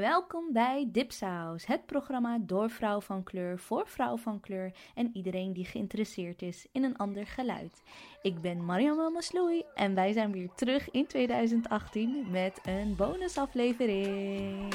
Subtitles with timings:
[0.00, 5.52] Welkom bij Dipsaus, het programma door vrouw van kleur voor vrouw van kleur en iedereen
[5.52, 7.82] die geïnteresseerd is in een ander geluid.
[8.22, 14.74] Ik ben Mariam Masloui en wij zijn weer terug in 2018 met een bonusaflevering.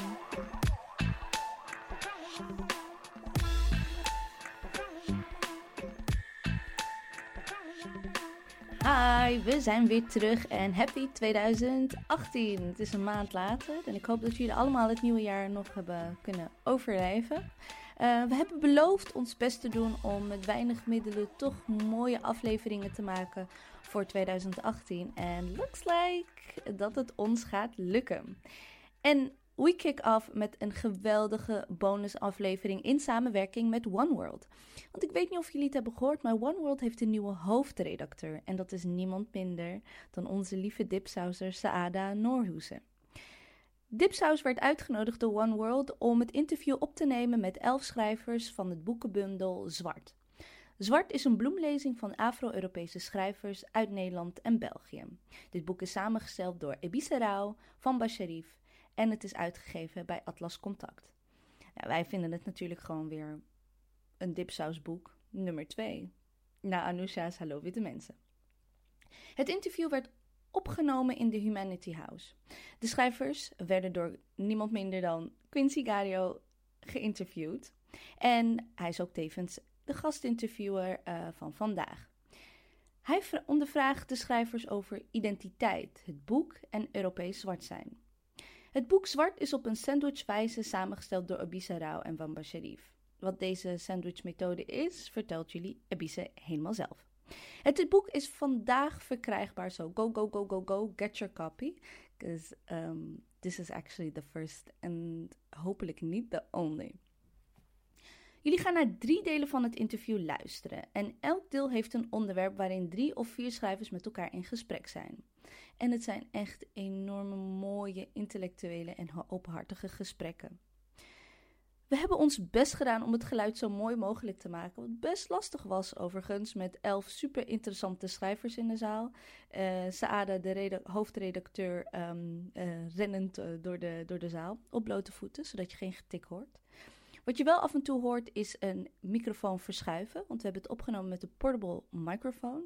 [8.92, 12.62] Hi, we zijn weer terug en happy 2018.
[12.62, 15.74] Het is een maand later en ik hoop dat jullie allemaal het nieuwe jaar nog
[15.74, 17.36] hebben kunnen overleven.
[17.38, 22.92] Uh, we hebben beloofd ons best te doen om met weinig middelen toch mooie afleveringen
[22.94, 23.48] te maken
[23.82, 25.12] voor 2018.
[25.16, 28.38] En looks like dat het ons gaat lukken.
[29.02, 29.32] En
[29.64, 34.48] we kick off met een geweldige bonusaflevering in samenwerking met OneWorld.
[34.92, 38.42] Want ik weet niet of jullie het hebben gehoord, maar OneWorld heeft een nieuwe hoofdredacteur.
[38.46, 42.82] En dat is niemand minder dan onze lieve dipsauser Saada Noorhoesen.
[43.88, 48.70] Dipsaus werd uitgenodigd door OneWorld om het interview op te nemen met elf schrijvers van
[48.70, 50.16] het boekenbundel Zwart.
[50.78, 55.06] Zwart is een bloemlezing van Afro-Europese schrijvers uit Nederland en België.
[55.50, 58.60] Dit boek is samengesteld door Ebise Rauw, Van Basharif,
[59.02, 61.14] en het is uitgegeven bij Atlas Contact.
[61.74, 63.42] wij vinden het natuurlijk gewoon weer
[64.18, 66.14] een dipsausboek nummer 2.
[66.60, 68.16] Na Anusha's Hallo Witte Mensen.
[69.34, 70.10] Het interview werd
[70.52, 72.34] opgenomen in de Humanity House.
[72.80, 76.42] De schrijvers werden door niemand minder dan Quincy Gario
[76.80, 77.74] geïnterviewd.
[78.18, 82.10] En hij is ook tevens de gastinterviewer uh, van vandaag.
[83.02, 88.01] Hij ondervraagt de schrijvers over identiteit, het boek en Europees zwart zijn.
[88.72, 92.94] Het boek Zwart is op een sandwichwijze samengesteld door Abisa Rao en Wamba Sharif.
[93.20, 97.08] Wat deze sandwichmethode is, vertelt jullie Abisa helemaal zelf.
[97.62, 101.74] Het boek is vandaag verkrijgbaar, zo go, go, go, go, go, get your copy.
[102.18, 106.96] Because um, this is actually the first and hopelijk niet the only.
[108.42, 110.84] Jullie gaan naar drie delen van het interview luisteren.
[110.92, 114.88] En elk deel heeft een onderwerp waarin drie of vier schrijvers met elkaar in gesprek
[114.88, 115.24] zijn.
[115.78, 120.60] En het zijn echt enorme mooie intellectuele en openhartige gesprekken.
[121.92, 124.82] We hebben ons best gedaan om het geluid zo mooi mogelijk te maken.
[124.82, 129.12] Wat best lastig was, overigens, met elf super interessante schrijvers in de zaal.
[129.58, 135.12] Uh, Saada, de hoofdredacteur, um, uh, rennend uh, door, de, door de zaal op blote
[135.12, 136.60] voeten, zodat je geen getik hoort.
[137.24, 140.72] Wat je wel af en toe hoort is een microfoon verschuiven, want we hebben het
[140.72, 142.64] opgenomen met de portable microfoon.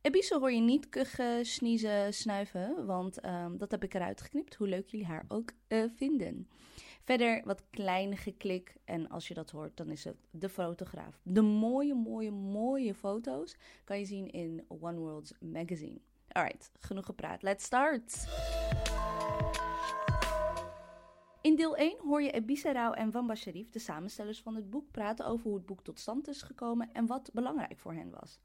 [0.00, 4.68] Ebise hoor je niet kuchen, sniezen, snuiven, want um, dat heb ik eruit geknipt, hoe
[4.68, 6.48] leuk jullie haar ook uh, vinden.
[7.02, 11.20] Verder wat klein geklik en als je dat hoort, dan is het de fotograaf.
[11.22, 15.98] De mooie, mooie, mooie foto's kan je zien in One World's magazine.
[16.28, 17.42] Alright, genoeg gepraat.
[17.42, 18.26] Let's start!
[21.40, 24.90] In deel 1 hoor je Ebisa Rao en Wamba Sharif, de samenstellers van het boek,
[24.90, 28.38] praten over hoe het boek tot stand is gekomen en wat belangrijk voor hen was.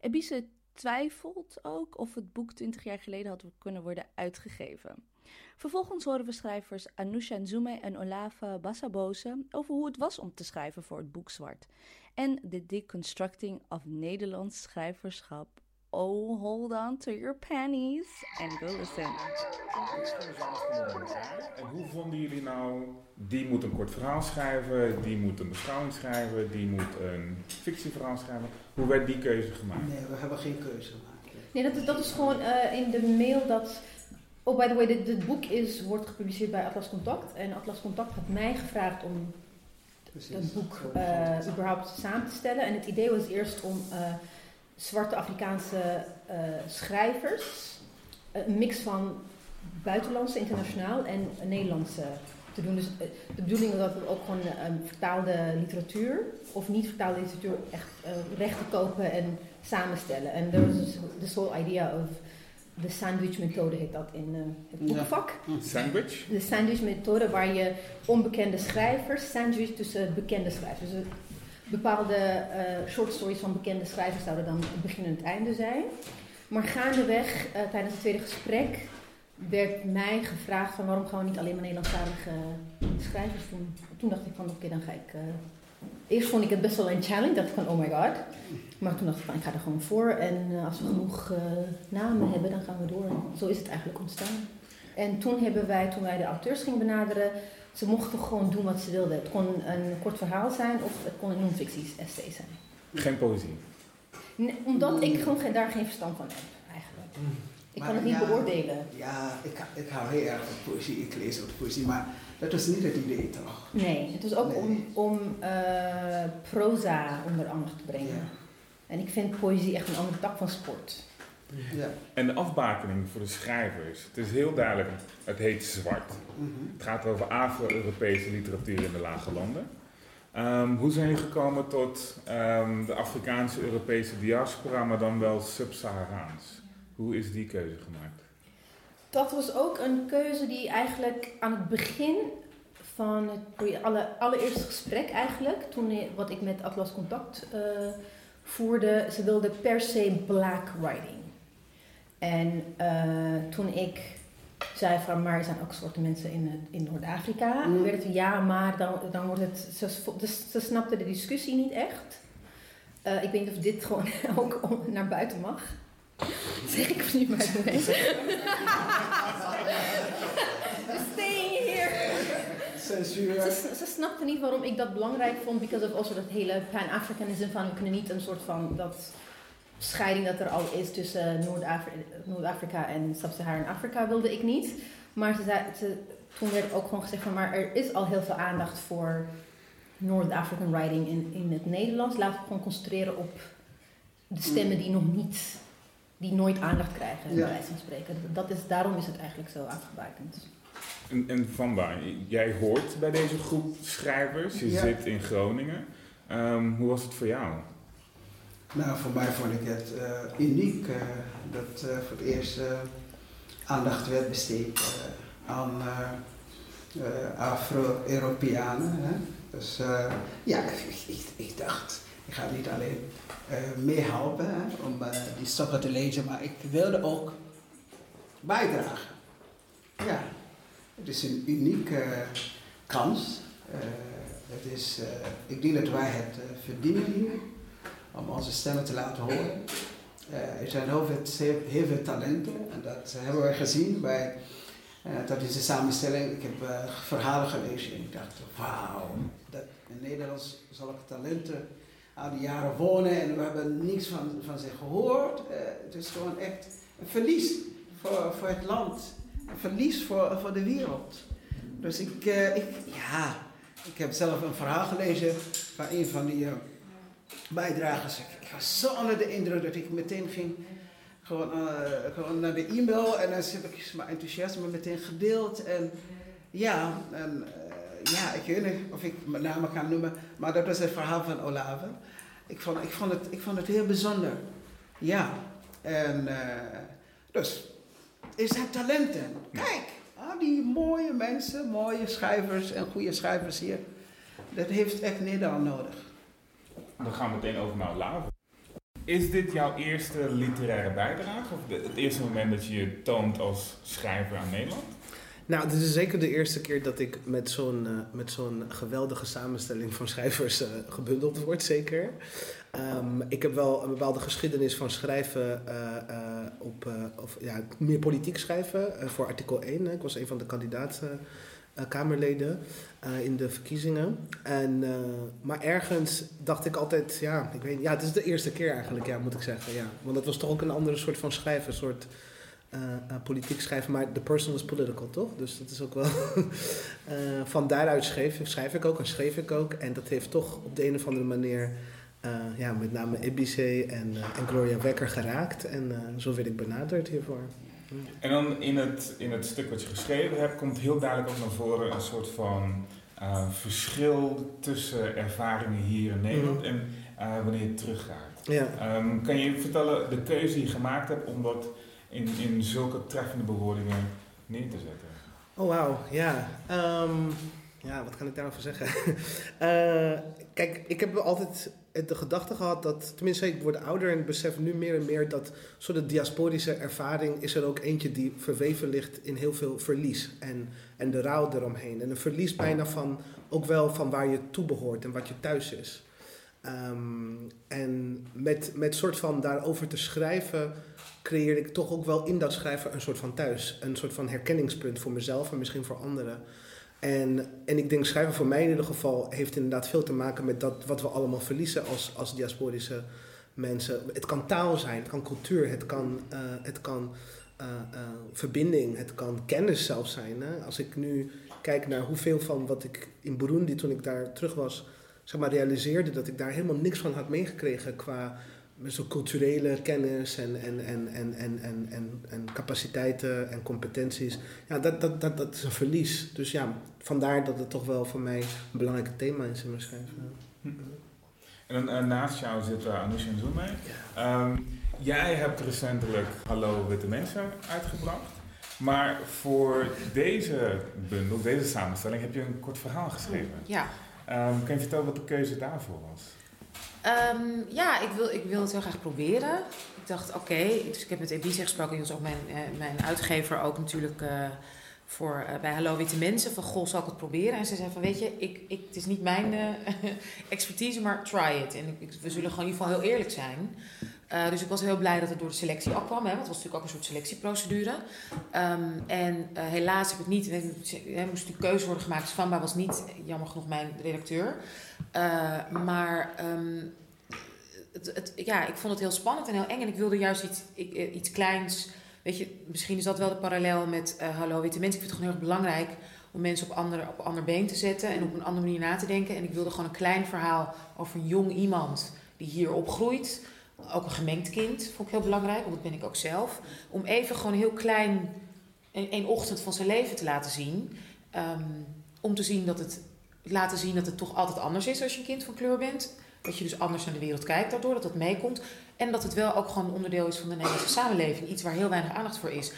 [0.00, 0.40] Ebisa
[0.76, 5.04] twijfelt ook of het boek 20 jaar geleden had kunnen worden uitgegeven.
[5.56, 10.44] Vervolgens horen we schrijvers Anusha Nzume en Olava Bassabose over hoe het was om te
[10.44, 11.66] schrijven voor het boek Zwart
[12.14, 15.55] en de deconstructing of Nederlands schrijverschap
[15.90, 18.06] Oh, hold on to your panties
[18.40, 19.04] and go listen.
[21.56, 22.82] En hoe vonden jullie nou,
[23.14, 28.16] die moet een kort verhaal schrijven, die moet een beschouwing schrijven, die moet een fictieverhaal
[28.16, 28.48] schrijven.
[28.74, 29.88] Hoe werd die keuze gemaakt?
[29.88, 31.52] Nee, we hebben geen keuze gemaakt.
[31.52, 33.80] Nee, dat is, dat is gewoon uh, in de mail dat...
[34.42, 37.34] Oh, by the way, dit, dit, boek is, wordt gepubliceerd bij Atlas Contact.
[37.34, 39.32] En Atlas Contact had mij gevraagd om
[40.10, 40.30] Precies.
[40.30, 42.66] dat boek uh, überhaupt samen te stellen.
[42.66, 43.82] En het idee was eerst om...
[43.92, 44.14] Uh,
[44.76, 46.34] zwarte Afrikaanse uh,
[46.68, 47.74] schrijvers.
[48.32, 49.22] Een mix van
[49.82, 52.02] buitenlandse, internationaal en Nederlandse
[52.56, 52.74] te doen.
[52.74, 57.20] Dus eh, de bedoeling was dat we ook gewoon um, vertaalde literatuur of niet vertaalde
[57.20, 60.32] literatuur echt uh, recht te kopen en samenstellen.
[60.32, 62.08] En dat was dus this whole idea of
[62.82, 65.32] de sandwich methode heet dat in uh, het boekvak.
[65.46, 65.54] Ja.
[65.62, 66.26] Sandwich?
[66.30, 67.72] De sandwich methode waar je
[68.04, 70.90] onbekende schrijvers sandwich tussen bekende schrijvers.
[70.90, 71.04] Dus
[71.70, 75.82] bepaalde uh, short stories van bekende schrijvers zouden dan het begin en het einde zijn.
[76.48, 78.78] Maar gaandeweg, uh, tijdens het tweede gesprek,
[79.34, 82.30] werd mij gevraagd van waarom gaan we niet alleen maar Nederlandstalige
[83.00, 83.74] schrijvers doen.
[83.96, 85.14] Toen dacht ik van oké, dan ga ik...
[85.14, 85.20] Uh,
[86.08, 88.16] eerst vond ik het best wel een challenge, dacht ik van oh my god.
[88.78, 91.32] Maar toen dacht ik van ik ga er gewoon voor en als we genoeg
[91.88, 93.10] namen hebben, dan gaan we door.
[93.38, 94.48] Zo is het eigenlijk ontstaan.
[94.94, 97.30] En toen hebben wij, toen wij de auteurs gingen benaderen,
[97.76, 99.18] ze mochten gewoon doen wat ze wilden.
[99.18, 102.48] Het kon een kort verhaal zijn of het kon een non-ficties essay zijn.
[102.94, 103.56] Geen poëzie?
[104.34, 106.38] Nee, omdat ik gewoon geen, daar geen verstand van heb,
[106.72, 107.32] eigenlijk.
[107.72, 108.86] Ik kan het niet beoordelen.
[108.96, 110.96] Ja, ik, ik hou heel erg van poëzie.
[110.96, 111.86] Ik lees ook poëzie.
[111.86, 112.06] Maar
[112.38, 113.66] Dat was niet het idee, toch?
[113.70, 114.56] Nee, het was ook Nee.
[114.56, 118.06] om, om eh, proza onder aandacht te brengen.
[118.14, 118.22] Ja.
[118.86, 121.04] En ik vind poëzie echt een ander tak van sport.
[121.74, 121.88] Ja.
[122.14, 124.04] En de afbakening voor de schrijvers.
[124.04, 124.90] Het is heel duidelijk,
[125.24, 126.12] het heet zwart.
[126.36, 126.48] Mhm.
[126.72, 129.68] Het gaat over Afro-Europese literatuur in de lage landen.
[130.32, 136.62] Ehm, hoe zijn jullie gekomen tot ehm, de Afrikaanse Europese diaspora, maar dan wel sub-Saharaans?
[136.96, 138.22] Hoe is die keuze gemaakt?
[139.10, 142.16] Dat was ook een keuze die eigenlijk aan het begin
[142.94, 147.60] van het alle, allereerste gesprek eigenlijk, toen wat ik met Atlas Contact eh,
[148.42, 151.25] voerde, ze wilden per se black writing.
[152.18, 152.92] En eh,
[153.50, 154.00] toen ik
[154.74, 157.82] zei van, maar er zijn ook soorten mensen in, in Noord-Afrika, Mm.
[157.82, 161.72] werd het ja, maar dan, dan wordt het, ze, dus ze snapten de discussie niet
[161.72, 162.20] echt.
[163.02, 165.62] Eh, ik weet niet of dit gewoon ook om- naar buiten mag.
[166.76, 167.28] Zeg ik of niet
[167.64, 167.74] way?
[167.74, 167.86] Just
[171.12, 171.90] staying here.
[172.78, 173.40] Censuur.
[173.40, 177.50] Ze, ze snapte niet waarom ik dat belangrijk vond, because of also dat hele pan-Africanism
[177.50, 179.10] van we kunnen niet een soort van dat
[179.78, 184.72] scheiding dat er al is tussen Noord-Afri- Noord-Afrika en Sub-Saharan Afrika wilde ik niet.
[185.12, 185.96] Maar ze zei, ze,
[186.38, 189.26] toen werd ook gewoon gezegd van maar er is al heel veel aandacht voor
[189.98, 192.16] North-African writing in, in het Nederlands.
[192.16, 193.30] Laten we gewoon concentreren op
[194.26, 195.56] de stemmen die nog niet,
[196.16, 197.48] die nooit aandacht krijgen, bij Ja.
[197.48, 198.14] wijze van spreken.
[198.32, 200.46] Dat is, daarom is het eigenlijk zo afgebakend.
[201.10, 201.90] En, en Vanda,
[202.28, 204.80] jij hoort bij deze groep schrijvers, je Ja.
[204.80, 205.84] zit in Groningen.
[206.26, 207.54] Ehm, hoe was het voor jou?
[208.72, 210.94] Nou, voor mij vond ik het eh, uniek eh,
[211.50, 212.60] dat eh, voor het eerst
[213.64, 214.80] aandacht werd besteed
[215.46, 215.82] aan
[217.36, 219.26] Afro-Europeanen.
[219.50, 219.80] Dus
[220.44, 220.62] ja,
[221.06, 223.08] ik, ik, dacht, ik ga niet alleen
[223.48, 224.98] eh meehelpen om
[225.38, 227.32] die stokken te lezen, maar ik wilde ook
[228.40, 229.14] bijdragen.
[229.96, 230.22] Ja,
[230.94, 232.04] het is een unieke
[232.86, 233.40] kans.
[234.48, 235.00] Het is,
[235.46, 237.32] ik denk dat wij het verdienen hier
[238.16, 239.62] om onze stemmen te laten horen.
[240.30, 244.34] Eh, er zijn heel veel, talenten en dat hebben we gezien bij
[245.02, 246.32] eh dat is de samenstelling.
[246.32, 249.10] Ik heb eh, verhalen gelezen en ik dacht, wauw,
[249.50, 251.68] dat in Nederland zulke talenten
[252.14, 255.38] al die jaren wonen en we hebben niks van, van ze gehoord.
[255.38, 256.66] Eh, het is gewoon echt
[257.00, 257.52] een verlies
[258.00, 259.02] voor, voor het land,
[259.48, 261.16] een verlies voor, voor de wereld.
[261.80, 263.36] Dus ik, ik, ja,
[263.84, 265.34] ik heb zelf een verhaal gelezen
[265.74, 266.46] van een van die
[267.48, 268.18] bijdragers.
[268.18, 270.56] Ik, ik was zo onder de indruk dat ik meteen ging
[271.26, 275.64] gewoon, eh, gewoon naar de e-mail en dan heb ik mijn enthousiasme meteen gedeeld.
[275.64, 275.90] En
[276.50, 280.66] ja, en, eh, ja, ik weet niet of ik mijn namen kan noemen, maar dat
[280.66, 281.86] was het verhaal van Olave.
[282.46, 284.32] Ik vond, ik vond, het, ik vond het heel bijzonder.
[284.98, 285.32] Ja,
[285.80, 286.78] en eh,
[287.30, 287.70] dus,
[288.36, 289.36] er zijn talenten.
[289.52, 289.84] Kijk,
[290.14, 293.78] al die mooie mensen, mooie schrijvers en goede schrijvers hier.
[294.54, 296.05] Dat heeft echt Nederland nodig.
[296.96, 298.28] Dan gaan we meteen over naar Lave.
[299.04, 301.54] Is dit jouw eerste literaire bijdrage?
[301.54, 304.84] Of het eerste moment dat je je toont als schrijver aan Nederland?
[305.46, 309.26] Nou, dit is zeker de eerste keer dat ik met zo'n eh, met zo'n geweldige
[309.26, 312.10] samenstelling van schrijvers eh, gebundeld word, zeker.
[312.70, 316.90] Ehm, ik heb wel een bepaalde geschiedenis van schrijven eh, op,
[317.22, 319.84] of ja, meer politiek schrijven voor artikel 1.
[319.84, 319.92] hè.
[319.92, 321.20] Ik was een van de kandidaten.
[321.76, 322.60] Eh, Kamerleden
[323.06, 324.18] eh, in de verkiezingen.
[324.42, 324.90] En, eh,
[325.40, 329.06] maar ergens dacht ik altijd, ja, ik weet, ja, het is de eerste keer eigenlijk,
[329.06, 329.72] ja, moet ik zeggen.
[329.72, 329.84] Ja.
[330.02, 332.06] Want dat was toch ook een andere soort van schrijven, een soort
[332.68, 332.80] eh,
[333.24, 335.30] politiek schrijven, maar de person is political, toch?
[335.36, 336.06] Dus dat is ook wel.
[337.54, 338.04] van daaruit
[338.42, 339.72] schrijf ik ook en schreef ik ook.
[339.72, 341.70] En dat heeft toch op de een of andere manier.
[342.56, 345.64] ja, met name Ibiza en, en Gloria Wekker geraakt.
[345.64, 347.40] En zo werd ik benaderd hiervoor.
[348.20, 351.38] En dan in het, in het stuk wat je geschreven hebt, komt heel duidelijk ook
[351.38, 356.66] naar voren een soort van eh, verschil tussen ervaringen hier in Nederland Mhm.
[356.66, 356.88] en
[357.18, 358.40] eh, wanneer je teruggaat.
[358.42, 358.66] Ja.
[358.78, 361.68] Ehm, kan je vertellen de keuze die je gemaakt hebt om dat
[362.08, 364.08] in, in zulke treffende bewoordingen
[364.46, 365.08] neer te zetten?
[365.54, 365.98] Oh, wauw.
[366.10, 366.48] Ja.
[366.66, 367.10] Ehm,
[367.78, 368.86] ja, wat kan ik daarover zeggen?
[369.58, 370.18] Eh,
[370.54, 371.70] kijk, ik heb altijd
[372.06, 375.52] de gedachte gehad dat, tenminste, ik word ouder en besef nu meer en meer dat
[375.78, 380.68] soort diasporische ervaring is er ook eentje die verweven ligt in heel veel verlies en,
[380.96, 382.02] en de rouw eromheen.
[382.02, 385.34] En een verlies bijna van, ook wel van waar je toe behoort en wat je
[385.40, 386.06] thuis is.
[386.60, 387.34] Ehm,
[387.68, 390.72] en met, met soort van daarover te schrijven,
[391.22, 393.78] creëerde ik toch ook wel in dat schrijven een soort van thuis.
[393.80, 396.42] Een soort van herkenningspunt voor mezelf en misschien voor anderen.
[397.06, 400.44] En, en ik denk schrijven voor mij in ieder geval heeft inderdaad veel te maken
[400.44, 403.02] met dat wat we allemaal verliezen als, als diasporische
[403.54, 404.00] mensen.
[404.12, 407.12] Het kan taal zijn, het kan cultuur, het kan, eh, het kan
[407.56, 408.00] eh, eh,
[408.32, 410.42] verbinding, het kan kennis zelfs zijn.
[410.42, 410.64] Hè?
[410.64, 414.54] Als ik nu kijk naar hoeveel van wat ik in Burundi, toen ik daar terug
[414.54, 414.88] was,
[415.24, 418.38] zeg maar, realiseerde dat ik daar helemaal niks van had meegekregen qua
[418.84, 424.38] zo'n culturele kennis en, en, en, en, en, en, en, en capaciteiten en competenties.
[424.68, 426.32] Ja, dat, dat, dat, dat is een verlies.
[426.32, 429.82] Dus ja, vandaar dat het toch wel voor mij een belangrijk thema is in mijn
[429.82, 430.32] schrijven.
[431.66, 433.68] En uh, naast jou zit uh, Anusha Nzume.
[434.14, 434.56] Ehm,
[434.98, 438.30] jij hebt recentelijk Hallo Witte Mensen uitgebracht.
[438.78, 443.54] Maar voor deze bundel, deze samenstelling, heb je een kort verhaal geschreven.
[443.64, 443.86] Ja.
[444.30, 446.22] Um, kan je vertellen wat de keuze daarvoor was?
[447.06, 449.58] Um, ja, ik wil, ik wil het heel graag proberen.
[449.94, 453.04] Ik dacht, oké, dus ik heb met Ebice gesproken, die was ook mijn, uh, mijn
[453.04, 454.48] uitgever, ook natuurlijk uh,
[455.04, 456.52] voor, uh, bij Hallo Witte Mensen.
[456.52, 457.58] Van, goh, zal ik het proberen?
[457.58, 459.54] En ze zei van, weet je, ik, ik, het is niet mijn
[460.48, 461.74] expertise, maar try it.
[461.74, 463.76] En ik, we zullen gewoon in ieder geval heel eerlijk zijn.
[464.32, 466.24] Uh, dus ik was heel blij dat het door de selectie afkwam.
[466.24, 467.94] Hè, want het was natuurlijk ook een soort selectieprocedure.
[468.56, 470.50] Um, en uh, helaas heb ik niet...
[471.28, 472.36] Moest die keuze worden gemaakt.
[472.36, 474.56] Dus was niet, jammer genoeg, mijn redacteur.
[475.16, 476.94] Uh, maar um,
[477.92, 479.80] het, het, ja, ik vond het heel spannend en heel eng.
[479.80, 481.88] En ik wilde juist iets, ik, iets kleins...
[482.22, 485.00] Weet je, misschien is dat wel de parallel met Hallo Witte Mensen.
[485.00, 485.88] Ik vind het gewoon heel erg belangrijk
[486.30, 488.08] om mensen op ander, op ander been te zetten.
[488.08, 489.36] En op een andere manier na te denken.
[489.36, 493.40] En ik wilde gewoon een klein verhaal over een jong iemand die hier opgroeit
[493.94, 496.60] ook een gemengd kind, vond ik heel belangrijk, want dat ben ik ook zelf.
[496.90, 498.34] Om even gewoon heel klein
[498.92, 500.98] een, ochtend van zijn leven te laten zien.
[501.36, 501.86] Um,
[502.20, 503.00] om te zien dat het,
[503.42, 506.14] laten zien dat het toch altijd anders is als je een kind van kleur bent.
[506.42, 508.62] Dat je dus anders naar de wereld kijkt daardoor, dat dat meekomt.
[508.96, 511.48] En dat het wel ook gewoon een onderdeel is van de Nederlandse samenleving.
[511.48, 512.72] Iets waar heel weinig aandacht voor is.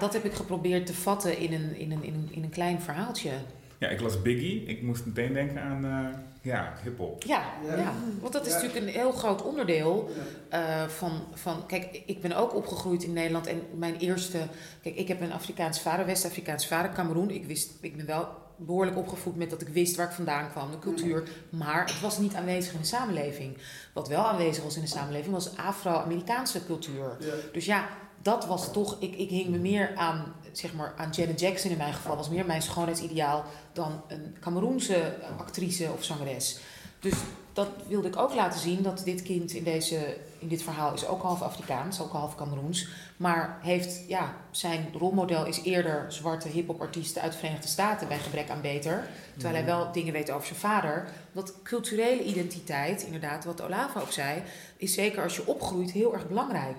[0.00, 3.32] Dat heb ik geprobeerd te vatten in een, in een, in een klein verhaaltje.
[3.78, 4.62] Ja, ik las Biggie.
[4.62, 7.22] Ik moest meteen denken aan uh, ja, hip-hop.
[7.22, 7.76] Ja, ja.
[7.76, 8.58] ja, want dat is ja.
[8.58, 10.10] natuurlijk een heel groot onderdeel
[10.52, 11.66] uh, van, van.
[11.66, 14.38] Kijk, ik ben ook opgegroeid in Nederland en mijn eerste.
[14.82, 17.30] Kijk, ik heb een Afrikaans vader, West-Afrikaans vader, Cameroen.
[17.30, 20.70] Ik, wist, ik ben wel behoorlijk opgevoed met dat ik wist waar ik vandaan kwam,
[20.70, 21.28] de cultuur.
[21.50, 23.56] Maar het was niet aanwezig in de samenleving.
[23.94, 27.16] Wat wel aanwezig was in de samenleving was Afro-Amerikaanse cultuur.
[27.52, 27.88] Dus ja,
[28.22, 31.76] dat was toch, ik, ik hing me meer aan, zeg maar, aan Janet Jackson in
[31.76, 36.58] mijn geval, was meer mijn schoonheidsideaal dan een Cameroense actrice of zangeres.
[37.00, 37.14] Dus
[37.52, 41.06] dat wilde ik ook laten zien, dat dit kind in, deze, in dit verhaal is
[41.06, 42.88] ook half Afrikaans, ook half Cameroens.
[43.16, 48.18] Maar heeft, ja, zijn rolmodel is eerder zwarte hip-hop artiesten uit de Verenigde Staten bij
[48.18, 49.08] gebrek aan beter.
[49.32, 51.08] Terwijl hij wel dingen weet over zijn vader.
[51.32, 54.42] Dat culturele identiteit, inderdaad, wat Olava ook zei,
[54.76, 56.76] is zeker als je opgroeit heel erg belangrijk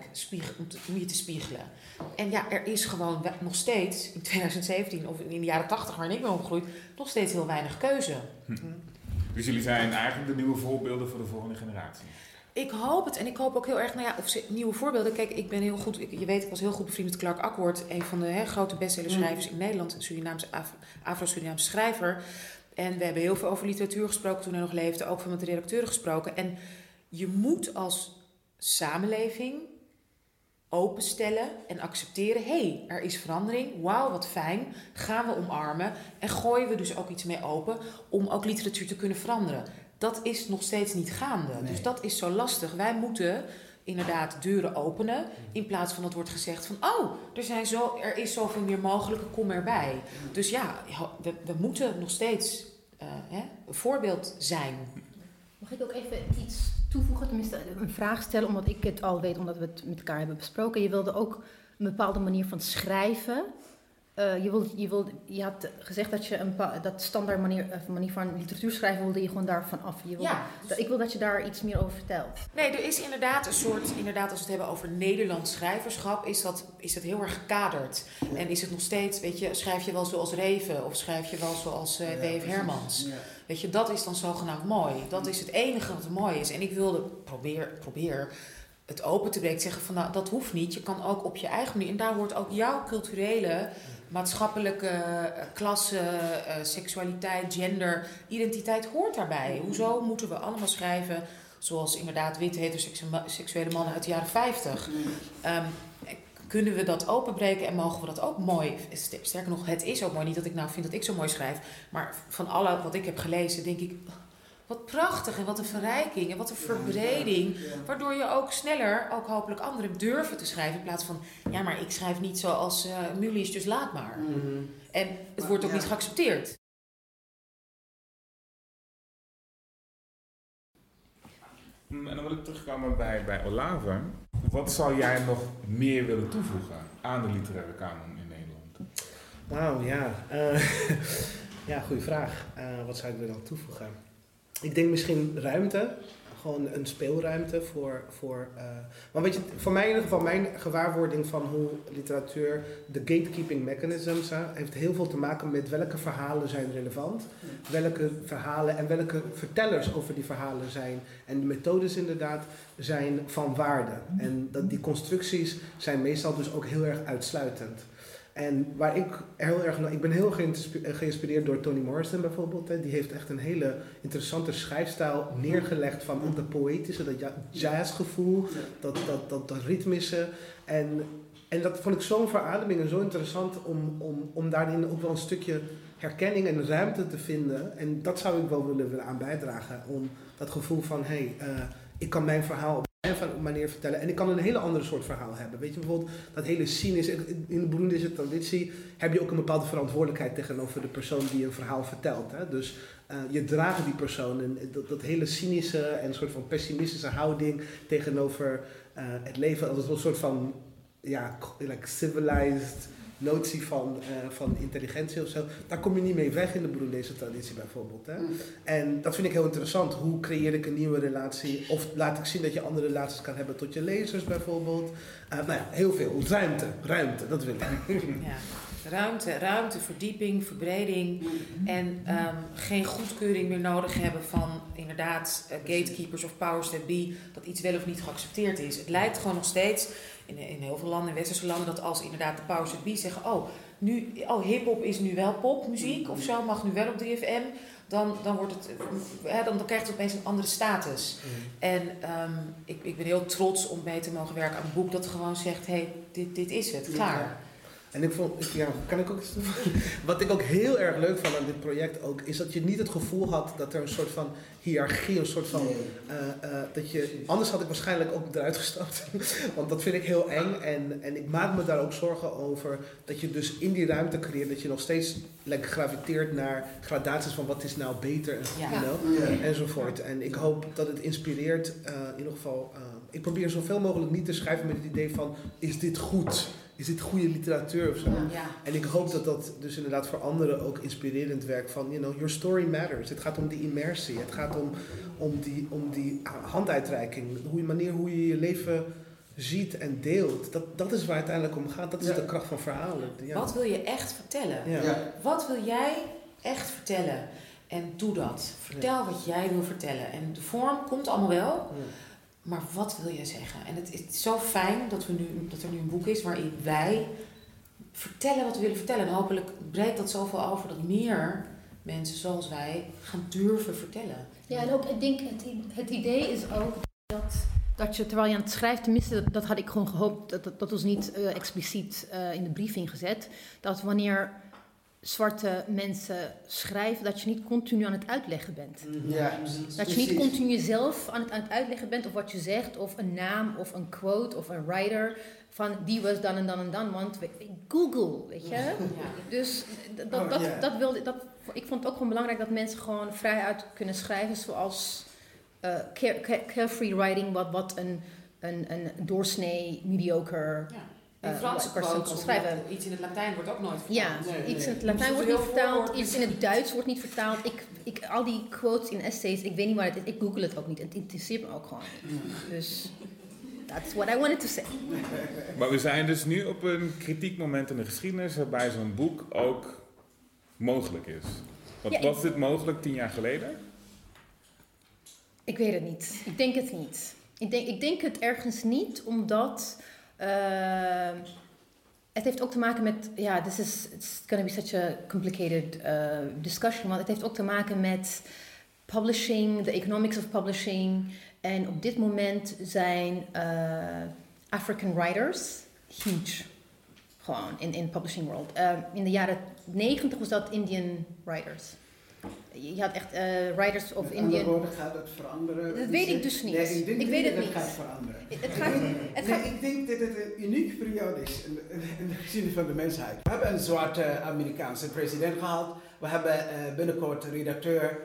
[0.87, 1.61] om je te spiegelen.
[2.15, 6.15] En ja, er is gewoon nog steeds in 2017 of in de jaren 80 waarin
[6.15, 6.65] ik ben opgegroeid,
[6.97, 8.15] nog steeds heel weinig keuze.
[8.45, 8.53] Hm.
[9.33, 12.05] Dus jullie zijn eigenlijk de nieuwe voorbeelden voor de volgende generatie?
[12.57, 13.17] Ik hoop het.
[13.17, 15.13] En ik hoop ook heel erg, nou ja, of nieuwe voorbeelden.
[15.13, 17.39] Kijk, ik ben heel goed, ik, je weet, ik was heel goed bevriend met Clark
[17.39, 17.83] Akkoord.
[17.89, 19.51] Een van de hè, grote bestsellerschrijvers mm.
[19.51, 19.93] in Nederland.
[19.93, 20.47] Een Surinaamse,
[21.03, 22.23] Afro-Surinaamse schrijver.
[22.73, 25.05] En we hebben heel veel over literatuur gesproken toen hij nog leefde.
[25.05, 26.37] Ook veel met de redacteuren gesproken.
[26.37, 26.57] En
[27.09, 28.21] je moet als
[28.57, 29.61] samenleving
[30.69, 32.43] openstellen en accepteren.
[32.43, 33.81] Hé, hey, er is verandering.
[33.81, 34.75] Wauw, wat fijn.
[34.93, 35.93] Gaan we omarmen.
[36.19, 37.77] En gooien we dus ook iets mee open
[38.09, 39.63] om ook literatuur te kunnen veranderen.
[39.97, 41.53] Dat is nog steeds niet gaande.
[41.53, 41.71] Nee.
[41.71, 42.73] Dus dat is zo lastig.
[42.73, 43.43] Wij moeten
[43.83, 45.25] inderdaad deuren openen.
[45.51, 46.75] In plaats van dat wordt gezegd van...
[46.79, 50.01] oh, er, zijn zo, er is zoveel meer mogelijk, kom erbij.
[50.31, 50.75] Dus ja,
[51.21, 52.65] we, we moeten nog steeds
[53.01, 54.75] uh, hè, een voorbeeld zijn.
[55.57, 59.37] Mag ik ook even iets toevoegen, tenminste een vraag stellen, omdat ik het al weet,
[59.37, 60.81] omdat we het met elkaar hebben besproken.
[60.81, 61.43] Je wilde ook
[61.77, 63.45] een bepaalde manier van schrijven.
[64.19, 67.87] Uh, je, wilde, je, wilde, je had gezegd dat je een dat standaard manier, uh,
[67.87, 69.95] manier van literatuur schrijven wilde je gewoon daarvan af.
[70.03, 70.45] Je wilde, ja.
[70.75, 72.39] Ik wil dat je daar iets meer over vertelt.
[72.53, 76.41] Nee, er is inderdaad een soort, inderdaad als we het hebben over Nederlands schrijverschap, is
[76.41, 78.05] dat, is dat heel erg gekaderd.
[78.35, 81.37] En is het nog steeds, weet je, schrijf je wel zoals Reven of schrijf je
[81.37, 82.45] wel zoals uh, ja, W.F.
[82.45, 83.05] Hermans.
[83.07, 83.13] Ja.
[83.45, 84.93] Weet je, dat is dan zogenaamd mooi.
[85.09, 86.51] Dat is het enige wat mooi is.
[86.51, 88.31] En ik wilde, probeer, probeer
[88.85, 90.73] het open te breken, zeggen van nou, dat hoeft niet.
[90.73, 91.91] Je kan ook op je eigen manier.
[91.91, 93.69] En daar hoort ook jouw culturele,
[94.07, 94.91] maatschappelijke
[95.53, 99.61] klasse, uh, seksualiteit, gender, identiteit hoort daarbij.
[99.65, 101.23] Hoezo moeten we allemaal schrijven
[101.59, 104.89] zoals inderdaad witte heteroseksuele mannen uit de jaren 50?
[105.45, 105.63] Um,
[106.47, 108.75] kunnen we dat openbreken en mogen we dat ook mooi.
[109.21, 110.25] Sterker nog, het is ook mooi.
[110.25, 111.59] Niet dat ik nou vind dat ik zo mooi schrijf.
[111.89, 113.93] Maar van alle wat ik heb gelezen, denk ik.
[114.67, 117.57] Wat prachtig en wat een verrijking en wat een verbreding.
[117.85, 120.77] Waardoor je ook sneller, ook hopelijk anderen durven te schrijven.
[120.77, 121.19] In plaats van,
[121.51, 124.17] ja, maar ik schrijf niet zoals uh, Mulies, dus laat maar.
[124.17, 124.69] Mm -hmm.
[124.91, 126.57] En het wordt ook niet geaccepteerd.
[131.89, 133.99] En dan wil ik terugkomen bij, bij Olave.
[134.51, 138.77] Wat zou jij nog meer willen toevoegen aan de literaire kanon in Nederland?
[139.47, 140.25] Wauw, ja.
[140.31, 140.59] Uh,
[141.71, 142.45] ja, goede vraag.
[142.57, 144.06] Uh, wat zou ik er dan toevoegen?
[144.61, 145.95] Ik denk misschien ruimte
[146.41, 148.03] gewoon een speelruimte voor.
[148.09, 148.47] voor
[149.11, 153.63] maar weet je, voor mij in ieder geval, mijn gewaarwording van hoe literatuur, de gatekeeping
[153.63, 157.23] mechanisms, heeft heel veel te maken met welke verhalen zijn relevant,
[157.71, 160.99] welke verhalen en welke vertellers over die verhalen zijn.
[161.25, 162.43] En de methodes inderdaad
[162.77, 163.91] zijn van waarde.
[164.17, 167.81] En dat, die constructies zijn meestal dus ook heel erg uitsluitend.
[168.37, 170.31] En waar ik heel erg, ik ben heel
[170.83, 172.67] geïnspireerd door Toni Morrison bijvoorbeeld.
[172.67, 172.79] Hè.
[172.79, 178.47] Die heeft echt een hele interessante schrijfstijl neergelegd van dat poëtische, dat jazzgevoel,
[178.79, 180.27] dat, dat, dat, dat ritmische.
[180.65, 181.03] En,
[181.49, 185.11] en dat vond ik zo'n verademing en zo interessant om, om, om daarin ook wel
[185.11, 185.61] een stukje
[185.97, 187.77] herkenning en ruimte te vinden.
[187.77, 189.83] En dat zou ik wel willen, aan bijdragen.
[189.87, 191.63] Om dat gevoel van, hé, hey, uh,
[191.97, 192.85] ik kan mijn verhaal
[193.41, 193.99] manier vertellen.
[193.99, 195.59] En ik kan een hele andere soort verhaal hebben.
[195.59, 199.65] Weet je, bijvoorbeeld dat hele cynische, in de Boeroendische traditie heb je ook een bepaalde
[199.65, 202.31] verantwoordelijkheid tegenover de persoon die een verhaal vertelt.
[202.31, 202.49] Hè?
[202.49, 202.77] Dus
[203.11, 207.61] uh, je draagt die persoon en dat, dat, hele cynische en soort van pessimistische houding
[207.87, 208.63] tegenover
[208.97, 210.53] uh, het leven als een soort van
[211.01, 212.87] ja, like civilized
[213.17, 216.67] notie van, uh, van intelligentie of zo, daar kom je niet mee weg in de
[216.67, 218.05] Burundese traditie bijvoorbeeld.
[218.05, 218.19] Hè?
[218.19, 218.29] Mm.
[218.63, 219.93] En dat vind ik heel interessant.
[219.93, 221.65] Hoe creëer ik een nieuwe relatie?
[221.69, 224.91] Of laat ik zien dat je andere relaties kan hebben tot je lezers bijvoorbeeld.
[225.33, 226.21] Uh, nou ja, heel veel.
[226.27, 227.61] Ruimte, ruimte, dat wil ik.
[228.23, 228.35] Ja.
[228.89, 231.27] Ruimte, ruimte, verdieping, verbreding
[231.65, 237.15] en um, geen goedkeuring meer nodig hebben van inderdaad uh, gatekeepers of powers that be,
[237.33, 238.77] dat iets wel of niet geaccepteerd is.
[238.77, 239.87] Het lijkt gewoon nog steeds
[240.27, 242.95] in, in heel veel landen, in westerse landen, dat als inderdaad de powers that be
[242.95, 247.03] zeggen, oh, nu, oh hip-hop is nu wel popmuziek of zo, mag nu wel op
[247.03, 247.43] 3FM,
[247.87, 248.69] dan, dan, wordt het,
[249.23, 251.17] hè, dan, dan krijgt het opeens een andere status.
[251.23, 251.51] Mm.
[251.59, 251.81] En
[252.21, 255.07] um, ik, ik ben heel trots om mee te mogen werken aan een boek dat
[255.07, 257.45] gewoon zegt, hé, hey, dit, dit is het, klaar.
[257.97, 259.21] En ik vond, ja, kan ik ook
[260.05, 262.79] Wat ik ook heel erg leuk vond aan dit project ook, is dat je niet
[262.79, 264.29] het gevoel had dat er een soort van
[264.61, 265.61] hiërarchie, een soort van.
[265.61, 269.07] Uh, uh, dat je, anders had ik waarschijnlijk ook eruit gestapt.
[269.55, 270.53] Want dat vind ik heel eng.
[270.61, 274.19] En, en ik maak me daar ook zorgen over dat je dus in die ruimte
[274.19, 278.45] creëert, dat je nog steeds like, graviteert naar gradaties van wat is nou beter en,
[278.59, 278.81] ja.
[278.81, 279.99] you enzovoort.
[279.99, 282.71] En ik hoop dat het inspireert, uh, in ieder geval.
[283.11, 286.47] ik probeer zoveel mogelijk niet te schrijven met het idee van: is dit goed?
[286.77, 288.09] Is dit goede literatuur of zo?
[288.31, 288.45] Ja.
[288.63, 292.13] En ik hoop dat dat dus inderdaad voor anderen ook inspirerend werkt van, you know,
[292.13, 293.09] your story matters.
[293.09, 294.71] Het gaat om die immersie, het gaat om,
[295.17, 298.85] om, die, om die handuitreiking, hoe je, manier hoe je je leven
[299.35, 300.53] ziet en deelt.
[300.53, 303.09] Dat, dat is waar het uiteindelijk om gaat, dat is de kracht van verhalen.
[303.23, 303.39] Ja.
[303.39, 304.57] Wat wil je echt vertellen?
[305.21, 305.93] Wat wil jij
[306.41, 307.27] echt vertellen?
[307.67, 308.51] En doe dat.
[308.61, 310.11] Vertel wat jij wil vertellen.
[310.11, 311.71] En de vorm komt allemaal wel.
[312.47, 313.65] Maar wat wil je zeggen?
[313.65, 316.53] En het is zo fijn dat, we nu, dat er nu een boek is waarin
[316.63, 317.07] wij
[317.91, 319.07] vertellen wat we willen vertellen.
[319.07, 321.45] En hopelijk breekt dat zoveel over dat meer
[321.81, 324.27] mensen zoals wij gaan durven vertellen.
[324.47, 328.35] Ja, en ook ik denk het, het idee is ook dat, dat je terwijl je
[328.35, 332.07] aan het schrijven, tenminste dat, had ik gewoon gehoopt, dat, dat, was niet uh, expliciet
[332.13, 333.29] uh, in de briefing gezet,
[333.59, 334.31] dat wanneer
[334.99, 338.83] zwarte mensen schrijven, dat je niet continu aan het uitleggen bent.
[338.85, 339.13] Mhm.
[339.13, 339.39] Ja,
[339.75, 342.77] Dat je niet continu jezelf aan het, aan het uitleggen bent of wat je zegt,
[342.77, 345.17] of een naam, of een quote, of een writer
[345.49, 347.17] van die was dan en dan en dan, want
[347.67, 348.55] Google, weet je.
[348.55, 348.73] Ja.
[349.29, 351.15] Dus dat, dat, oh, dat, wilde, dat,
[351.53, 355.05] ik vond het ook gewoon belangrijk dat mensen gewoon vrijuit kunnen schrijven, zoals
[355.61, 355.75] uh,
[356.47, 358.01] carefree writing, wat, wat een,
[358.39, 360.65] een, een doorsnee, mediocre...
[360.69, 360.95] Ja
[361.27, 362.63] in uh, Franse quotes schrijven.
[362.69, 364.25] Iets in het Latijn wordt ook nooit vertaald.
[364.25, 367.45] Ja, iets in het Latijn wordt niet vertaald, iets in het Duits wordt niet vertaald.
[367.45, 370.41] Ik, ik, al die quotes in essays, ik weet niet waar het is, ik google
[370.41, 370.79] het ook niet.
[370.79, 372.21] Het interesseert me ook gewoon niet.
[372.49, 372.89] Dus
[373.65, 374.63] that's what I wanted to say.
[375.57, 379.25] Maar we zijn dus nu op een kritiek moment in de geschiedenis waarbij zo'n boek
[379.29, 379.81] ook
[380.57, 381.23] mogelijk is.
[381.81, 383.57] Wat, was dit mogelijk tien jaar geleden?
[385.43, 386.21] Ik weet het niet.
[386.25, 387.15] Ik denk het niet.
[387.37, 389.81] Ik denk, ik denk het ergens niet, omdat
[392.17, 394.95] het heeft ook te maken met, ja, this is it's going to be such a
[395.07, 398.21] complicated uh, discussion, want het heeft ook te maken met
[398.85, 401.05] publishing, the economics of publishing.
[401.41, 403.41] En op dit moment zijn uh,
[404.49, 405.59] African writers
[406.03, 406.43] huge,
[407.17, 408.51] gewoon in in publishing world.
[408.57, 411.75] Uh, in de jaren 90 was dat Indian writers
[412.51, 414.43] je had echt uh, Writers of Met Indian.
[414.43, 415.75] woorden gaat het veranderen.
[415.75, 416.53] Dat weet ik dus niet.
[416.53, 417.53] Nee, ik, weet het niet.
[417.53, 418.21] Het gaat veranderen.
[418.29, 418.73] Het gaat,
[419.27, 421.59] nee, ik denk dat het een unieke periode is in,
[421.99, 423.15] in de geschiedenis van de mensheid.
[423.23, 425.75] We hebben een zwarte Amerikaanse president gehad.
[425.99, 427.99] We hebben uh, binnenkort een redacteur,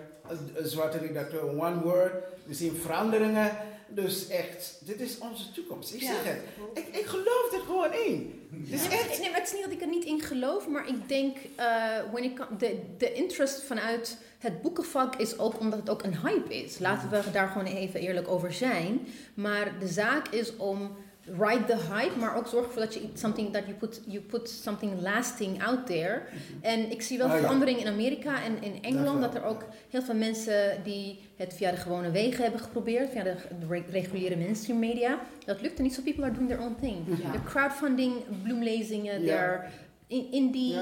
[0.55, 2.13] een zwarte redacteur One Word.
[2.45, 3.51] We zien veranderingen.
[3.89, 5.95] Dus echt, dit is onze toekomst.
[5.95, 6.07] Ik Ja.
[6.07, 6.39] zeg het.
[6.75, 8.49] Ik, ik geloof er gewoon in.
[8.65, 9.19] Ja, maar- echt.
[9.21, 11.67] Nee, maar het is niet dat ik er niet in geloof, maar ik denk, eh
[12.13, 16.55] when it de, de interest vanuit het boekenvak is ook omdat het ook een hype
[16.55, 16.79] is.
[16.79, 19.07] Laten we daar gewoon even eerlijk over zijn.
[19.35, 20.97] Maar de zaak is om
[21.39, 24.49] ride the hype, maar ook zorg ervoor dat je something that you put you put
[24.49, 26.23] something lasting out there.
[26.61, 27.41] En ik zie wel Ah, ja.
[27.41, 31.71] verandering in Amerika en in Engeland Dat er ook heel veel mensen die het via
[31.71, 35.19] de gewone wegen hebben geprobeerd, via de, de re- reguliere mainstream media.
[35.45, 36.97] Dat lukte niet, so people are doing their own thing.
[37.23, 37.31] Ja.
[37.33, 39.27] De crowdfunding, bloemlezingen, Ja.
[39.37, 39.61] there
[40.07, 40.77] in, indie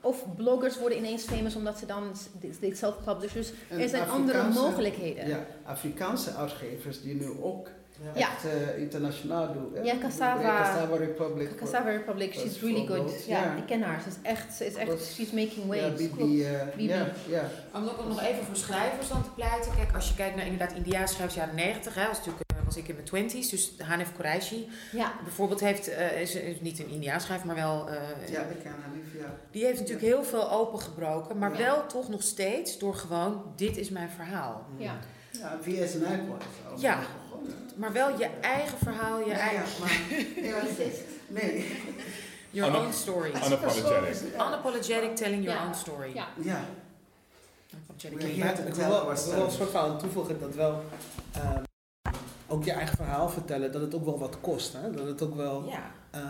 [0.00, 2.12] of bloggers worden ineens famous omdat ze dan
[2.60, 3.52] de self-publishers.
[3.68, 5.28] En Er zijn andere mogelijkheden.
[5.28, 7.68] Ja, Afrikaanse uitgevers die nu ook
[8.14, 8.20] Ja.
[8.20, 9.70] echt eh, internationaal doen.
[9.74, 9.80] hè?
[9.80, 11.56] Ja, Cassava- Cassava Republic.
[11.56, 13.24] Cassava Republic, she's really good.
[13.26, 13.54] Ja, Ja.
[13.56, 14.00] ik ken haar.
[14.02, 16.00] Ze is echt, ze is echt, she's making Ja, waves.
[16.00, 16.88] Eh, Bibi.
[16.88, 17.50] Ja, ja.
[17.74, 19.72] Om ook nog even voor schrijvers dan te pleiten.
[19.76, 22.76] Kijk, als je kijkt naar inderdaad Indiaanse schrijvers jaren 90, hè, was, natuurlijk, eh, was
[22.76, 23.48] ik in mijn 20s.
[23.50, 27.88] Dus Hanif Qureshi Ja, bijvoorbeeld heeft, eh, is, is niet een Indiaans schrijver, maar wel.
[27.88, 27.94] eh,
[28.32, 29.34] Ja, ik ken haar lief, ja.
[29.50, 31.58] Die heeft natuurlijk heel veel opengebroken, maar Ja.
[31.58, 34.66] wel toch nog steeds door gewoon: dit is mijn verhaal.
[34.76, 34.98] ja.
[35.40, 36.46] Ja, VS Nightwatch.
[36.72, 36.78] ook.
[36.78, 36.98] Ja.
[37.76, 39.80] Maar wel je eigen verhaal, je Ja, eigen.
[39.80, 40.44] maar...
[40.44, 40.62] Ja,
[41.28, 41.66] nee.
[42.50, 43.28] Your own story.
[43.28, 44.32] Unapologetic.
[44.34, 46.10] Unapologetic telling your own story.
[46.14, 46.26] Ja.
[46.42, 46.60] Ja.
[47.96, 50.82] Ik wil wel, ik wil wel een soort van toevoegen dat wel
[51.32, 51.62] ehm,
[52.46, 54.72] ook je eigen verhaal vertellen, dat het ook wel wat kost.
[54.72, 54.90] Hè?
[54.90, 55.90] Dat het ook wel, Ja.
[56.10, 56.20] eh,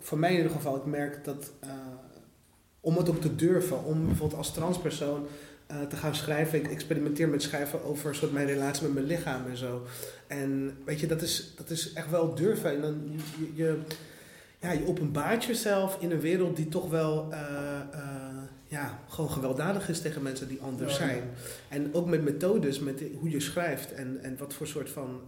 [0.00, 1.70] voor mij in ieder geval, ik merk dat eh,
[2.80, 5.26] om het ook te durven, om bijvoorbeeld als transpersoon
[5.66, 6.58] eh, te gaan schrijven.
[6.58, 9.86] Ik experimenteer met schrijven over soort mijn relatie met mijn lichaam en zo.
[10.26, 12.70] En weet je, dat is, dat is echt wel durven.
[12.70, 13.78] En dan je, je,
[14.60, 17.38] ja, je openbaart jezelf in een wereld die toch wel eh,
[17.92, 18.00] eh,
[18.64, 20.98] ja, gewoon gewelddadig is tegen mensen die anders Ja.
[20.98, 21.22] zijn.
[21.68, 25.20] En ook met methodes, met hoe je schrijft en, en wat voor soort van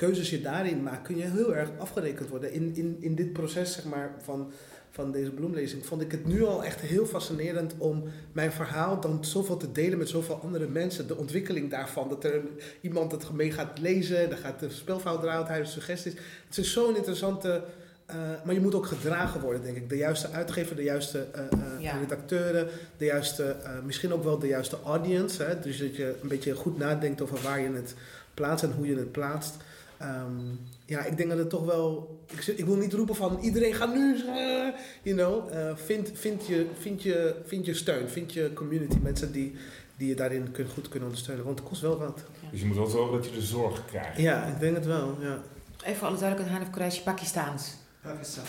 [0.00, 2.52] keuzes je daarin maakt, kun je heel erg afgerekend worden.
[2.52, 4.52] In, in, in dit proces zeg maar, van,
[5.00, 9.24] van deze bloemlezing vond ik het nu al echt heel fascinerend om mijn verhaal dan
[9.24, 11.06] zoveel te delen met zoveel andere mensen.
[11.06, 12.40] De ontwikkeling daarvan, dat er
[12.80, 16.12] iemand het mee gaat lezen, dan gaat de spelfout eruit, hij heeft suggesties.
[16.46, 17.62] Het is zo'n interessante...
[18.06, 19.88] eh, maar je moet ook gedragen worden, denk ik.
[19.88, 21.98] De juiste uitgever, de juiste eh, eh, Ja.
[21.98, 25.42] redacteuren, de juiste, misschien ook wel de juiste audience.
[25.42, 25.60] Hè?
[25.60, 27.94] Dus dat je een beetje goed nadenkt over waar je het
[28.34, 29.54] plaatst en hoe je het plaatst.
[30.00, 30.40] Ehm,
[30.86, 32.18] ja, ik denk dat het toch wel.
[32.32, 34.16] Ik, zit- ik wil niet roepen van iedereen gaat nu.
[34.16, 34.68] eh,
[35.02, 39.32] you know, eh, vind, vind, je, vind, je, vind je steun, vind je community, mensen
[39.32, 39.54] die,
[39.96, 41.44] die je daarin kun, goed kunnen ondersteunen.
[41.44, 42.24] Want het kost wel wat.
[42.50, 44.18] Dus je moet wel zorgen dat je de zorg krijgt.
[44.18, 45.16] Ja, ik denk het wel.
[45.20, 45.42] Ja.
[45.84, 47.74] Even voor alle duidelijkheid: Hanif Qureshi, Pakistaans.
[48.02, 48.44] Pakistan.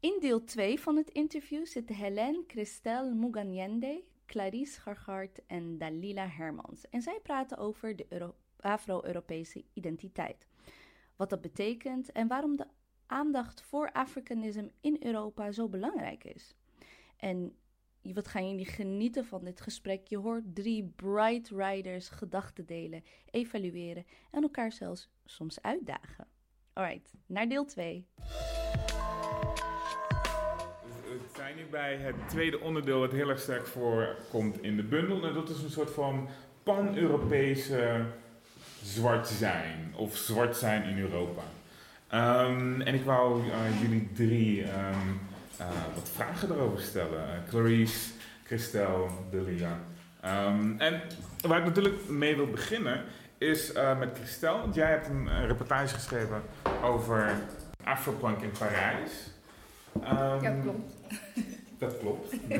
[0.00, 6.88] In deel 2 van het interview zitten Hélène Christelle Muganyende, Clarice Gargard en Dalila Hermans.
[6.90, 10.46] En zij praten over de Euro- Afro-Europese identiteit.
[11.16, 12.66] Wat dat betekent en waarom de
[13.06, 16.54] aandacht voor Afrikanisme in Europa zo belangrijk is.
[17.16, 17.56] En
[18.02, 20.06] wat gaan jullie genieten van dit gesprek?
[20.06, 26.28] Je hoort drie bright riders gedachten delen, evalueren en elkaar zelfs soms uitdagen.
[26.72, 28.06] Alright, naar deel 2.
[31.44, 35.26] Zijn nu bij het tweede onderdeel wat heel erg sterk voorkomt in de bundel.
[35.26, 36.28] En dat is een soort van
[36.62, 38.04] pan-Europese
[38.82, 39.92] zwart zijn.
[39.96, 41.42] Of zwart zijn in Europa.
[42.08, 45.08] Ehm, en ik wou eh, jullie drie ehm,
[45.58, 47.28] eh, wat vragen erover stellen.
[47.28, 48.10] Eh, Clarice,
[48.44, 49.78] Christel, Delia.
[50.20, 51.00] Ehm, en
[51.46, 53.04] waar ik natuurlijk mee wil beginnen
[53.38, 54.58] is met Christel.
[54.58, 56.42] Want jij hebt een reportage geschreven
[56.82, 57.34] over
[57.82, 59.30] Afropunk in Parijs.
[60.02, 60.93] Ehm, Ja, klopt.
[61.78, 62.34] Dat klopt.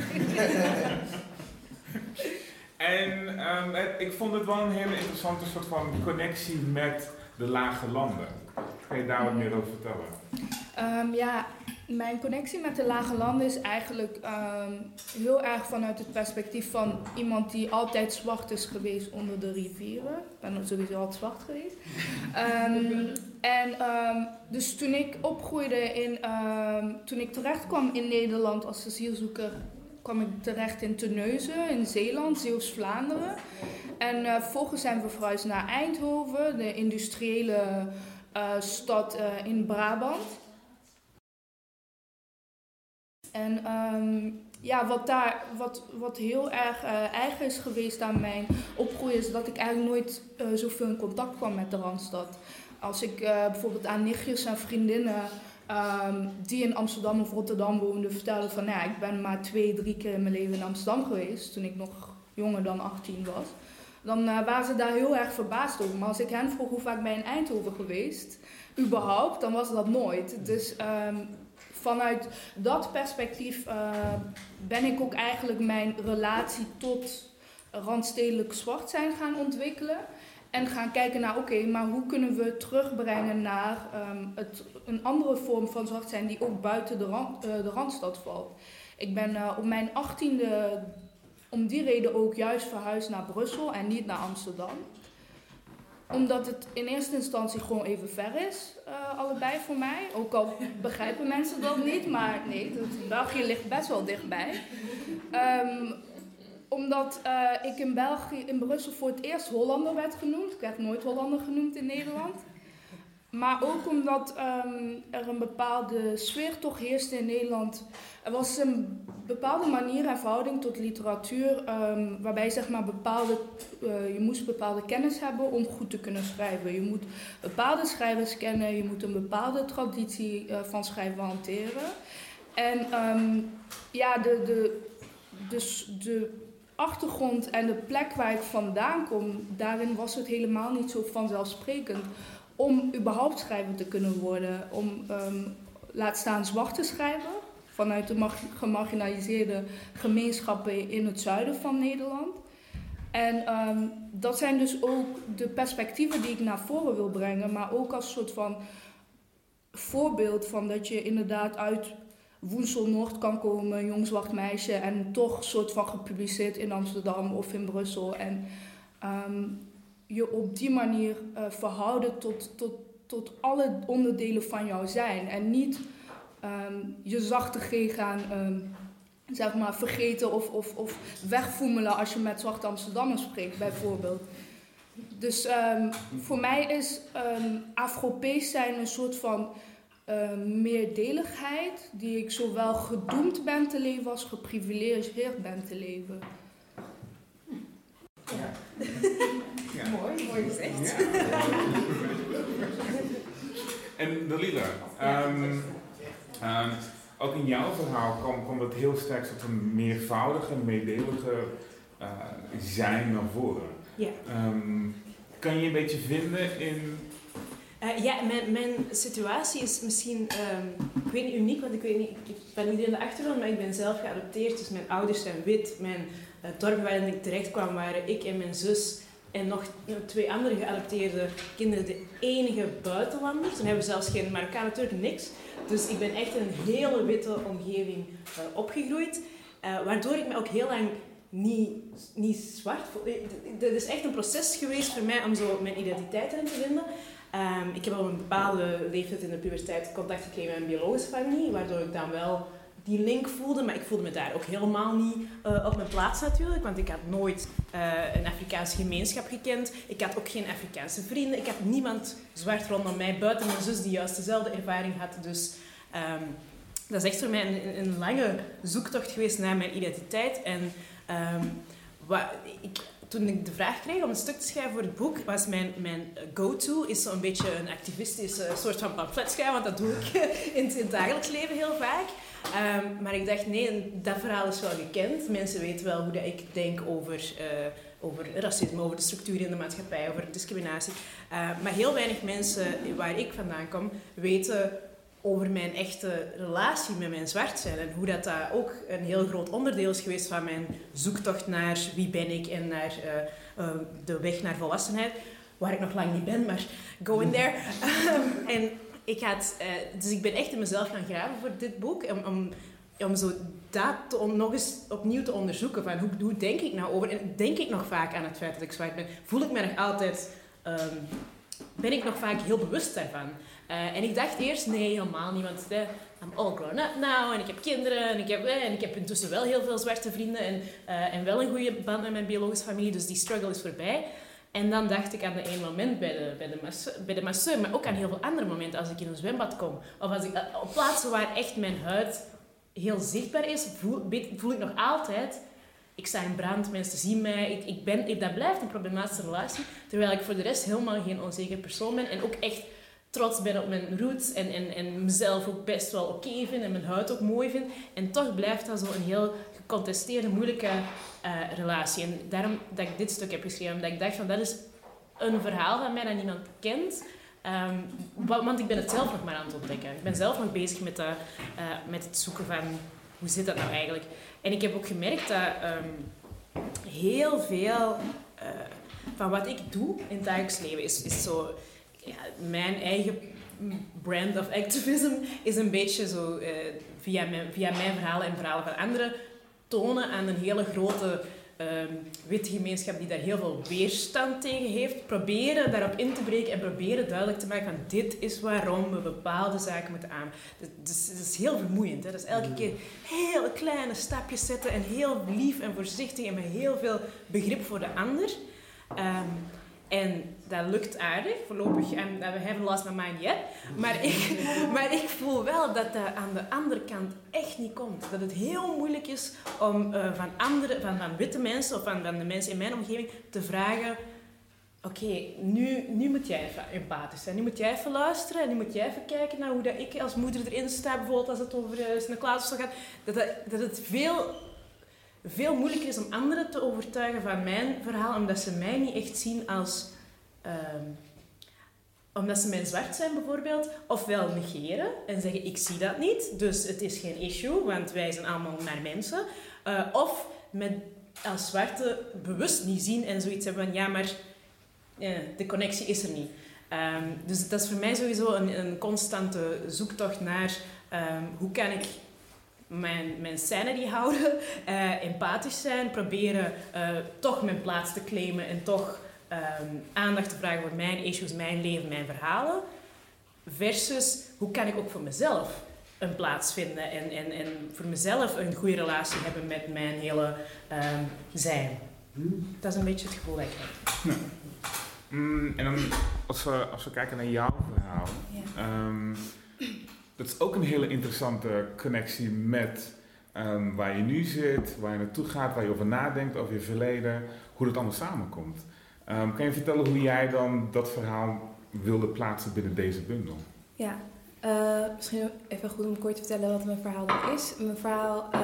[2.76, 7.46] en ehm, het- ik vond het wel een hele interessante soort van connectie met de
[7.46, 8.26] lage landen.
[8.88, 10.06] Kan je daar wat meer over vertellen?
[10.74, 11.46] Ehm, ja,
[11.86, 14.72] mijn connectie met de lage landen is eigenlijk ehm,
[15.18, 20.18] heel erg vanuit het perspectief van iemand die altijd zwart is geweest onder de rivieren.
[20.18, 21.76] Ik ben sowieso altijd zwart geweest.
[22.34, 23.06] Ehm,
[23.40, 26.18] en ehm, dus toen ik opgroeide in,
[27.04, 29.52] toen ik terecht kwam in Nederland als asielzoeker,
[30.02, 33.34] kwam ik terecht in Terneuzen in Zeeland, Zeeuws-Vlaanderen.
[33.98, 37.62] En eh vervolgens zijn we verhuisd naar Eindhoven, de industriële
[38.32, 40.22] eh, stad eh, in Brabant.
[43.34, 48.46] En ehm, ja, wat daar, wat, wat heel erg eh, eigen is geweest aan mijn
[48.76, 52.38] opgroeien, is dat ik eigenlijk nooit eh, zoveel in contact kwam met de Randstad.
[52.78, 55.22] Als ik eh, bijvoorbeeld aan nichtjes en vriendinnen
[55.66, 59.74] ehm, die in Amsterdam of Rotterdam woonden vertelde van, nou ja, ik ben maar twee,
[59.74, 63.46] drie keer in mijn leven in Amsterdam geweest, toen ik nog jonger dan 18 was.
[64.02, 65.96] dan waren ze daar heel erg verbaasd over.
[65.96, 68.38] Maar als ik hen vroeg hoe vaak ben je in Eindhoven geweest,
[68.78, 70.46] überhaupt, dan was dat nooit.
[70.46, 71.16] Dus ehm,
[71.84, 73.90] vanuit dat perspectief eh,
[74.66, 77.32] ben ik ook eigenlijk mijn relatie tot
[77.70, 79.98] randstedelijk zwart zijn gaan ontwikkelen.
[80.50, 85.36] En gaan kijken naar, oké, maar hoe kunnen we terugbrengen naar ehm, het, een andere
[85.36, 88.58] vorm van zwart zijn die ook buiten de, rand, eh, de Randstad valt.
[88.96, 90.82] Ik ben uh, op mijn achttiende
[91.48, 94.76] om die reden ook juist verhuisd naar Brussel en niet naar Amsterdam.
[96.12, 100.06] Omdat het in eerste instantie gewoon even ver is, uh, allebei voor mij.
[100.14, 102.72] Ook al begrijpen mensen dat niet, maar nee,
[103.08, 104.60] België ligt best wel dichtbij.
[105.32, 105.94] Um,
[106.68, 110.52] omdat uh, ik in België, in Brussel voor het eerst Hollander werd genoemd.
[110.52, 112.44] Ik werd nooit Hollander genoemd in Nederland.
[113.38, 117.86] Maar ook omdat um, er een bepaalde sfeer toch heerste in Nederland.
[118.22, 123.38] Er was een bepaalde manier en verhouding tot literatuur, um, waarbij zeg maar bepaalde,
[123.82, 126.72] uh, je moest bepaalde kennis hebben om goed te kunnen schrijven.
[126.72, 127.02] Je moet
[127.40, 131.82] bepaalde schrijvers kennen, je moet een bepaalde traditie uh, van schrijven hanteren.
[132.54, 133.50] En um,
[133.90, 134.80] ja, de, de,
[135.48, 136.30] dus de
[136.74, 142.04] achtergrond en de plek waar ik vandaan kom, daarin was het helemaal niet zo vanzelfsprekend
[142.56, 144.68] om überhaupt schrijver te kunnen worden.
[144.70, 145.56] Om, um,
[145.90, 147.30] laat staan, zwart te schrijven
[147.74, 152.34] vanuit de gemarginaliseerde gemeenschappen in het zuiden van Nederland.
[153.10, 157.72] En um, dat zijn dus ook de perspectieven die ik naar voren wil brengen, maar
[157.72, 158.56] ook als soort van
[159.72, 161.94] voorbeeld van dat je inderdaad uit
[162.38, 167.32] Woensel Noord kan komen, een jong zwart meisje, en toch soort van gepubliceerd in Amsterdam
[167.32, 168.16] of in Brussel.
[168.16, 168.44] En
[169.04, 169.58] um,
[170.06, 172.72] je op die manier uh, verhouden tot, tot,
[173.06, 175.28] tot alle onderdelen van jouw zijn.
[175.28, 175.80] En niet
[176.44, 178.76] um, je zachte G gaan um,
[179.32, 184.22] zeg maar, vergeten of, of, of wegvoemelen als je met zwarte Amsterdammers spreekt, bijvoorbeeld.
[185.18, 185.90] Dus um,
[186.20, 187.00] voor mij is
[187.40, 189.48] um, Afropees zijn een soort van
[190.46, 196.20] meerdeligheid die ik zowel gedoemd ben te leven als geprivilegeerd ben te leven.
[198.24, 198.52] Ja.
[199.74, 199.83] ja.
[200.00, 200.96] Mooi, mooi gezegd.
[200.98, 201.20] Ja.
[203.96, 204.62] en Dalila,
[205.02, 205.42] um,
[206.42, 206.70] um,
[207.18, 211.44] ook in jouw verhaal kwam, kwam het heel sterk tot een meervoudige, meedelige
[212.00, 212.08] uh,
[212.58, 213.68] zijn naar voren.
[213.94, 214.10] Ja.
[214.46, 214.94] Um,
[215.38, 216.98] kan je een beetje vinden in
[217.84, 221.98] uh, ja, mijn, mijn situatie is misschien, um, ik weet niet uniek, want ik weet
[221.98, 224.58] niet, ik ben niet in de achtergrond, maar ik ben zelf geadopteerd.
[224.58, 225.74] Dus mijn ouders zijn wit.
[225.80, 226.08] Mijn
[226.44, 229.00] uh, dorp waarin ik terecht kwam waren ik en mijn zus
[229.34, 229.64] en nog
[230.06, 233.56] twee andere geadopteerde kinderen de enige buitenlanders.
[233.56, 235.30] Dan hebben we zelfs geen Marokkaan, natuurlijk niks.
[235.66, 239.20] Dus ik ben echt in een hele witte omgeving uh, opgegroeid.
[239.60, 240.88] waardoor ik me ook heel lang
[241.28, 241.70] niet,
[242.14, 243.14] niet zwart voel.
[243.58, 246.84] Het is echt een proces geweest voor mij om zo mijn identiteit erin te vinden.
[247.34, 251.08] Um, ik heb op een bepaalde leeftijd in de puberteit contact gekregen met mijn biologische
[251.08, 252.46] familie, waardoor ik dan wel
[252.84, 255.16] die link voelde, maar ik voelde me daar ook helemaal niet
[255.46, 259.72] uh, op mijn plaats natuurlijk, want ik had nooit uh, een Afrikaanse gemeenschap gekend.
[259.86, 261.38] Ik had ook geen Afrikaanse vrienden.
[261.38, 265.22] Ik had niemand zwart rondom mij, buiten mijn zus die juist dezelfde ervaring had.
[265.22, 265.52] Dus
[265.94, 266.36] um,
[266.88, 270.42] dat is echt voor mij een, een, lange zoektocht geweest naar mijn identiteit.
[270.42, 270.72] En
[271.10, 271.62] um,
[272.06, 272.22] wat,
[272.60, 275.46] ik, toen ik de vraag kreeg om een stuk te schrijven voor het boek, was
[275.46, 279.92] mijn, mijn go-to is zo'n beetje een activistische soort van pamflet schrijven, want dat doe
[279.92, 280.22] ik
[280.58, 282.08] in het, in het dagelijks leven heel vaak.
[282.44, 285.28] Um, maar ik dacht, nee, dat verhaal is wel gekend.
[285.28, 287.66] Mensen weten wel hoe dat ik denk over, uh,
[288.00, 290.92] over racisme, over de structuren in de maatschappij, over discriminatie.
[291.32, 294.72] Uh, maar heel weinig mensen waar ik vandaan kom, weten
[295.26, 297.78] over mijn echte relatie met mijn zwart zijn.
[297.78, 301.78] En hoe dat, dat ook een heel groot onderdeel is geweest van mijn zoektocht naar
[301.94, 303.70] wie ben ik en naar uh, uh,
[304.04, 305.12] de weg naar volwassenheid.
[305.58, 306.64] Waar ik nog lang niet ben, maar
[307.02, 307.52] go in there.
[308.14, 308.70] um, en
[309.04, 309.30] ik uh,
[310.00, 312.10] dus ik ben echt in mezelf gaan graven voor dit boek.
[312.10, 312.50] Om, om,
[312.98, 313.32] om zo
[313.70, 315.82] dat on, nog eens opnieuw te onderzoeken.
[315.82, 317.10] Van hoe, hoe denk ik nou over?
[317.10, 319.06] En denk ik nog vaak aan het feit dat ik zwart ben?
[319.24, 320.30] Voel ik me nog altijd...
[320.66, 321.08] Um,
[321.74, 323.28] ben ik nog vaak heel bewust daarvan?
[323.70, 325.78] Uh, en ik dacht eerst, nee, helemaal niet, want uh,
[326.22, 328.96] I'm all grown up now en ik heb kinderen en ik heb, en ik heb
[328.96, 332.64] intussen wel heel veel zwarte vrienden en, en wel een goede band met mijn biologische
[332.64, 334.04] familie, dus die struggle is voorbij.
[334.54, 337.22] En dan dacht ik aan de ene moment bij de, bij, de masseur, bij de
[337.60, 339.78] maar ook aan heel veel andere momenten als ik in een zwembad kom.
[339.98, 342.26] Of als ik, op plaatsen waar echt mijn huid
[342.72, 345.40] heel zichtbaar is, voel, ik nog altijd
[345.94, 347.52] ik sta in brand, mensen zien mij.
[347.52, 349.64] Ik, ik ben, dat blijft een problematische relatie.
[349.88, 352.10] Terwijl ik voor de rest helemaal geen onzeker persoon ben.
[352.10, 352.62] En ook echt
[353.10, 356.72] trots ben op mijn roots en, en, en mezelf ook best wel oké vind en
[356.72, 357.72] mijn huid ook mooi vind.
[357.94, 359.34] En toch blijft dat zo een heel
[359.66, 360.70] gecontesteerde, moeilijke
[361.20, 362.02] eh, relatie.
[362.02, 364.56] En daarom dat ik dit stuk heb geschreven, omdat ik dacht van dat is
[365.18, 367.04] een verhaal van mij dat niemand kent.
[367.42, 367.76] Ehm,
[368.14, 369.90] want ik ben het zelf nog maar aan het ontdekken.
[369.90, 371.02] Ik ben zelf nog bezig met, de,
[371.56, 372.78] eh, met het zoeken van
[373.18, 374.04] hoe zit dat nou eigenlijk.
[374.40, 375.88] En ik heb ook gemerkt dat ehm,
[376.88, 377.96] heel veel
[378.42, 378.48] uh,
[379.16, 381.54] van wat ik doe in het dagelijks leven is, is zo
[382.48, 383.18] mijn eigen
[384.02, 386.48] brand of activism is een beetje zo uh,
[387.00, 389.12] via, mijn, via mijn verhalen en verhalen van anderen
[389.68, 391.20] tonen aan een hele grote
[391.58, 396.52] um, witte gemeenschap die daar heel veel weerstand tegen heeft, proberen daarop in te breken
[396.52, 400.30] en proberen duidelijk te maken van dit is waarom we bepaalde zaken moeten aan.
[400.82, 402.04] Dus, het is heel vermoeiend.
[402.04, 402.10] Hè?
[402.10, 402.54] Dus elke mm.
[402.54, 402.72] keer
[403.02, 407.78] hele kleine stapjes zetten en heel lief en voorzichtig en met heel veel begrip voor
[407.78, 408.30] de ander.
[408.90, 409.46] Um,
[409.88, 411.92] en dat lukt aardig, voorlopig.
[411.92, 413.36] En we hebben last my mind yet.
[413.76, 414.38] Maar ik,
[414.74, 418.04] maar ik voel wel dat dat aan de andere kant echt niet komt.
[418.10, 422.02] Dat het heel moeilijk is om uh, van, andere, van, van witte mensen of van,
[422.02, 423.96] van de mensen in mijn omgeving te vragen...
[424.82, 427.36] Oké, nu, nu moet jij even empathisch zijn.
[427.36, 428.42] Nu moet jij even luisteren.
[428.42, 430.96] En nu moet jij even kijken naar hoe dat ik als moeder erin sta.
[430.96, 432.72] Bijvoorbeeld als het over uh, Sinterklaas gaat.
[433.04, 434.34] Dat, dat, dat het veel
[435.24, 439.18] veel moeilijker is om anderen te overtuigen van mijn verhaal, omdat ze mij niet echt
[439.18, 439.92] zien als.
[440.44, 440.84] Ehm,
[442.12, 446.68] omdat ze mijn zwart zijn bijvoorbeeld, ofwel negeren en zeggen ik zie dat niet, dus
[446.68, 449.24] het is geen issue, want wij zijn allemaal maar mensen.
[449.66, 450.72] Uh, of met
[451.24, 454.10] als zwarte bewust niet zien en zoiets hebben van ja, maar
[454.98, 456.30] uh, de connectie is er niet.
[456.72, 460.56] Um, dus dat is voor mij sowieso een, een constante zoektocht naar
[460.92, 461.84] um, hoe kan ik
[462.66, 464.32] mijn, mijn sanity houden,
[464.68, 466.52] uh, empathisch zijn, proberen
[467.18, 468.98] toch mijn plaats te claimen en toch
[469.60, 472.60] um, aandacht te vragen voor mijn issues, mijn leven, mijn verhalen.
[473.56, 475.62] Versus hoe kan ik ook voor mezelf
[475.98, 480.34] een plaats vinden en, en, en voor mezelf een goede relatie hebben met mijn hele
[480.72, 481.78] um, zijn.
[482.60, 484.14] Dat is een beetje het gevoel dat ik heb.
[485.08, 485.78] Mm, en dan,
[486.26, 488.08] als we, als we kijken naar jouw verhaal.
[488.30, 488.86] Ja.
[488.86, 489.16] Um,
[490.16, 492.92] dat is ook een hele interessante connectie met
[493.36, 496.60] um, waar je nu zit, waar je naartoe gaat, waar je over nadenkt, over je
[496.60, 497.22] verleden,
[497.54, 498.64] hoe dat allemaal samenkomt.
[499.10, 503.36] Um, kan je vertellen hoe jij dan dat verhaal wilde plaatsen binnen deze bundel?
[503.74, 503.96] Ja,
[504.44, 507.54] uh, misschien even goed om kort te vertellen wat mijn verhaal dan is.
[507.58, 508.40] Mijn verhaal, uh,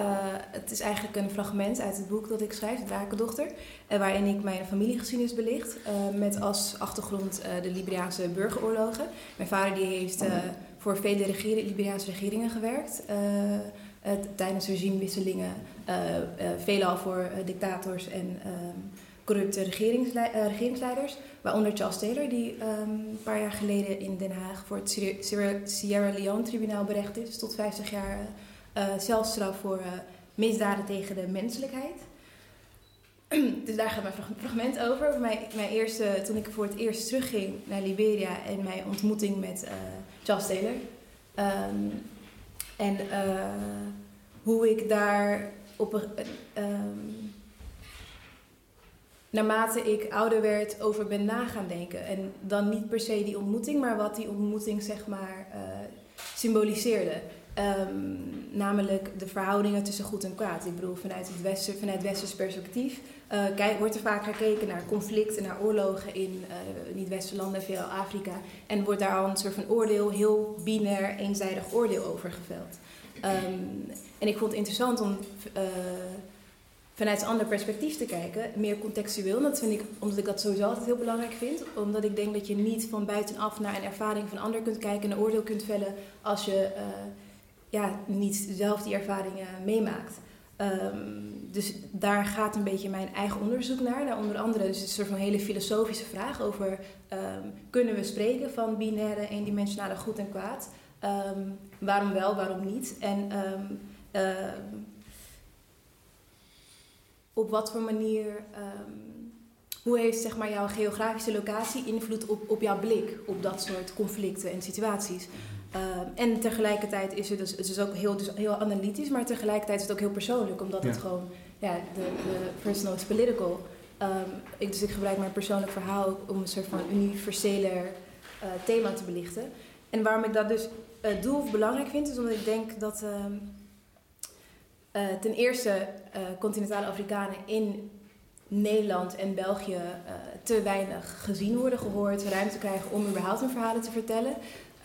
[0.50, 4.42] het is eigenlijk een fragment uit het boek dat ik schrijf, Drakendochter, uh, waarin ik
[4.42, 5.76] mijn familiegeschiedenis belicht,
[6.14, 9.06] met als achtergrond de Liberiaanse burgeroorlogen.
[9.36, 10.24] Mijn vader die heeft
[10.78, 13.02] voor vele regering, Liberiaanse regeringen gewerkt.
[14.34, 15.52] Tijdens regimewisselingen,
[16.58, 18.78] veelal voor dictators en ehm,
[19.30, 21.16] corrupte regeringsleiders.
[21.40, 26.12] Waaronder Charles Taylor, die um, een paar jaar geleden in Den Haag voor het Sierra
[26.18, 27.38] Leone tribunaal berecht is.
[27.38, 28.18] Tot 50 jaar
[28.98, 29.80] celstraf voor
[30.34, 32.00] misdaden tegen de menselijkheid.
[33.66, 35.20] dus daar gaat mijn fragment over.
[35.20, 39.66] Mijn, mijn eerste, toen ik voor het eerst terugging naar Liberia en mijn ontmoeting met
[40.22, 40.74] Charles Taylor.
[41.34, 42.02] Um,
[42.76, 43.44] en uh,
[44.42, 46.08] hoe ik daar op een.
[46.58, 47.19] Um,
[49.30, 52.06] naarmate ik ouder werd over ben na gaan denken.
[52.06, 55.60] En dan niet per se die ontmoeting, maar wat die ontmoeting zeg maar uh,
[56.34, 57.20] symboliseerde.
[57.90, 58.18] Um,
[58.50, 60.66] namelijk de verhoudingen tussen goed en kwaad.
[60.66, 63.00] Ik bedoel, vanuit het westen, vanuit westers perspectief
[63.32, 67.80] uh, kijk, wordt er vaak gekeken naar conflicten, naar oorlogen in uh, niet-westerse landen, veel
[67.80, 68.32] Afrika.
[68.66, 72.78] En wordt daar al een soort van oordeel, heel binair, eenzijdig oordeel over geveld.
[73.44, 75.18] Um, en ik vond het interessant om
[77.00, 79.40] vanuit een ander perspectief te kijken, meer contextueel.
[79.40, 81.62] Dat vind ik, omdat ik dat sowieso altijd heel belangrijk vind.
[81.74, 85.10] Omdat ik denk dat je niet van buitenaf naar een ervaring van ander kunt kijken
[85.10, 86.70] en een oordeel kunt vellen als je
[87.68, 90.18] ja, niet zelf die ervaringen meemaakt.
[90.56, 94.18] Um, dus daar gaat een beetje mijn eigen onderzoek naar.
[94.18, 96.78] onder andere dus een soort van hele filosofische vraag over...
[97.12, 100.68] Um, kunnen we spreken van binaire, eendimensionale goed en kwaad?
[101.04, 102.96] Um, waarom wel, waarom niet?
[102.98, 103.30] En
[107.40, 108.42] op wat voor manier...
[109.82, 113.94] hoe heeft zeg maar, jouw geografische locatie invloed op, op jouw blik op dat soort
[113.94, 115.28] conflicten en situaties?
[115.76, 115.80] Uh,
[116.14, 119.86] en tegelijkertijd is het dus, het is ook heel, dus heel analytisch, maar tegelijkertijd is
[119.86, 121.28] het ook heel persoonlijk, omdat het gewoon,
[121.58, 123.60] ja, de, de personal is political.
[124.02, 124.08] Um,
[124.58, 129.04] ik, dus ik gebruik mijn persoonlijk verhaal om een soort van universeler uh, thema te
[129.04, 129.50] belichten.
[129.90, 130.68] En waarom ik dat dus
[131.02, 133.40] uh, doe of belangrijk vind, is omdat ik denk dat um,
[135.20, 135.88] ten eerste
[136.38, 137.90] continentale Afrikanen in
[138.50, 140.12] Nederland en België uh,
[140.42, 144.34] te weinig gezien worden, gehoord, ruimte krijgen om überhaupt hun verhalen te vertellen.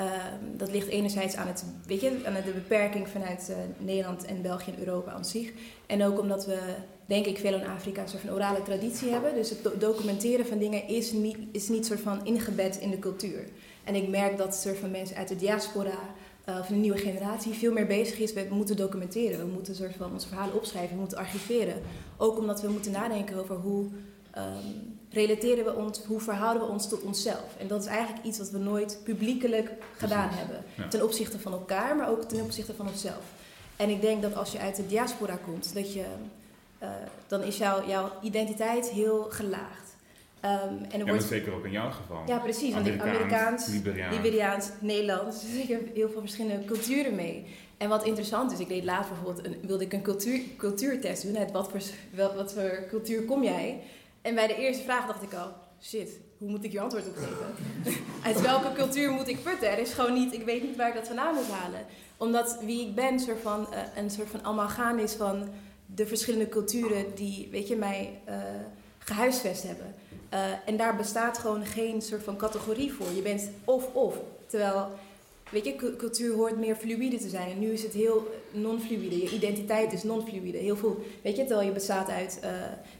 [0.01, 0.11] Uh,
[0.57, 4.79] dat ligt enerzijds aan, het, weet je, aan de beperking vanuit Nederland en België en
[4.79, 5.51] Europa aan zich.
[5.85, 6.59] En ook omdat we,
[7.05, 9.35] denk ik, veel in Afrika een soort van orale traditie hebben.
[9.35, 12.99] Dus het do documenteren van dingen is niet, is niet soort van ingebed in de
[12.99, 13.43] cultuur.
[13.83, 15.99] En ik merk dat soort van mensen uit de diaspora
[16.49, 19.39] uh, of een nieuwe generatie veel meer bezig is met moeten documenteren.
[19.39, 21.81] We moeten soort van onze verhalen opschrijven, we moeten archiveren.
[22.17, 23.85] Ook omdat we moeten nadenken over hoe
[24.37, 27.55] um, relateren we ons, hoe verhouden we ons tot onszelf.
[27.57, 30.63] En dat is eigenlijk iets wat we nooit publiekelijk gedaan hebben.
[30.75, 30.87] Ja.
[30.87, 33.23] Ten opzichte van elkaar, maar ook ten opzichte van onszelf.
[33.75, 36.05] En ik denk dat als je uit de diaspora komt, dat je,
[36.83, 36.89] uh,
[37.27, 39.84] dan is jouw, jouw identiteit heel gelaagd.
[40.45, 41.21] Um, en er wordt...
[41.21, 42.23] Ja, zeker ook in jouw geval.
[42.27, 42.73] Ja, precies.
[42.73, 45.41] Want ik Amerikaans, Liberiaans, Liberiaans Nederlands.
[45.41, 47.45] Dus ik heb heel veel verschillende culturen mee.
[47.77, 51.37] En wat interessant is, ik deed later bijvoorbeeld een, wilde ik een cultuur, cultuurtest doen.
[51.37, 51.79] Uit wat voor,
[52.11, 53.81] wel, wat voor cultuur kom jij?
[54.21, 57.15] En bij de eerste vraag dacht ik al, shit, hoe moet ik je antwoord op
[57.15, 57.53] geven?
[58.27, 59.69] Uit welke cultuur moet ik putten?
[59.69, 61.85] Er is gewoon niet, ik weet niet waar ik dat vandaan moet halen.
[62.17, 65.49] Omdat wie ik ben soort van, uh, een soort van amalgaam is van
[65.85, 68.35] de verschillende culturen die, weet je, mij uh,
[68.97, 69.95] gehuisvest hebben.
[70.35, 73.07] Uh, en daar bestaat gewoon geen soort van categorie voor.
[73.15, 74.17] Je bent of-of.
[74.47, 74.89] Terwijl,
[75.49, 77.51] weet je, cultuur hoort meer fluïde te zijn.
[77.51, 79.17] En nu is het heel non-fluïde.
[79.17, 80.57] Je identiteit is non-fluïde.
[80.57, 82.49] Heel veel, weet je, terwijl je bestaat uit, uh,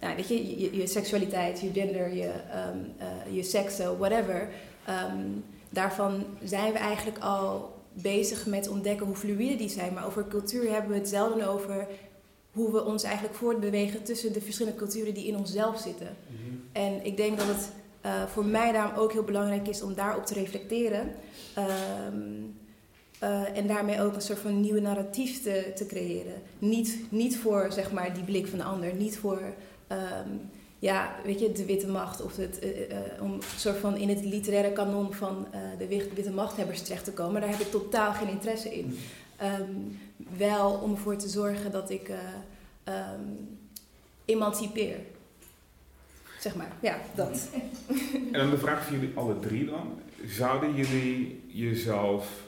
[0.02, 2.32] nou, weet je, je, seksualiteit, je gender, je,
[2.74, 2.94] um,
[3.34, 4.50] je seks, whatever.
[4.90, 9.94] Um, daarvan zijn we eigenlijk al bezig met ontdekken hoe fluïde die zijn.
[9.94, 11.88] Maar over cultuur hebben we het zelden over
[12.52, 16.08] hoe we ons eigenlijk voortbewegen tussen de verschillende culturen die in onszelf zitten.
[16.28, 16.45] -hmm.
[16.76, 17.72] En ik denk dat het
[18.06, 21.12] uh, voor mij daarom ook heel belangrijk is om daarop te reflecteren.
[22.08, 22.58] Um,
[23.24, 26.42] uh, en daarmee ook een soort van nieuwe narratief te, te creëren.
[26.60, 29.42] Niet, niet voor zeg maar, die blik van de ander, niet voor
[29.92, 30.50] um,
[30.80, 34.72] ja, weet je, de witte macht of het, uh, om soort van in het literaire
[34.72, 35.48] kanon van
[35.78, 37.42] de witte machthebbers terecht te komen.
[37.42, 38.98] Daar heb ik totaal geen interesse in.
[39.62, 40.00] Um,
[40.38, 42.10] wel om ervoor te zorgen dat ik
[42.86, 43.58] um,
[44.26, 44.98] emancipeer.
[46.46, 47.50] Zeg maar, ja, dat.
[48.32, 50.00] En dan de vraag voor jullie alle drie dan.
[50.26, 52.44] Zouden jullie jezelf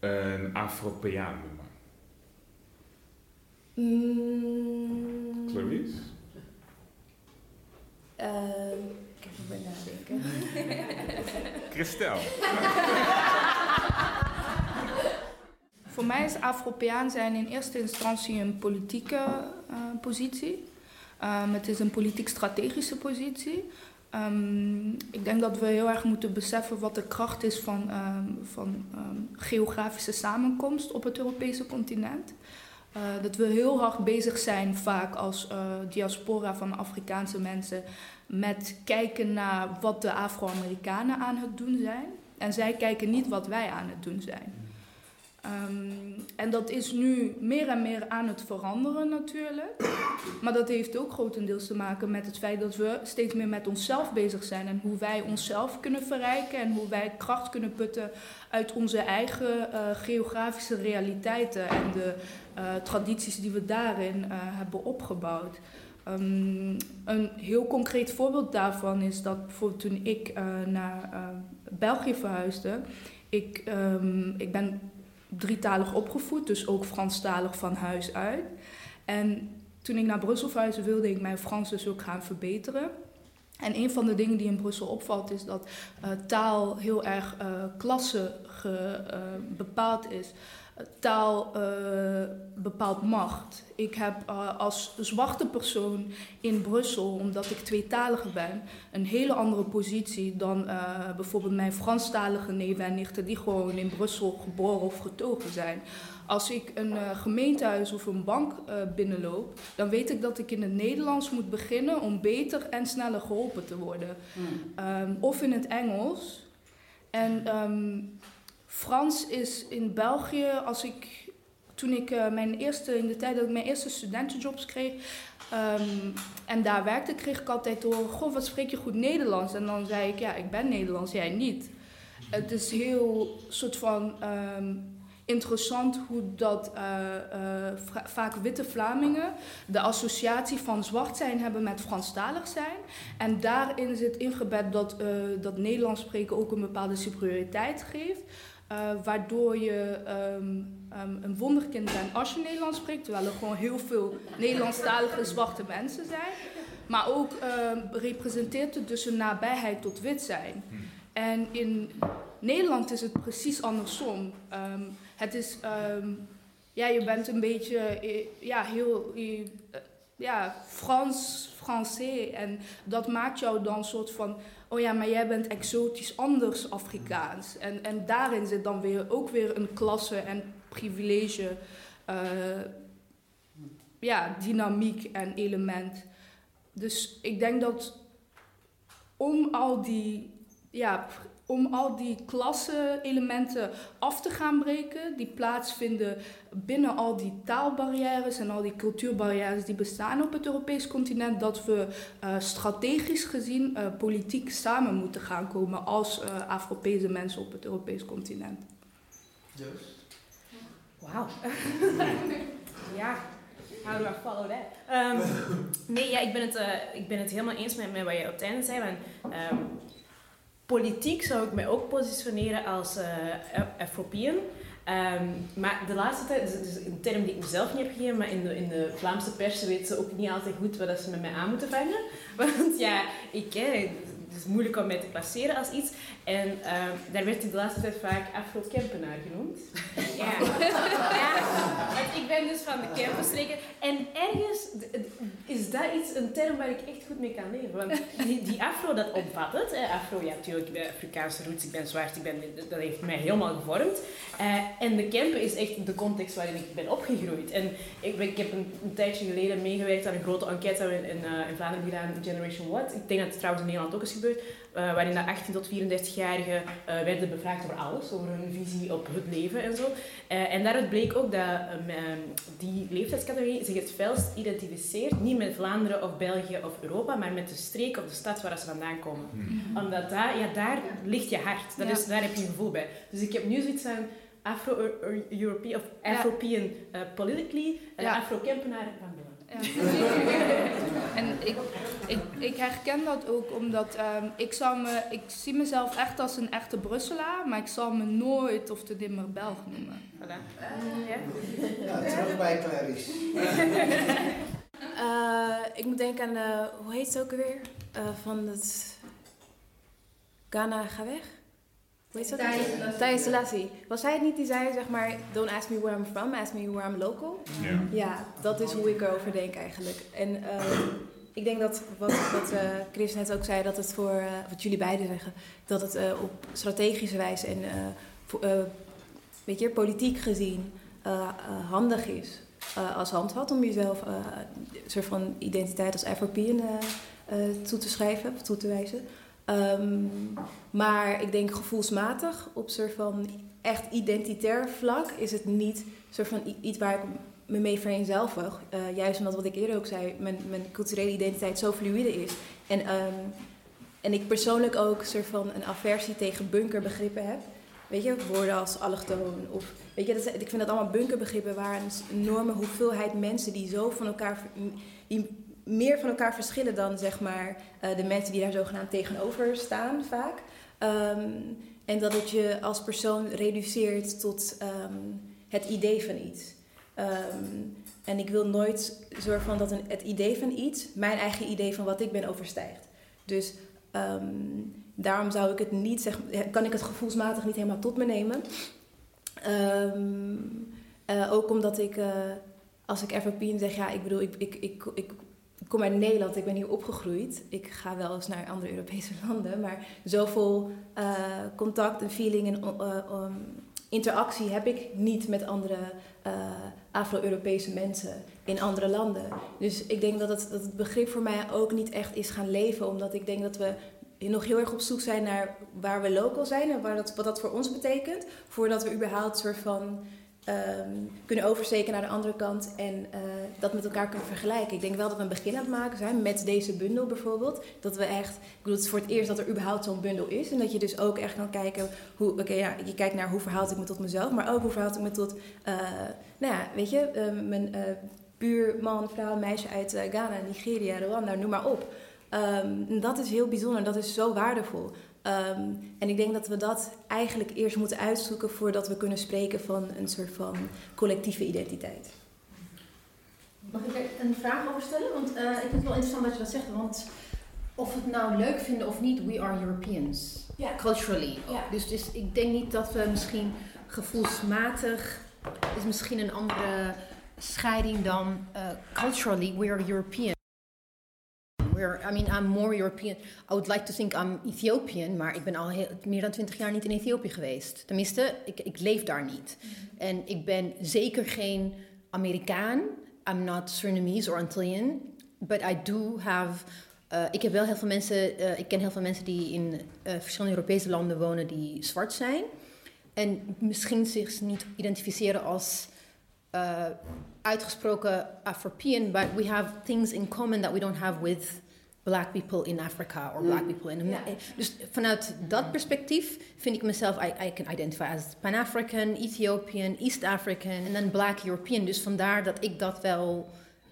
[0.00, 1.66] een Afro-Peaan noemen?
[3.74, 5.46] Mm.
[5.52, 5.92] Clarice?
[8.20, 8.72] Uh,
[9.18, 10.22] ik heb er bij nadenken.
[11.74, 12.16] Christel?
[15.94, 20.64] Voor mij is Afropeaan zijn in eerste instantie een politieke uh, positie.
[21.24, 23.70] Um, het is een politiek-strategische positie.
[24.14, 28.38] Um, ik denk dat we heel erg moeten beseffen wat de kracht is van, um,
[28.42, 28.84] van
[29.32, 32.34] geografische samenkomst op het Europese continent.
[32.96, 35.58] Uh, dat we heel hard bezig zijn, vaak als uh,
[35.90, 37.82] diaspora van Afrikaanse mensen,
[38.26, 42.06] met kijken naar wat de Afro-Amerikanen aan het doen zijn.
[42.38, 44.67] En zij kijken niet wat wij aan het doen zijn.
[45.44, 49.88] Um, en dat is nu meer en meer aan het veranderen natuurlijk.
[50.42, 53.66] Maar dat heeft ook grotendeels te maken met het feit dat we steeds meer met
[53.66, 54.66] onszelf bezig zijn.
[54.66, 58.10] En hoe wij onszelf kunnen verrijken en hoe wij kracht kunnen putten
[58.50, 62.14] uit onze eigen uh, geografische realiteiten en de
[62.58, 65.60] uh, tradities die we daarin uh, hebben opgebouwd.
[66.08, 70.32] Um, een heel concreet voorbeeld daarvan is dat bijvoorbeeld toen ik
[70.66, 71.10] naar
[71.70, 72.80] België verhuisde,
[73.28, 74.80] ik, um, ik ben
[75.28, 78.44] drietalig opgevoed, dus ook Franstalig van huis uit.
[79.04, 79.50] En
[79.82, 82.90] toen ik naar Brussel verhuisde, wilde ik mijn Frans dus ook gaan verbeteren.
[83.58, 85.68] En een van de dingen die in Brussel opvalt is dat
[86.04, 89.18] uh, taal heel erg uh, klasse ge, uh,
[89.56, 90.32] bepaald is
[90.98, 91.62] taal uh,
[92.54, 93.64] bepaalt macht.
[93.74, 96.06] Ik heb uh, als zwarte persoon
[96.40, 98.62] in Brussel, omdat ik tweetalige ben,
[98.92, 103.88] een hele andere positie dan uh, bijvoorbeeld mijn Franstalige neven en nichten die gewoon in
[103.88, 105.82] Brussel geboren of getogen zijn.
[106.26, 108.52] Als ik een gemeentehuis of een bank
[108.96, 113.20] binnenloop, dan weet ik dat ik in het Nederlands moet beginnen om beter en sneller
[113.20, 114.16] geholpen te worden.
[114.32, 114.84] Mm.
[114.84, 116.46] Um, of in het Engels.
[117.10, 118.17] En um,
[118.70, 121.30] Frans is in België, als ik,
[121.74, 124.92] toen ik uh, mijn eerste, in de tijd dat ik mijn eerste studentenjobs kreeg
[125.52, 126.12] um,
[126.46, 129.54] en daar werkte, kreeg ik altijd door, goh, wat spreek je goed Nederlands?
[129.54, 131.70] En dan zei ik, ja, ik ben Nederlands, jij niet.
[132.30, 136.82] Het is heel soort van um, interessant hoe dat uh,
[137.34, 139.32] uh, vaak witte Vlamingen
[139.66, 142.76] de associatie van zwart zijn hebben met Franstalig zijn.
[143.18, 144.96] En daarin zit ingebed dat,
[145.40, 148.22] dat Nederlands spreken ook een bepaalde superioriteit geeft.
[148.72, 149.98] Uh, waardoor je
[150.36, 155.24] um, ehm, een wonderkind bent als je Nederlands spreekt, terwijl er gewoon heel veel Nederlandstalige
[155.24, 156.32] zwarte mensen zijn.
[156.86, 160.64] Maar ook ehm, representeert het dus een nabijheid tot wit zijn.
[161.12, 161.90] En in
[162.38, 164.32] Nederland is het precies andersom.
[164.48, 164.82] Ehm,
[165.16, 166.08] het is, ehm,
[166.72, 169.46] ja, je bent een beetje, eh, ja, heel, eh,
[170.16, 172.30] ja, Frans, Français.
[172.32, 174.36] En dat maakt jou dan een soort van,
[174.68, 177.58] oh ja, maar jij bent exotisch anders Afrikaans.
[177.58, 181.56] En, en daarin zit dan weer ook weer een klasse en privilege,
[182.04, 182.60] eh,
[183.98, 186.04] ja, dynamiek en element.
[186.72, 187.98] Dus ik denk dat
[189.16, 190.30] om al die,
[190.70, 191.06] ja,
[191.48, 196.16] om al die klasse-elementen af te gaan breken, die plaatsvinden
[196.50, 201.64] binnen al die taalbarrières en al die cultuurbarrières die bestaan op het Europees continent, dat
[201.64, 201.86] we
[202.24, 207.64] uh, strategisch gezien uh, politiek samen moeten gaan komen als uh, Afropese mensen op het
[207.64, 208.64] Europees continent.
[209.54, 209.96] Juist.
[210.98, 211.26] Wauw.
[213.00, 213.14] ja.
[213.84, 214.66] How do I follow that?
[214.90, 215.20] Um,
[215.86, 218.26] nee, ja, ik ben, het, uh, ik ben het helemaal eens met, met wat je
[218.26, 218.80] op het einde zei.
[218.80, 219.78] Want, um,
[220.68, 223.04] politiek zou ik mij ook positioneren als uh,
[225.54, 228.30] maar de laatste tijd, dus, dus een term die ik mezelf niet heb gegeven, maar
[228.30, 231.20] in de, in de Vlaamse pers weten ze ook niet altijd goed wat ze met
[231.20, 232.00] mij aan moeten vangen.
[232.36, 233.02] Want ja,
[233.32, 235.90] ik, het is moeilijk om mij te placeren als iets.
[236.28, 236.72] En uh,
[237.12, 239.58] daar werd ik de laatste tijd vaak Afro-Kempenaar genoemd.
[240.22, 240.32] ja.
[241.20, 241.30] ja,
[242.20, 243.56] ik ben dus van de Kempenstreken.
[243.78, 244.60] En ergens
[245.46, 247.76] is dat iets, een term waar ik echt goed mee kan leven.
[247.76, 249.70] Want die, die Afro, dat omvat het.
[249.70, 249.94] Hè.
[249.94, 253.16] Afro, ja natuurlijk, ik ben Afrikaanse roots, ik ben zwart, ik ben, dat heeft mij
[253.16, 253.98] helemaal gevormd.
[254.40, 257.50] Uh, en de Kempen is echt de context waarin ik ben opgegroeid.
[257.50, 257.70] En
[258.00, 261.56] ik, ik heb een, tijdje geleden meegewerkt aan een grote enquête in, in, uh, in
[261.56, 262.94] Vlaanderen Generation What.
[262.94, 264.40] Ik denk dat het trouwens in Nederland ook is gebeurd.
[264.78, 269.08] Uh, waarin de 18 tot 34-jarigen uh, werden bevraagd over alles, over hun visie op
[269.12, 269.82] het leven en zo.
[269.82, 275.54] Uh, en daaruit bleek ook dat um, die leeftijdscategorie zich het felst identificeert, niet met
[275.54, 278.98] Vlaanderen of België of Europa, maar met de streek of de stad waar ze vandaan
[278.98, 279.26] komen.
[279.32, 279.76] Mm.
[279.76, 281.92] Omdat daar, ja, daar ligt je hart, dat ja.
[281.92, 282.86] is, daar heb je een gevoel bij.
[283.10, 284.06] Dus ik heb nu zoiets aan
[284.42, 287.06] Afro-European of Afropean ja.
[287.14, 288.16] politically, ja.
[288.16, 289.37] Afro-Kempenaar van België.
[289.48, 289.56] Ja.
[291.14, 291.56] en ik,
[292.06, 296.36] ik, ik herken dat ook omdat um, ik, zou me, ik zie mezelf echt als
[296.36, 300.00] een echte Brusselaar, maar ik zal me nooit of te dimmer Belg noemen.
[300.18, 300.36] Voilà.
[300.60, 301.16] Uh, ja.
[301.84, 303.10] ja, terug bij Clarice.
[304.96, 307.60] uh, ik moet denken aan, uh, hoe heet het ook alweer?
[308.22, 308.96] van het
[310.48, 311.37] Ghana ga weg?
[312.18, 312.98] Hoe heet dat?
[312.98, 313.70] Thijs Selassie.
[313.88, 316.52] Was hij het niet die zei, zeg maar, don't ask me where I'm from, ask
[316.52, 317.42] me where I'm local?
[317.62, 317.80] Ja.
[317.90, 320.04] Ja, dat is hoe ik erover denk eigenlijk.
[320.14, 320.80] En uh,
[321.32, 322.60] ik denk dat, wat, wat uh,
[322.92, 325.32] Chris net ook zei, dat het voor, uh, wat jullie beiden zeggen,
[325.66, 327.64] dat het op strategische wijze en
[329.44, 330.72] weet je, politiek gezien
[331.70, 332.40] handig is
[332.96, 336.60] als handvat om jezelf een soort van identiteit als European
[337.62, 339.00] toe te schrijven, of toe te wijzen.
[339.50, 340.10] Um,
[340.70, 343.28] maar ik denk gevoelsmatig, op soort van
[343.60, 347.04] echt identitair vlak, is het niet soort van iets waar ik
[347.46, 348.60] me mee vereenzelvig.
[348.74, 352.32] Uh, juist omdat wat ik eerder ook zei, mijn, mijn culturele identiteit zo fluide is.
[352.66, 353.14] En, um,
[354.00, 357.38] en ik persoonlijk ook soort van een aversie tegen bunkerbegrippen heb.
[357.86, 359.64] Weet je, woorden als allochtoon of...
[359.94, 363.90] Weet je, dat, ik vind dat allemaal bunkerbegrippen waar een enorme hoeveelheid mensen die zo
[363.90, 364.50] van elkaar...
[365.06, 369.56] Die meer van elkaar verschillen dan zeg maar uh, de mensen die daar zogenaamd tegenover
[369.56, 370.42] staan vaak.
[370.78, 376.54] Um, en dat het je als persoon reduceert tot um, het idee van iets.
[376.96, 381.50] Um, en ik wil nooit zorgen van dat een, het idee van iets mijn eigen
[381.50, 382.88] idee van wat ik ben overstijgt.
[383.24, 383.54] Dus
[384.94, 386.18] daarom zou ik het niet zeg,
[386.50, 388.42] kan ik het gevoelsmatig niet helemaal tot me nemen.
[391.08, 391.96] Uh, ook omdat ik,
[392.86, 395.10] als ik Everpien zeg, ja, ik bedoel, ik, ik, ik ik
[395.68, 397.42] kom uit Nederland, ik ben hier opgegroeid.
[397.48, 401.14] Ik ga wel eens naar andere Europese landen, maar zoveel uh,
[401.56, 402.64] contact en feeling en
[403.12, 405.76] um, interactie heb ik niet met andere
[406.26, 406.32] uh,
[406.90, 409.28] Afro-Europese mensen in andere landen.
[409.58, 412.88] Dus ik denk dat het, dat begrip voor mij ook niet echt is gaan leven,
[412.88, 413.74] omdat ik denk dat we
[414.18, 417.40] nog heel erg op zoek zijn naar waar we local zijn en dat, wat dat
[417.40, 420.06] voor ons betekent, voordat we überhaupt een soort van
[420.48, 423.20] um, kunnen oversteken naar de andere kant en uh,
[423.58, 424.74] dat met elkaar kunnen vergelijken.
[424.74, 427.64] Ik denk wel dat we een begin aan het maken zijn met deze bundel bijvoorbeeld.
[427.80, 430.26] Dat we echt, ik bedoel, het is voor het eerst dat er überhaupt zo'n bundel
[430.26, 430.50] is.
[430.50, 433.40] En dat je dus ook echt kan kijken hoe, oké, ja, je kijkt naar hoe
[433.40, 435.34] verhoud ik me tot mezelf, maar ook hoe verhoud ik me tot,
[435.68, 435.74] uh,
[436.38, 437.74] nou ja, weet je, uh, mijn
[438.38, 441.86] buurman, vrouw, meisje uit Ghana, Nigeria, Rwanda, noem maar op.
[442.64, 444.90] Um, dat is heel bijzonder, dat is zo waardevol.
[445.22, 445.60] Ehm,
[445.98, 449.90] en ik denk dat we dat eigenlijk eerst moeten uitzoeken voordat we kunnen spreken van
[449.98, 450.56] een soort van
[450.94, 452.10] collectieve identiteit.
[453.60, 455.12] Mag ik er een vraag over stellen?
[455.12, 456.64] Want uh, ik vind het wel interessant dat je dat zegt.
[456.76, 457.06] Want
[457.74, 460.46] of we het nou leuk vinden of niet, we are Europeans.
[460.56, 460.74] Ja.
[460.76, 461.38] Culturally.
[461.48, 461.62] Ja.
[461.70, 463.52] Dus, dus ik denk niet dat we misschien
[463.86, 465.20] gevoelsmatig
[465.76, 466.94] is misschien een andere
[467.38, 468.62] scheiding dan uh,
[468.92, 470.36] culturally we are European.
[471.78, 473.16] We're, I mean, I'm more European.
[473.50, 476.56] I would like to think I'm Ethiopian, maar ik ben al heel, meer dan twintig
[476.56, 477.86] jaar niet in Ethiopië geweest.
[477.86, 479.56] Tenminste, ik, ik leef daar niet.
[479.98, 481.74] En ik ben zeker geen
[482.10, 482.80] Amerikaan.
[483.30, 485.00] I'm not Surinamese or Antillean.
[485.38, 486.64] But I do have...
[487.12, 488.40] Uh, ik heb wel heel veel mensen...
[488.40, 492.12] Uh, ik ken heel veel mensen die in uh, verschillende Europese landen wonen die zwart
[492.12, 492.44] zijn.
[493.14, 495.88] En misschien zich niet identificeren als
[497.42, 501.60] uitgesproken Afropean, but we have things in common that we don't have with
[502.08, 504.30] black people in Africa or black people in America.
[504.56, 510.24] Dus vanuit dat perspectief vind ik mezelf, I, I can identify as Pan-African, Ethiopian, East
[510.24, 511.84] African en dan black European.
[511.84, 513.48] Dus vandaar dat ik dat wel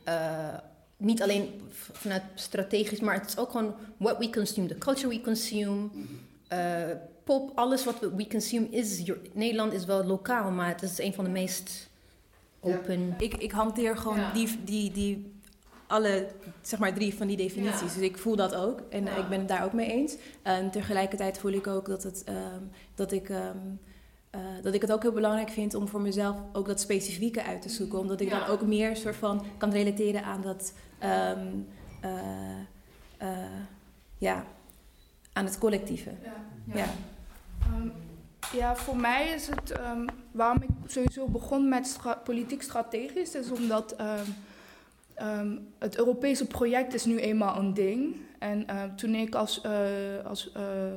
[0.09, 0.55] uh,
[0.97, 1.61] niet alleen
[1.93, 5.89] vanuit strategisch, maar het is ook gewoon what we consume, the culture we consume.
[6.53, 6.59] Uh,
[7.25, 9.03] pop, alles wat we, we consume is.
[9.33, 11.89] Nederland is wel lokaal, maar het is een van de meest
[12.61, 13.15] open.
[13.19, 14.33] Ik, ik hanteer gewoon Ja.
[14.33, 15.36] die, die, die,
[15.87, 16.27] alle,
[16.61, 17.95] zeg maar drie van die definities.
[17.95, 19.17] Dus ik voel dat ook en Ja.
[19.17, 20.17] ik ben het daar ook mee eens.
[20.43, 22.61] En tegelijkertijd voel ik ook dat, het, ehm,
[22.95, 23.57] dat, ik, ehm,
[24.31, 27.63] eh, dat ik het ook heel belangrijk vind om voor mezelf ook dat specifieke uit
[27.63, 27.99] te zoeken.
[27.99, 28.39] Omdat ik Ja.
[28.39, 31.47] dan ook meer soort van kan relateren aan dat, ehm,
[32.01, 32.61] eh,
[33.17, 33.29] eh,
[34.19, 34.45] ja,
[35.33, 36.11] aan het collectieve.
[36.75, 36.87] Ja.
[38.53, 39.73] Ja, voor mij is het
[40.31, 43.97] waarom ik sowieso begon met stra- politiek strategisch, is omdat
[45.17, 48.17] ehm, het Europese project is nu eenmaal een ding.
[48.39, 49.73] En ehm, toen ik als, eh,
[50.25, 50.93] als eh,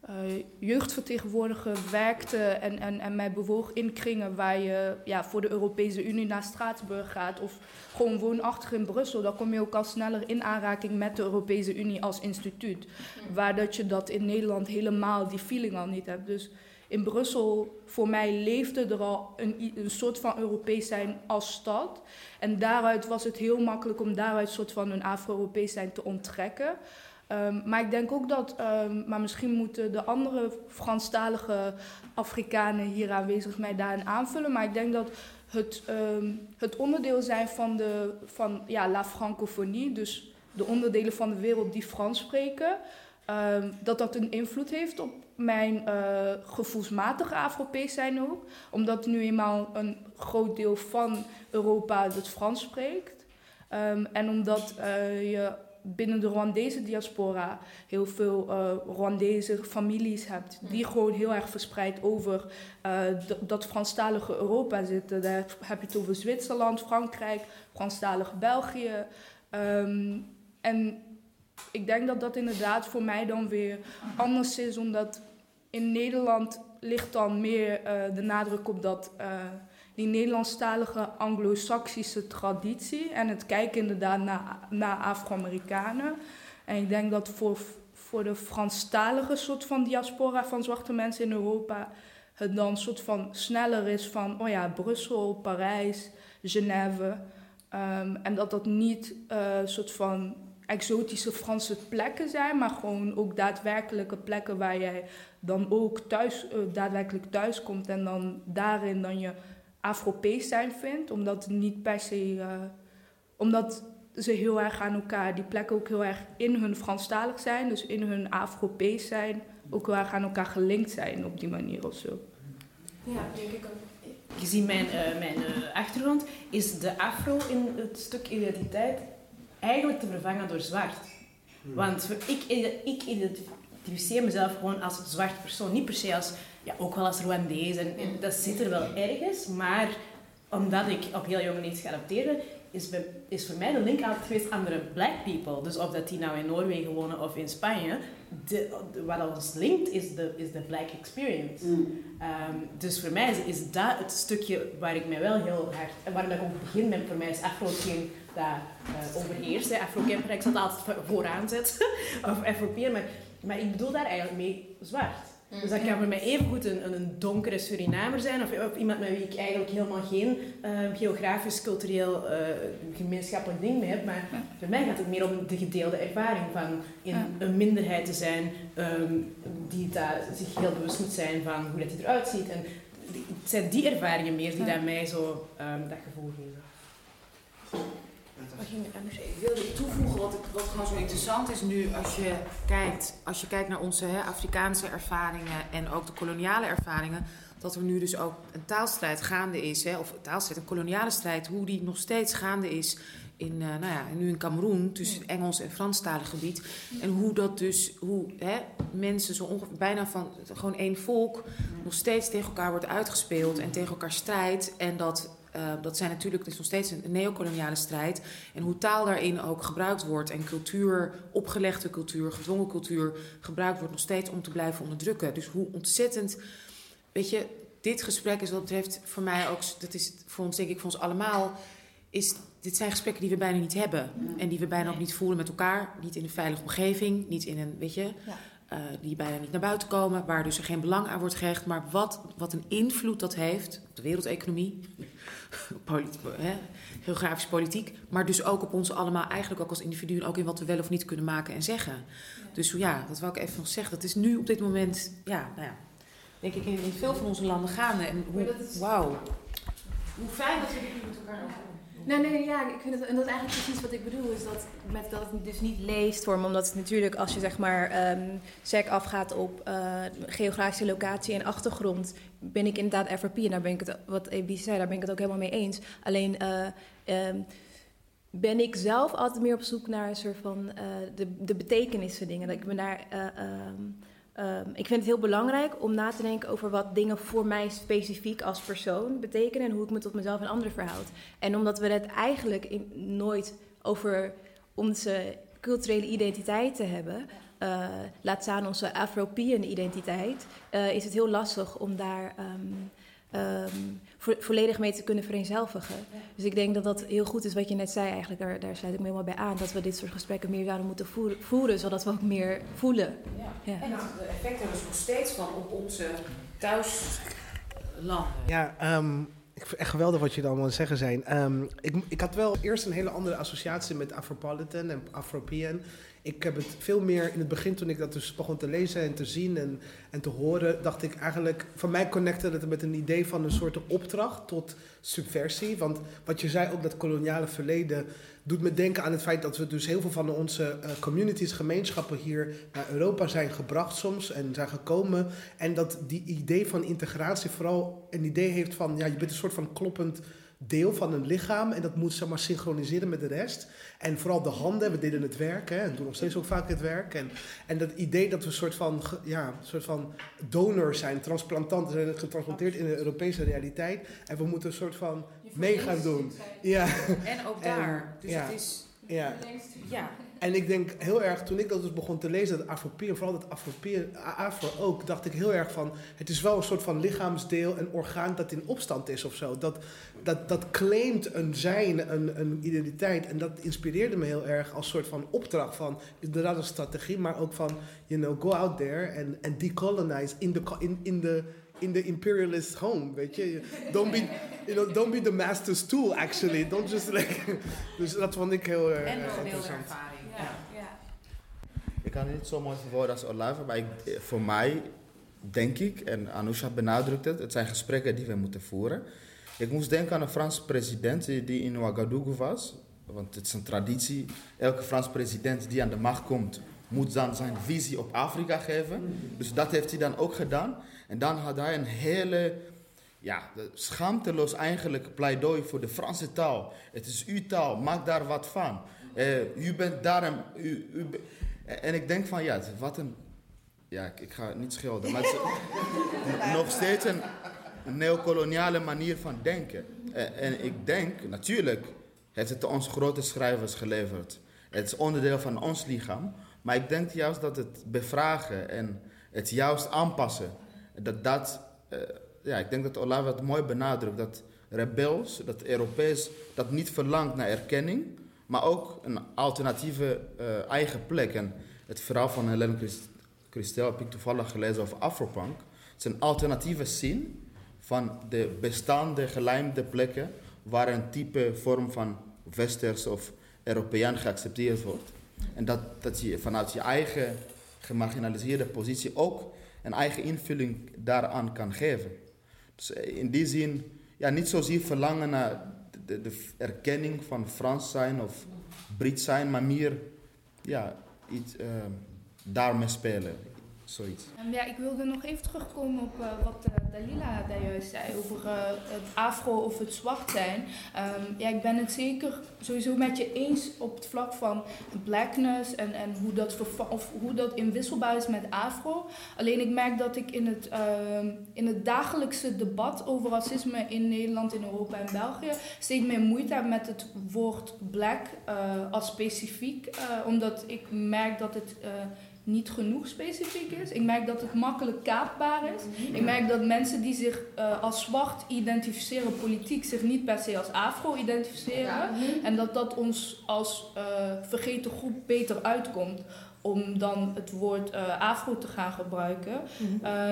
[0.00, 5.50] eh, jeugdvertegenwoordiger werkte en, en, en mij bewoog in kringen waar je ja, voor de
[5.50, 7.58] Europese Unie naar Straatsburg gaat of
[7.94, 11.76] gewoon woonachtig in Brussel, dan kom je ook al sneller in aanraking met de Europese
[11.76, 12.86] Unie als instituut.
[13.34, 16.26] Waar dat je dat in Nederland helemaal die feeling al niet hebt.
[16.26, 16.50] Dus
[16.88, 22.00] in Brussel, voor mij leefde er al een, een soort van Europees zijn als stad.
[22.38, 26.04] En daaruit was het heel makkelijk om daaruit een soort van een Afro-Europees zijn te
[26.04, 26.76] onttrekken.
[27.26, 31.74] Ehm, maar ik denk ook dat, ehm, maar misschien moeten de andere Franstalige
[32.14, 34.52] Afrikanen hier aanwezig mij daarin aanvullen.
[34.52, 35.10] Maar ik denk dat
[35.46, 41.30] het, ehm, het onderdeel zijn van, de, van ja, la francophonie, dus de onderdelen van
[41.30, 42.78] de wereld die Frans spreken,
[43.82, 48.44] dat dat een invloed heeft op mijn eh, gevoelsmatige Afropees zijn ook.
[48.70, 53.24] Omdat nu eenmaal een groot deel van Europa het Frans spreekt.
[53.68, 57.58] Ehm, en omdat eh, je binnen de Rwandese diaspora
[57.88, 62.44] heel veel eh Rwandese families hebt, die gewoon heel erg verspreid over
[63.28, 65.22] d- dat Franstalige Europa zitten.
[65.22, 67.40] Daar heb je het over Zwitserland, Frankrijk,
[67.72, 69.04] Franstalig België.
[69.50, 70.18] Ehm,
[70.60, 71.02] en
[71.70, 73.78] ik denk dat dat inderdaad voor mij dan weer
[74.16, 75.20] anders is, omdat
[75.70, 79.28] in Nederland ligt dan meer eh, de nadruk op dat, eh,
[79.94, 86.14] die Nederlandstalige Anglo-Saxische traditie en het kijken inderdaad naar, naar Afro-Amerikanen.
[86.64, 87.58] En ik denk dat voor,
[87.92, 91.88] voor de Franstalige soort van diaspora van zwarte mensen in Europa
[92.36, 96.10] het dan soort van sneller is van, oh ja, Brussel, Parijs,
[96.42, 97.18] Genève.
[97.68, 100.36] Ehm, en dat dat niet eh soort van
[100.66, 105.04] exotische Franse plekken zijn, maar gewoon ook daadwerkelijke plekken waar jij
[105.40, 109.32] dan ook thuis, eh, daadwerkelijk thuis komt en dan daarin dan je
[109.80, 112.48] Afropees zijn vindt, omdat niet per se, eh,
[113.36, 117.68] omdat ze heel erg aan elkaar, die plekken ook heel erg in hun Franstalig zijn,
[117.68, 121.86] dus in hun Afropees zijn, ook heel erg aan elkaar gelinkt zijn op die manier
[121.86, 122.18] of zo.
[123.04, 123.86] Ja, denk ik ook.
[124.38, 125.36] Gezien mijn, eh, mijn
[125.74, 129.00] achtergrond is de afro in het stuk identiteit
[129.66, 130.96] eigenlijk te vervangen door zwart.
[131.62, 132.42] Want voor- ik,
[132.84, 135.72] ik identificeer mezelf gewoon als een zwart persoon.
[135.72, 137.76] Niet per se als, ja, ook wel als Rwandees.
[137.76, 139.46] En, en dat zit er wel ergens.
[139.46, 139.88] Maar
[140.50, 142.40] omdat ik op heel jonge leeftijd geadopteerde,
[142.70, 145.62] is, bij- is voor mij de link altijd geweest andere black people.
[145.62, 147.98] Dus of dat die nou in Noorwegen wonen of in Spanje.
[148.48, 151.64] De, de- wat ons linkt is de, is de black experience.
[152.18, 155.90] Ehm, dus voor mij is, is dat het stukje waar ik mij wel heel hard...
[156.04, 157.66] En waarom ik ook begin met, voor mij is afro
[158.36, 158.44] dat
[158.86, 159.72] eh, overheerst.
[159.72, 161.86] Afro-camper, ik zal het altijd voor- vooraan zetten.
[162.30, 163.02] of Afropeer, maar,
[163.40, 165.16] maar ik bedoel daar eigenlijk mee zwart.
[165.60, 168.98] Dus dat kan voor mij evengoed een, een, een donkere Surinamer zijn of, of iemand
[168.98, 172.38] met wie ik eigenlijk helemaal geen eh, geografisch, cultureel, eh,
[172.96, 174.04] gemeenschappelijk ding mee heb.
[174.04, 174.28] Maar
[174.58, 178.50] voor mij gaat het meer om de gedeelde ervaring van in een minderheid te zijn
[178.74, 179.12] ehm,
[179.68, 182.48] die daar zich heel bewust moet zijn van hoe dat hij eruit ziet.
[182.48, 182.64] En
[183.12, 186.62] het zijn die ervaringen meer die dat mij zo ehm, dat gevoel geven.
[188.58, 192.34] Ik wilde toevoegen wat, wat gewoon zo interessant is nu als je
[192.66, 197.26] kijkt, als je kijkt naar onze hè, Afrikaanse ervaringen en ook de koloniale ervaringen,
[197.58, 201.10] dat er nu dus ook een taalstrijd gaande is, hè, of een taalstrijd, een koloniale
[201.10, 202.98] strijd, hoe die nog steeds gaande is
[203.36, 206.62] in, eh, nou ja, nu in Cameroen tussen het Engels en Franstalig gebied.
[207.00, 208.58] En hoe dat dus, hoe hè,
[208.90, 211.44] mensen zo ongeveer bijna van gewoon één volk
[211.84, 214.76] nog steeds tegen elkaar wordt uitgespeeld en tegen elkaar strijdt.
[214.76, 218.20] En dat, eh, dat zijn natuurlijk, het is nog steeds een neocoloniale strijd.
[218.54, 223.92] En hoe taal daarin ook gebruikt wordt en cultuur, opgelegde cultuur, gedwongen cultuur, gebruikt wordt
[223.92, 225.34] nog steeds om te blijven onderdrukken.
[225.34, 226.38] Dus hoe ontzettend,
[227.12, 227.46] weet je,
[227.80, 230.90] dit gesprek is wat betreft voor mij ook, dat is voor ons denk ik, voor
[230.90, 231.52] ons allemaal,
[232.10, 234.10] is, dit zijn gesprekken die we bijna niet hebben.
[234.38, 237.44] En die we bijna ook niet voelen met elkaar, niet in een veilige omgeving, niet
[237.44, 238.38] in een, weet je, Ja.
[238.68, 241.66] eh, die bijna niet naar buiten komen, waar dus er geen belang aan wordt gehecht,
[241.66, 244.80] maar wat, wat een invloed dat heeft op de wereldeconomie,
[245.84, 246.58] polit- hè,
[247.02, 250.58] geografische politiek, maar dus ook op ons allemaal, eigenlijk ook als individuen, ook in wat
[250.58, 252.04] we wel of niet kunnen maken en zeggen.
[252.52, 253.94] Dus ja, dat wil ik even nog zeggen.
[253.94, 255.74] Dat is nu op dit moment, ja, nou ja,
[256.40, 258.04] denk ik in, in veel van onze landen gaande.
[258.04, 259.18] En hoe, is- wauw.
[260.18, 261.54] Hoe fijn dat we dit met elkaar over
[262.04, 264.44] Nee, nee, ja, ik vind het, en dat is eigenlijk precies wat ik bedoel, is
[264.44, 267.90] dat, met, dat het dus niet leest vorm, omdat het natuurlijk als je zeg maar
[267.90, 273.60] ehm sec afgaat op eh, geografische locatie en achtergrond, ben ik inderdaad FRP en daar
[273.60, 275.80] ben ik het, wat EB zei, daar ben ik het ook helemaal mee eens.
[276.02, 276.66] Alleen eh,
[277.04, 277.40] ehm,
[278.30, 280.84] ben ik zelf altijd meer op zoek naar een soort van eh,
[281.14, 282.48] de, de betekenissen dingen.
[282.48, 283.82] Dat ik ben daar, eh, ehm,
[284.32, 287.68] ehm, ik vind het heel belangrijk om na te denken over wat dingen voor mij
[287.68, 291.06] specifiek als persoon betekenen en hoe ik me tot mezelf en anderen verhoud.
[291.38, 294.34] En omdat we het eigenlijk nooit over
[294.74, 297.26] onze culturele identiteit te hebben,
[298.20, 302.60] laat staan onze Afropean identiteit, eh, is het heel lastig om daar ehm,
[303.30, 303.70] ehm,
[304.18, 305.94] vo- volledig mee te kunnen vereenzelvigen.
[306.34, 308.76] Dus ik denk dat dat heel goed is wat je net zei eigenlijk, daar, daar
[308.76, 311.42] sluit ik me helemaal bij aan, dat we dit soort gesprekken meer zouden moeten voeren,
[311.42, 313.16] voeren zodat we ook meer voelen.
[313.36, 313.72] Ja.
[313.72, 313.82] Ja.
[313.82, 316.06] En dat de effecten er dus nog steeds van op onze
[316.58, 318.26] thuislanden.
[318.46, 321.24] Ja, ehm, ik vind het echt geweldig wat jullie allemaal aan het zeggen zijn.
[321.24, 325.80] Ehm, ik, ik had wel eerst een hele andere associatie met Afropolitan en Afropean.
[326.26, 329.02] Ik heb het veel meer in het begin, toen ik dat dus begon te lezen
[329.02, 332.82] en te zien en, en te horen, dacht ik eigenlijk, voor mij connecte het met
[332.82, 335.76] een idee van een soort opdracht tot subversie.
[335.76, 338.06] Want wat je zei, ook dat koloniale verleden,
[338.42, 341.52] doet me denken aan het feit dat we dus heel veel van onze eh, communities,
[341.52, 345.26] gemeenschappen hier naar Europa zijn gebracht soms en zijn gekomen.
[345.56, 349.36] En dat die idee van integratie vooral een idee heeft van, ja, je bent een
[349.36, 350.20] soort van kloppend
[350.58, 353.68] deel van een lichaam en dat moet zeg maar synchroniseren met de rest.
[353.98, 356.68] En vooral de handen, we deden het werk hè, en doen nog steeds ook vaak
[356.68, 357.14] het werk.
[357.14, 357.30] En,
[357.66, 360.14] en dat idee dat we een soort van, ja, soort van
[360.48, 364.08] donors zijn, transplantanten zijn getransplanteerd in de Europese realiteit.
[364.26, 366.32] En we moeten een soort van mee gaan doen.
[366.62, 366.86] Ja,
[367.24, 368.16] En ook En, daar.
[368.20, 368.42] Dus ja.
[368.44, 369.34] het is, ja.
[369.88, 370.10] ja.
[370.38, 373.32] En ik denk heel erg, toen ik dat dus begon te lezen, dat Afropeer, vooral
[373.40, 377.00] dat Afropeer, Afro ook, dacht ik heel erg van, het is wel een soort van
[377.00, 379.58] lichaamsdeel, een orgaan dat in opstand is of zo.
[379.58, 379.78] Dat,
[380.22, 383.26] dat, dat claimt een zijn, een, een identiteit.
[383.26, 387.40] En dat inspireerde me heel erg als soort van opdracht van, inderdaad een strategie, maar
[387.40, 387.70] ook van,
[388.06, 391.44] you know, go out there and, and decolonize in the, in, in the,
[391.78, 393.60] in the imperialist home, weet je.
[393.92, 394.28] Don't be,
[394.66, 396.68] you know, don't be the master's tool, actually.
[396.68, 397.58] Don't just like...
[397.98, 399.82] dus dat vond ik heel erg En nog interessant.
[399.82, 400.15] ervaring.
[400.36, 400.98] Ja.
[402.02, 403.84] Ik kan het niet zo mooi verwoorden als Olave, maar ik,
[404.18, 404.82] voor mij
[405.40, 409.02] denk ik, en Anousha benadrukt het, het zijn gesprekken die we moeten voeren.
[409.58, 412.74] Ik moest denken aan een Franse president die die in Ouagadougou was.
[413.06, 414.24] Want het is een traditie.
[414.56, 419.18] Elke Frans president die aan de macht komt, moet dan zijn visie op Afrika geven.
[419.36, 420.76] Dus dat heeft hij dan ook gedaan.
[421.08, 422.54] En dan had hij een hele
[423.18, 426.72] ja, schaamteloos eigenlijk pleidooi voor de Franse taal.
[426.92, 428.80] Het is uw taal, maak daar wat van.
[429.16, 430.42] Eh, u bent daarom.
[430.56, 431.06] U, u,
[431.64, 433.14] en ik denk van ja, wat een.
[433.88, 437.22] Ja, ik, ga niet schelden, maar het nog steeds een
[437.84, 439.84] neocoloniale manier van denken.
[440.12, 441.86] Eh, en ik denk, natuurlijk
[442.32, 444.40] heeft het ons grote schrijvers geleverd.
[444.70, 446.34] Het is onderdeel van ons lichaam.
[446.62, 449.00] Maar ik denk juist dat het bevragen en
[449.30, 450.50] het juist aanpassen,
[451.00, 451.98] dat dat, eh,
[452.42, 457.36] ja, ik denk dat Olave het mooi benadrukt, dat rebels, dat Europees, dat niet verlangt
[457.36, 458.04] naar erkenning,
[458.46, 461.34] maar ook een alternatieve eh, eigen plek.
[461.34, 461.54] En
[461.86, 463.08] het verhaal van Christ-
[463.50, 465.56] Christel heb ik toevallig gelezen over Afropunk.
[465.92, 467.22] Het is een alternatieve scene
[467.80, 470.30] van de bestaande gelijmde plekken
[470.62, 472.16] waar een type vorm van
[472.54, 473.32] westers of
[473.62, 475.12] Europeaan geaccepteerd wordt.
[475.54, 477.36] En dat, dat je vanuit je eigen
[477.78, 482.10] gemarginaliseerde positie ook een eigen invulling daaraan kan geven.
[482.74, 485.74] Dus eh, in die zin, ja, niet zozeer verlangen naar
[486.06, 488.46] de, erkenning van Frans zijn of
[488.96, 489.98] Brits zijn, maar meer
[490.62, 490.96] ja,
[491.30, 491.66] iets uh,
[492.44, 493.36] daarmee spelen.
[494.44, 498.02] Um, ja, ik wilde nog even terugkomen op uh, wat uh, Dalila daar juist zei
[498.16, 500.60] over uh, het afro of het zwart zijn.
[500.60, 504.62] Um, ja, ik ben het zeker sowieso met je eens op het vlak van
[505.04, 506.56] blackness en, en hoe, dat
[506.88, 509.08] of hoe dat inwisselbaar is met afro.
[509.36, 510.68] Alleen ik merk dat ik in het,
[511.52, 516.54] in het dagelijkse debat over racisme in Nederland, in Europa en België steeds meer moeite
[516.54, 518.26] heb met het woord black
[518.90, 519.96] als specifiek.
[520.26, 521.76] omdat ik merk dat het
[522.46, 523.90] niet genoeg specifiek is.
[523.90, 525.82] Ik merk dat het makkelijk kaapbaar is.
[526.12, 530.58] Ik merk dat mensen die zich uh, als zwart identificeren politiek zich niet per se
[530.58, 532.08] als afro identificeren.
[532.42, 534.02] En dat dat ons als uh,
[534.42, 536.20] vergeten groep beter uitkomt
[536.60, 539.60] om dan het woord uh, afro te gaan gebruiken.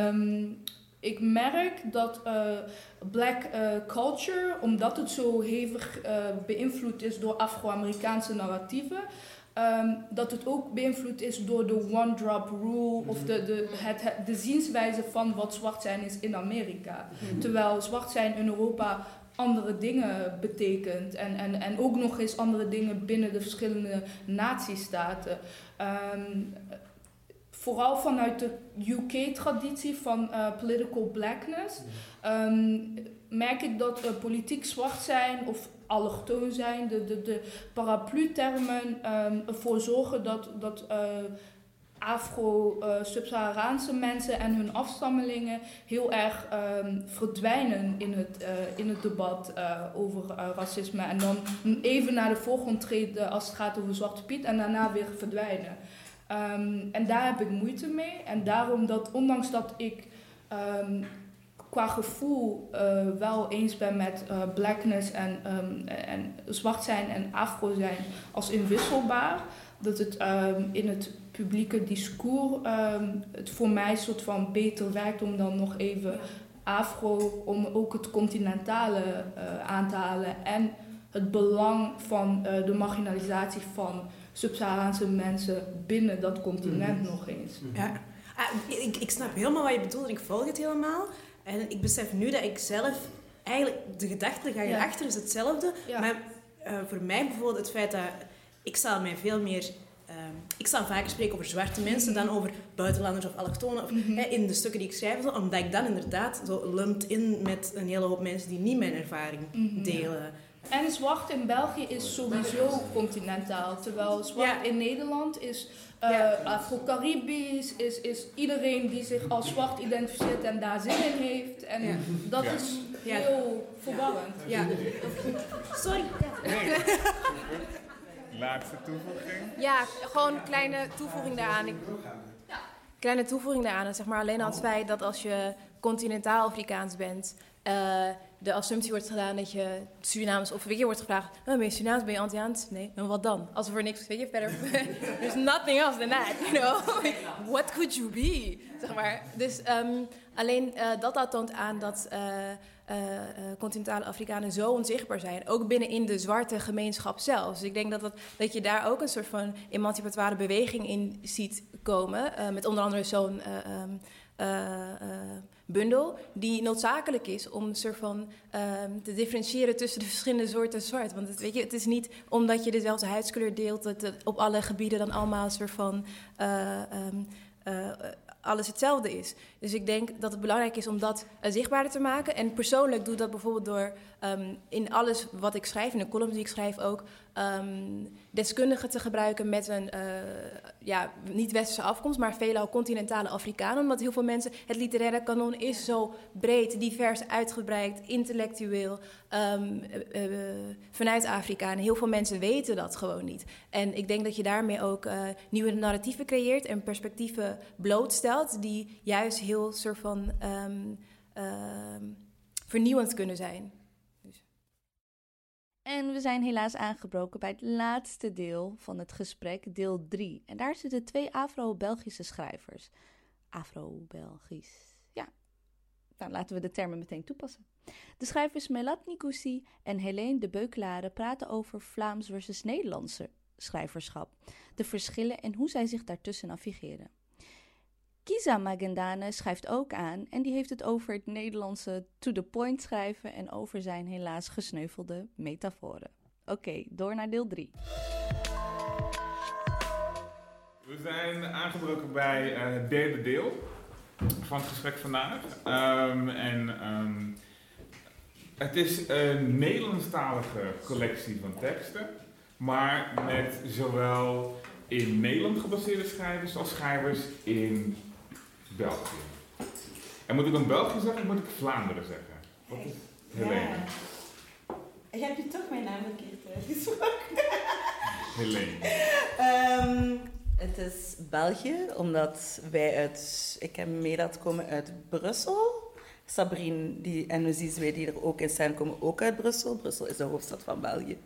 [0.07, 0.63] Um,
[1.01, 2.21] ik merk dat
[3.11, 3.43] black
[3.87, 6.01] culture, omdat het zo hevig
[6.47, 9.01] beïnvloed is door Afro-Amerikaanse narratieven,
[9.59, 14.27] Um, dat het ook beïnvloed is door de one-drop rule of de, de, het, het,
[14.27, 17.09] de zienswijze van wat zwart zijn is in Amerika.
[17.33, 17.41] Mm.
[17.41, 22.69] Terwijl zwart zijn in Europa andere dingen betekent en, en, en ook nog eens andere
[22.69, 25.39] dingen binnen de verschillende natiestaten.
[26.15, 26.55] Um,
[27.51, 28.51] vooral vanuit de
[28.89, 31.81] UK-traditie van uh, political blackness
[32.27, 32.95] um,
[33.29, 37.41] merk ik dat uh, politiek zwart zijn of allochtoon zijn, de, de, de
[37.73, 38.83] paraplu-termen
[39.13, 40.97] um, ervoor zorgen dat, dat uh,
[41.99, 46.47] Afro-Sub-Saharaanse mensen en hun afstammelingen heel erg
[46.83, 50.23] um, verdwijnen in het, uh, in het debat uh, over
[50.57, 51.03] racisme.
[51.03, 51.37] En dan
[51.83, 55.77] even naar de voorgrond treden als het gaat over Zwarte Piet en daarna weer verdwijnen.
[56.33, 58.23] Um, en daar heb ik moeite mee.
[58.27, 60.07] En daarom dat, ondanks dat ik
[61.75, 62.81] qua gevoel uh,
[63.19, 67.97] wel eens ben met uh, blackness en, um, en zwart zijn en afro zijn
[68.31, 69.41] als inwisselbaar.
[69.79, 75.23] Dat het um, in het publieke discours um, het voor mij soort van beter werkt
[75.23, 76.19] om dan nog even
[76.63, 80.71] afro, om ook het continentale uh, aan te halen en
[81.11, 84.03] het belang van de marginalisatie van
[84.33, 87.05] sub-Saharaanse mensen binnen dat continent mm.
[87.05, 87.61] nog eens.
[87.73, 87.93] Ja.
[88.37, 91.07] Ah, ik, ik snap helemaal wat je bedoelt en ik volg het helemaal.
[91.45, 92.99] En ik besef nu dat ik zelf
[93.43, 95.73] eigenlijk de gedachte ga je achter is hetzelfde.
[95.87, 96.01] Ja.
[96.01, 96.23] Maar
[96.67, 98.01] uh, voor mij bijvoorbeeld het feit dat
[98.63, 99.71] ik zal mij veel meer
[100.11, 100.15] uh,
[100.57, 102.27] ik zal vaker spreken over zwarte mensen mm -hmm.
[102.27, 103.83] dan over buitenlanders of allochtonen.
[103.83, 104.17] Of, mm -hmm.
[104.17, 107.73] hè, in de stukken die ik schrijf, omdat ik dan inderdaad zo lumpt in met
[107.75, 109.83] een hele hoop mensen die niet mijn ervaring mm -hmm.
[109.83, 110.33] delen.
[110.71, 114.63] En zwart in België is sowieso continentaal, terwijl zwart ja.
[114.63, 115.69] in Nederland is
[116.03, 116.39] uh, ja.
[116.45, 121.65] Afro-Caribisch, is, is iedereen die zich als zwart identificeert en daar zin in heeft.
[121.65, 121.97] En ja.
[122.25, 124.35] dat is heel verwarrend.
[124.47, 124.67] Ja.
[125.75, 126.05] Sorry.
[126.45, 126.77] Nee.
[128.39, 129.43] Laatste toevoeging?
[129.59, 131.67] Ja, gewoon een kleine toevoeging daaraan.
[131.67, 131.75] Ik,
[132.99, 133.95] kleine toevoeging daaraan.
[133.95, 137.37] Zeg maar alleen al het feit dat als je continentaal Afrikaans bent,
[137.69, 138.09] uh,
[138.45, 141.71] de assumptie wordt gedaan dat je Surinaams of weet je wordt gevraagd, oh, ben je
[141.71, 142.71] Surinaams, ben je Antilliaans?
[142.71, 143.49] Nee, en wat dan?
[143.53, 144.51] Als er voor niks, weet je, verder,
[145.21, 147.05] there's nothing else than that, you know?
[147.55, 148.59] What could you be?
[148.81, 149.23] Zeg maar.
[149.37, 152.19] Dus um, alleen uh, dat, dat toont aan dat uh,
[152.91, 152.97] uh,
[153.59, 157.53] continentale Afrikanen zo onzichtbaar zijn, ook binnen in de zwarte gemeenschap zelf.
[157.53, 161.19] Dus ik denk dat, dat, dat je daar ook een soort van emancipatoire beweging in
[161.23, 163.41] ziet komen, met onder andere zo'n
[163.83, 164.01] um,
[165.67, 170.83] bundel die noodzakelijk is om een soort van um, te differentiëren tussen de verschillende soorten
[170.83, 171.15] zwart.
[171.15, 174.39] Want het, weet je, het is niet omdat je dezelfde huidskleur deelt dat het op
[174.39, 176.05] alle gebieden dan allemaal soort van
[176.41, 177.27] uh, um,
[177.65, 177.91] uh,
[178.41, 179.35] alles hetzelfde is.
[179.59, 182.37] Dus ik denk dat het belangrijk is om dat uh, zichtbaarder te maken.
[182.37, 186.09] En persoonlijk doe ik dat bijvoorbeeld door um, in alles wat ik schrijf, in de
[186.09, 187.05] columns die ik schrijf ook,
[187.39, 190.01] um, deskundigen te gebruiken met een uh,
[190.79, 193.83] ja, niet-westerse afkomst, maar veelal continentale Afrikanen.
[193.83, 198.99] Omdat heel veel mensen, het literaire kanon is zo breed, divers, uitgebreid, intellectueel,
[199.53, 199.83] um,
[200.13, 201.71] uh, uh, vanuit Afrika.
[201.73, 203.45] En heel veel mensen weten dat gewoon niet.
[203.71, 205.09] En ik denk dat je daarmee ook
[205.51, 210.99] nieuwe narratieven creëert en perspectieven blootstelt, die juist heel soort van um,
[212.67, 213.73] vernieuwend kunnen zijn.
[215.95, 220.43] En we zijn helaas aangebroken bij het laatste deel van het gesprek, deel 3.
[220.47, 222.91] En daar zitten twee Afro-Belgische schrijvers.
[223.49, 224.97] Afro-Belgisch.
[225.13, 225.29] Ja,
[226.19, 227.67] nou laten we de termen meteen toepassen.
[228.17, 234.37] De schrijvers Melat Nikoussi en Helene de Beukelare praten over Vlaams versus Nederlandse schrijverschap,
[234.75, 237.11] de verschillen en hoe zij zich daartussen navigeren.
[238.25, 242.83] Kiza Magendane schrijft ook aan en die heeft het over het Nederlandse to the point
[242.83, 246.11] schrijven en over zijn helaas gesneuvelde metaforen.
[246.45, 247.71] Oké, door naar deel 3.
[250.87, 253.63] We zijn aangebroken bij uh, het derde deel
[254.41, 255.43] van het gesprek vandaag.
[255.65, 257.37] Um, en um,
[258.59, 262.09] het is een Nederlandstalige collectie van teksten,
[262.57, 267.97] maar met zowel in Nederland gebaseerde schrijvers als schrijvers in
[268.77, 269.17] België.
[270.27, 272.35] En moet ik dan België zeggen of moet ik Vlaanderen zeggen?
[272.67, 272.93] Wat is
[273.35, 273.77] Helene?
[275.11, 275.27] Ja.
[275.27, 277.09] Heb je toch mijn naam verkeerd uitgesproken?
[278.39, 278.77] Helene.
[279.81, 280.21] um,
[280.57, 285.93] het is België, omdat wij uit, ik heb mee dat komen uit Brussel.
[286.27, 289.77] Sabrine die, en Uzizwe die er ook in staan, komen ook uit Brussel.
[289.77, 291.19] Brussel is de hoofdstad van België.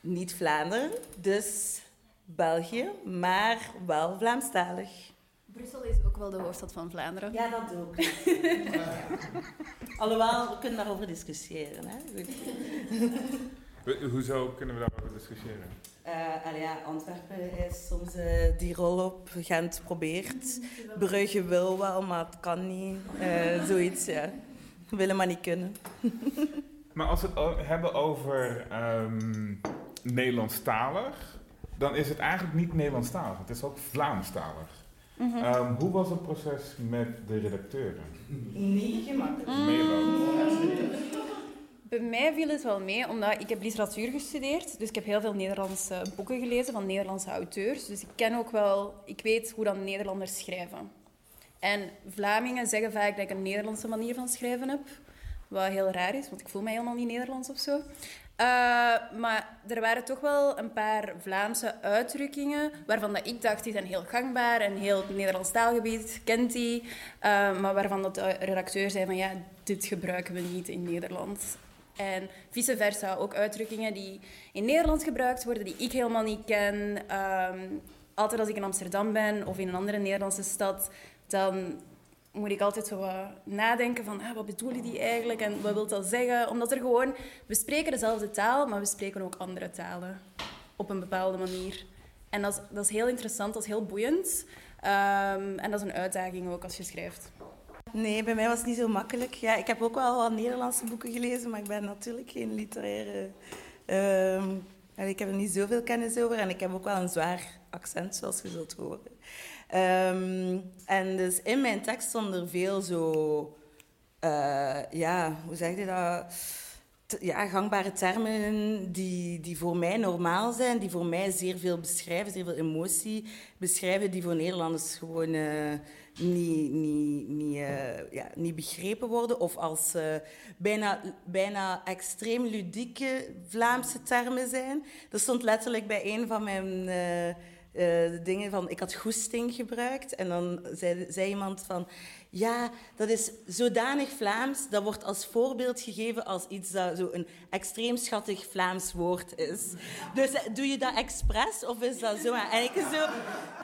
[0.00, 1.80] Niet Vlaanderen, dus
[2.24, 4.88] België, maar wel Vlaamstalig.
[5.52, 7.32] Brussel is ook wel de hoofdstad van Vlaanderen.
[7.32, 7.94] Ja, dat ook.
[10.02, 11.84] Alhoewel, we kunnen daarover discussiëren.
[11.86, 11.96] Hè?
[14.12, 15.68] Hoezo kunnen we daarover discussiëren?
[16.06, 19.28] Uh, ja, Antwerpen is soms uh, die rol op.
[19.34, 20.60] Gent probeert.
[20.98, 22.96] Brugge wil wel, maar het kan niet.
[23.20, 24.30] Uh, zoiets, ja.
[24.88, 25.76] Willen maar niet kunnen.
[26.92, 28.66] maar als we het hebben over
[29.02, 29.60] um,
[30.02, 31.38] Nederlandstalig,
[31.78, 33.38] dan is het eigenlijk niet Nederlandstalig.
[33.38, 34.79] Het is ook Vlaamstalig.
[35.20, 35.44] Mm -hmm.
[35.44, 38.02] um, hoe was het proces met de redacteuren?
[38.52, 39.48] Niet gemakkelijk.
[39.48, 40.90] Mm.
[41.82, 44.78] Bij mij viel het wel mee, omdat ik heb literatuur gestudeerd.
[44.78, 47.86] Dus ik heb heel veel Nederlandse boeken gelezen van Nederlandse auteurs.
[47.86, 50.90] Dus ik ken ook wel, ik weet hoe dan Nederlanders schrijven.
[51.58, 54.80] En Vlamingen zeggen vaak dat ik een Nederlandse manier van schrijven heb.
[55.48, 57.80] Wat heel raar is, want ik voel mij helemaal niet Nederlands of zo.
[58.40, 58.46] Uh,
[59.18, 63.86] maar er waren toch wel een paar Vlaamse uitdrukkingen waarvan dat ik dacht, die zijn
[63.86, 66.82] heel gangbaar en heel het Nederlands taalgebied kent die.
[66.82, 66.88] Uh,
[67.60, 69.30] maar waarvan dat de redacteur zei van ja,
[69.62, 71.58] dit gebruiken we niet in Nederland.
[71.96, 74.20] En vice versa, ook uitdrukkingen die
[74.52, 76.98] in Nederland gebruikt worden, die ik helemaal niet ken.
[77.52, 77.82] Um,
[78.14, 80.90] altijd als ik in Amsterdam ben of in een andere Nederlandse stad,
[81.26, 81.80] dan
[82.32, 83.08] moet ik altijd zo
[83.44, 86.50] nadenken van ah, wat bedoelen die eigenlijk en wat wil dat zeggen?
[86.50, 87.14] Omdat er gewoon,
[87.46, 90.20] we spreken dezelfde taal, maar we spreken ook andere talen
[90.76, 91.84] op een bepaalde manier.
[92.30, 94.44] En dat is, heel interessant, dat is heel boeiend.
[94.84, 97.30] Um, en dat is een uitdaging ook als je schrijft.
[97.92, 99.34] Nee, bij mij was het niet zo makkelijk.
[99.34, 103.30] Ja, ik heb ook wel wat Nederlandse boeken gelezen, maar ik ben natuurlijk geen literaire...
[103.86, 104.42] Uh,
[105.08, 108.16] ik heb er niet zoveel kennis over en ik heb ook wel een zwaar accent,
[108.16, 109.00] zoals je zult horen.
[109.74, 113.56] Um, en dus in mijn tekst stonden er veel zo...
[114.24, 116.34] Uh, ja, hoe zeg je dat?
[117.20, 122.32] ja, gangbare termen die, die voor mij normaal zijn, die voor mij zeer veel beschrijven,
[122.32, 123.24] zeer veel emotie
[123.56, 125.72] beschrijven, die voor Nederlanders gewoon uh,
[126.18, 129.40] niet, niet, niet, uh, ja, niet begrepen worden.
[129.40, 129.94] Of als
[130.56, 134.84] bijna, bijna extreem ludieke Vlaamse termen zijn.
[135.08, 136.88] Dat stond letterlijk bij een van mijn
[138.22, 138.70] dingen van...
[138.70, 141.88] Ik had goesting gebruikt en dan zei, zei iemand van...
[142.32, 147.26] Ja, dat is zodanig Vlaams, dat wordt als voorbeeld gegeven als iets dat zo een
[147.50, 149.72] extreem schattig Vlaams woord is.
[150.14, 152.34] Dus eh, doe je dat expres of is dat zo?
[152.34, 153.06] En ik zo,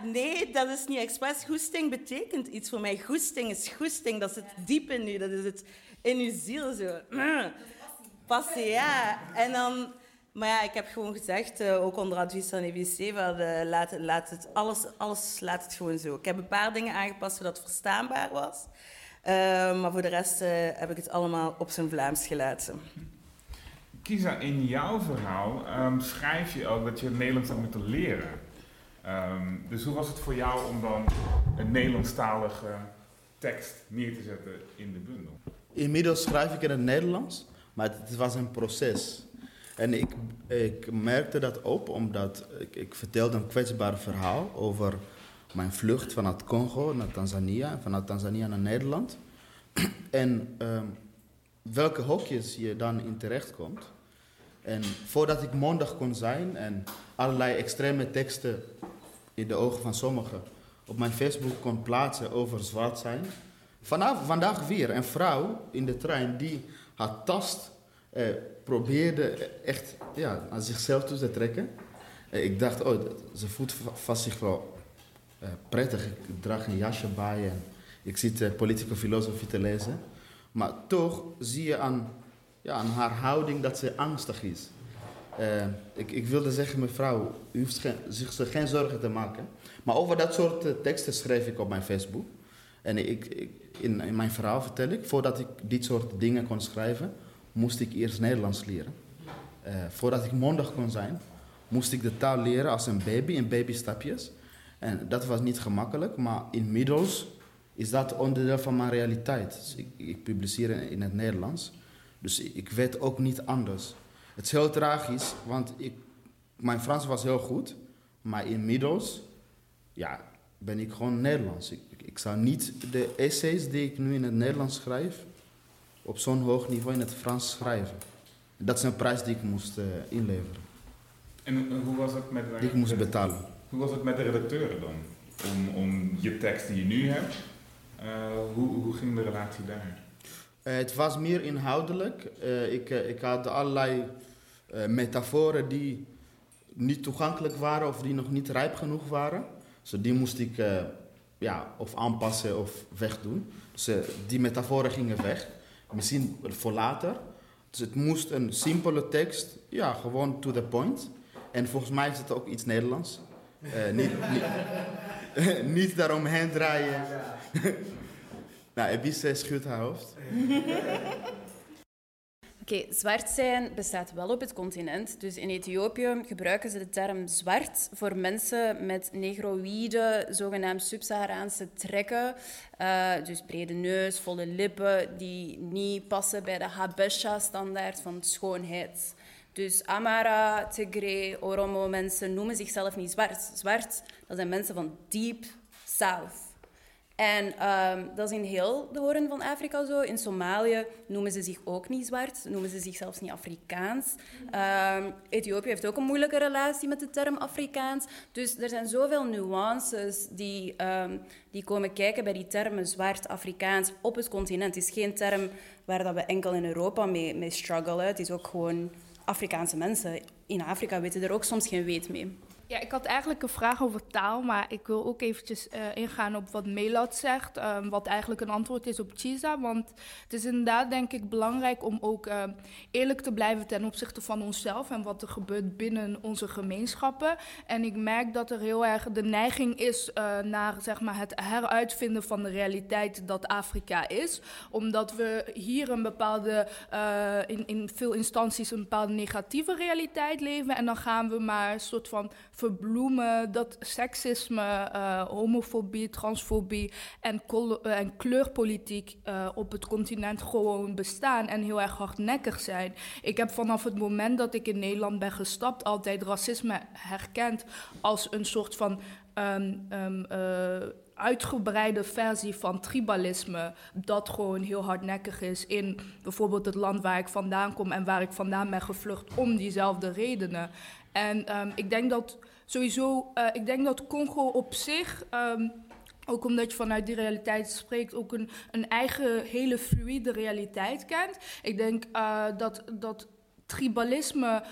[0.02, 1.44] nee, dat is niet expres.
[1.44, 2.98] Goesting betekent iets voor mij.
[2.98, 5.64] Goesting is goesting, dat zit diep in u, dat is het
[6.02, 7.00] in uw ziel zo.
[8.26, 9.20] Passie, ja.
[9.34, 9.92] En dan...
[10.36, 13.98] Maar ja, ik heb gewoon gezegd, uh, ook onder advies van EBC, van, uh, laat,
[13.98, 16.14] laat het, alles, alles laat het gewoon zo.
[16.14, 18.66] Ik heb een paar dingen aangepast zodat het verstaanbaar was.
[19.26, 20.38] Uh, maar voor de rest
[20.74, 22.80] heb ik het allemaal op zijn Vlaams gelaten.
[24.02, 28.40] Kisa, in jouw verhaal um, schrijf je ook dat je het Nederlands had moeten leren.
[29.06, 31.06] Um, dus hoe was het voor jou om dan
[31.56, 32.76] een Nederlandstalige
[33.38, 35.40] tekst neer te zetten in de bundel?
[35.72, 39.25] Inmiddels schrijf ik in het Nederlands, maar het, het was een proces.
[39.76, 40.10] En ik,
[40.46, 44.94] ik merkte dat op omdat ik, ik vertelde een kwetsbaar verhaal over
[45.52, 49.18] mijn vlucht vanuit Congo naar Tanzania en vanuit Tanzania naar Nederland.
[50.10, 50.94] en um,
[51.62, 53.82] welke hokjes je dan in terechtkomt.
[54.62, 58.62] En voordat ik mondig kon zijn en allerlei extreme teksten
[59.34, 60.42] in de ogen van sommigen
[60.86, 63.24] op mijn Facebook kon plaatsen over zwart zijn.
[63.82, 66.64] Vanaf, vandaag weer een vrouw in de trein die
[66.94, 67.70] haar tast
[68.64, 71.70] probeerde echt ja, aan zichzelf toe te trekken.
[72.30, 73.00] Eh, ik dacht, oh,
[73.34, 74.78] ze voelt vast zich wel
[75.38, 76.06] eh, prettig.
[76.06, 77.62] Ik draag een jasje bij en
[78.02, 80.00] ik zit politieke filosofie te lezen.
[80.52, 82.12] Maar toch zie je aan,
[82.62, 84.68] ja, aan haar houding dat ze angstig is.
[85.94, 89.48] Ik, ik, wilde zeggen, mevrouw, u hoeft zich geen zorgen te maken.
[89.82, 92.26] Maar over dat soort teksten schrijf ik op mijn Facebook.
[92.82, 96.60] En ik, ik, in, in, mijn verhaal vertel ik, voordat ik dit soort dingen kon
[96.60, 97.14] schrijven,
[97.56, 98.94] moest ik eerst Nederlands leren.
[99.66, 101.20] Uh, voordat ik mondig kon zijn,
[101.68, 104.30] moest ik de taal leren als een baby, in babystapjes.
[104.78, 107.26] En dat was niet gemakkelijk, maar inmiddels
[107.74, 109.54] is dat onderdeel van mijn realiteit.
[109.54, 111.72] Dus ik, publiceer in, het Nederlands,
[112.18, 113.94] dus ik, ik weet ook niet anders.
[114.34, 115.92] Het is heel tragisch, want ik,
[116.56, 117.74] mijn Frans was heel goed,
[118.22, 119.22] maar inmiddels
[119.92, 120.20] ja,
[120.58, 121.70] ben ik gewoon Nederlands.
[121.70, 125.24] Ik, ik zou niet de essays die ik nu in het Nederlands schrijf,
[126.06, 127.96] op zo'n hoog niveau in het Frans schrijven.
[128.56, 130.62] Dat is een prijs die ik moest uh, inleveren.
[131.42, 132.44] En hoe was het met...
[132.60, 133.36] Die ik moest betalen.
[133.68, 134.94] Hoe was het met de redacteuren dan?
[135.52, 137.34] Om, om je tekst die je nu hebt,
[138.02, 138.06] uh,
[138.54, 139.98] hoe, hoe ging de relatie daar?
[140.62, 142.24] Het was meer inhoudelijk.
[142.70, 144.04] Ik, ik had allerlei
[144.86, 146.06] metaforen die
[146.72, 149.44] niet toegankelijk waren of die nog niet rijp genoeg waren.
[149.82, 150.56] Dus die moest ik
[151.38, 153.52] ja, of aanpassen of wegdoen.
[153.72, 153.90] Dus
[154.26, 155.48] die metaforen gingen weg.
[155.92, 157.16] Misschien voor later.
[157.70, 161.10] Dus het moest een simpele tekst, ja, gewoon to the point.
[161.52, 163.20] En volgens mij is het ook iets Nederlands.
[163.60, 167.04] Uh, niet, niet, niet daaromheen draaien.
[168.74, 170.14] nou, Ebise schudt haar hoofd.
[172.70, 175.20] Oké, zwart zijn bestaat wel op het continent.
[175.20, 182.34] Dus in Ethiopië gebruiken ze de term zwart voor mensen met negroïde, zogenaamd sub-Saharaanse trekken.
[182.78, 189.14] Uh, dus brede neus, volle lippen, die niet passen bij de Habesha-standaard van schoonheid.
[189.52, 193.50] Dus Amara, Tigray, Oromo mensen noemen zichzelf niet zwart.
[193.54, 195.44] Zwart, dat zijn mensen van deep
[195.84, 196.45] south.
[197.16, 200.00] En um, dat is in heel de hoorn van Afrika zo.
[200.00, 204.14] In Somalië noemen ze zich ook niet zwart, noemen ze zich zelfs niet Afrikaans.
[204.98, 208.04] Um, Ethiopië heeft ook een moeilijke relatie met de term Afrikaans.
[208.32, 213.92] Dus er zijn zoveel nuances die, um, die komen kijken bij die termen zwart, Afrikaans
[214.00, 214.74] op het continent.
[214.74, 215.50] Het is geen term
[215.84, 218.06] waar dat we enkel in Europa mee, mee struggelen.
[218.06, 218.90] Het is ook gewoon
[219.24, 222.36] Afrikaanse mensen in Afrika weten er ook soms geen weet mee.
[222.68, 226.36] Ja, ik had eigenlijk een vraag over taal, maar ik wil ook eventjes uh, ingaan
[226.36, 229.60] op wat Melat zegt, um, wat eigenlijk een antwoord is op Chisa.
[229.60, 229.92] Want
[230.22, 232.42] het is inderdaad, denk ik, belangrijk om ook uh,
[232.90, 237.36] eerlijk te blijven ten opzichte van onszelf en wat er gebeurt binnen onze gemeenschappen.
[237.66, 241.32] En ik merk dat er heel erg de neiging is uh, naar zeg maar, het
[241.42, 244.40] heruitvinden van de realiteit dat Afrika is.
[244.70, 246.68] Omdat we hier een bepaalde,
[247.46, 250.76] in, in veel instanties een bepaalde negatieve realiteit leven.
[250.76, 257.42] En dan gaan we maar een soort van verbloemen dat seksisme, uh, homofobie, transfobie en,
[257.52, 262.94] uh, en kleurpolitiek uh, op het continent gewoon bestaan en heel erg hardnekkig zijn.
[263.22, 267.64] Ik heb vanaf het moment dat ik in Nederland ben gestapt altijd racisme herkend
[268.00, 269.00] als een soort van
[269.34, 270.26] um, um,
[271.16, 277.28] uitgebreide versie van tribalisme, dat gewoon heel hardnekkig is in bijvoorbeeld het land waar ik
[277.28, 280.70] vandaan kom en waar ik vandaan ben gevlucht om diezelfde redenen.
[281.16, 285.72] En um, ik denk dat sowieso, uh, ik denk dat Congo op zich, um,
[286.26, 291.38] ook omdat je vanuit die realiteit spreekt, ook een, een eigen hele fluide realiteit kent.
[291.62, 293.28] Ik denk uh, dat, dat
[293.66, 294.62] tribalisme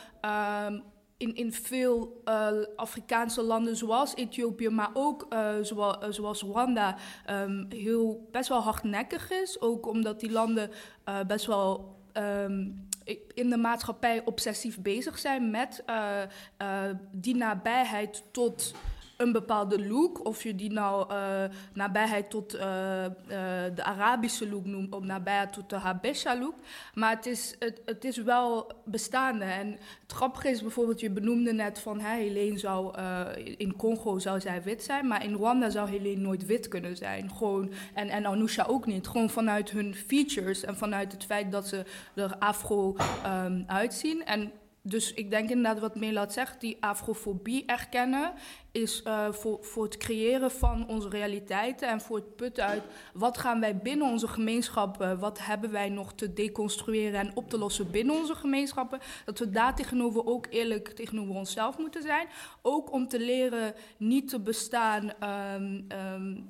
[0.67, 0.83] um,
[1.17, 5.27] in, in veel uh, Afrikaanse landen zoals Ethiopië, maar ook
[5.63, 6.97] zoals, zoals Rwanda,
[7.69, 9.61] heel, best wel hardnekkig is.
[9.61, 10.71] Ook omdat die landen
[11.27, 11.97] best wel
[13.35, 16.23] in de maatschappij obsessief bezig zijn met uh,
[16.63, 16.83] uh,
[17.13, 18.75] die nabijheid tot
[19.17, 20.27] een bepaalde look.
[20.27, 23.09] Of je die nou uh, nabijheid tot uh, uh,
[23.75, 26.55] de Arabische look noemt, of nabijheid tot de Habesha look.
[26.95, 29.45] Maar het is, het, het is wel bestaande.
[29.45, 29.71] En
[30.03, 32.99] het grappige is bijvoorbeeld, je benoemde net van hè, Helene zou
[33.57, 37.31] in Congo zou zij wit zijn, maar in Rwanda zou Helene nooit wit kunnen zijn.
[37.31, 39.07] Gewoon, en, en Anusha ook niet.
[39.07, 41.85] Gewoon vanuit hun features en vanuit het feit dat ze
[42.15, 44.25] er afro um, uitzien.
[44.25, 44.53] En
[44.87, 48.33] dus ik denk inderdaad wat Melat zegt, die afrofobie erkennen
[48.73, 52.83] is uh, voor, voor het creëren van onze realiteiten en voor het putten uit
[53.13, 57.59] wat gaan wij binnen onze gemeenschappen, wat hebben wij nog te deconstrueren en op te
[57.59, 62.27] lossen binnen onze gemeenschappen, dat we daar tegenover ook eerlijk tegenover onszelf moeten zijn.
[62.63, 65.13] Ook om te leren niet te bestaan.
[65.55, 66.49] Um, um,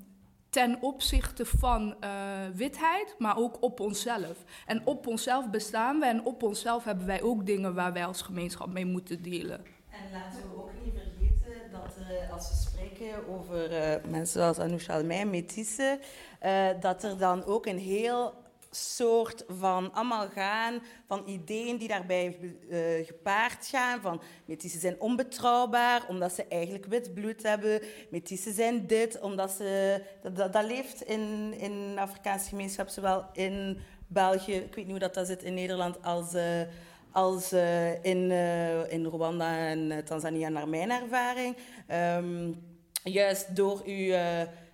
[0.55, 2.10] ten opzichte van uh,
[2.55, 4.44] witheid, maar ook op onszelf.
[4.66, 8.22] En op onszelf bestaan we en op onszelf hebben wij ook dingen waar wij als
[8.22, 9.60] gemeenschap mee moeten delen.
[9.90, 14.59] En laten we ook niet vergeten dat er, als we spreken over uh, mensen zoals
[14.59, 15.98] Anousha mij, metisse,
[16.44, 18.35] uh, dat er dan ook een heel
[18.74, 24.01] soort van allemaal gaan van ideeën die daarbij uh, gepaard gaan.
[24.01, 27.80] Van metisse zijn onbetrouwbaar omdat ze eigenlijk wit bloed hebben.
[28.10, 30.02] Metisse zijn dit omdat ze...
[30.22, 34.98] Dat, dat, leeft in, in de Afrikaanse gemeenschap, zowel in België, ik weet niet hoe
[34.98, 36.34] dat, dat zit in Nederland, als...
[36.34, 36.60] Uh,
[37.12, 38.30] als uh, in,
[38.88, 41.56] in Rwanda en Tanzania, naar mijn ervaring.
[42.16, 42.62] Um,
[43.02, 44.14] juist door uw,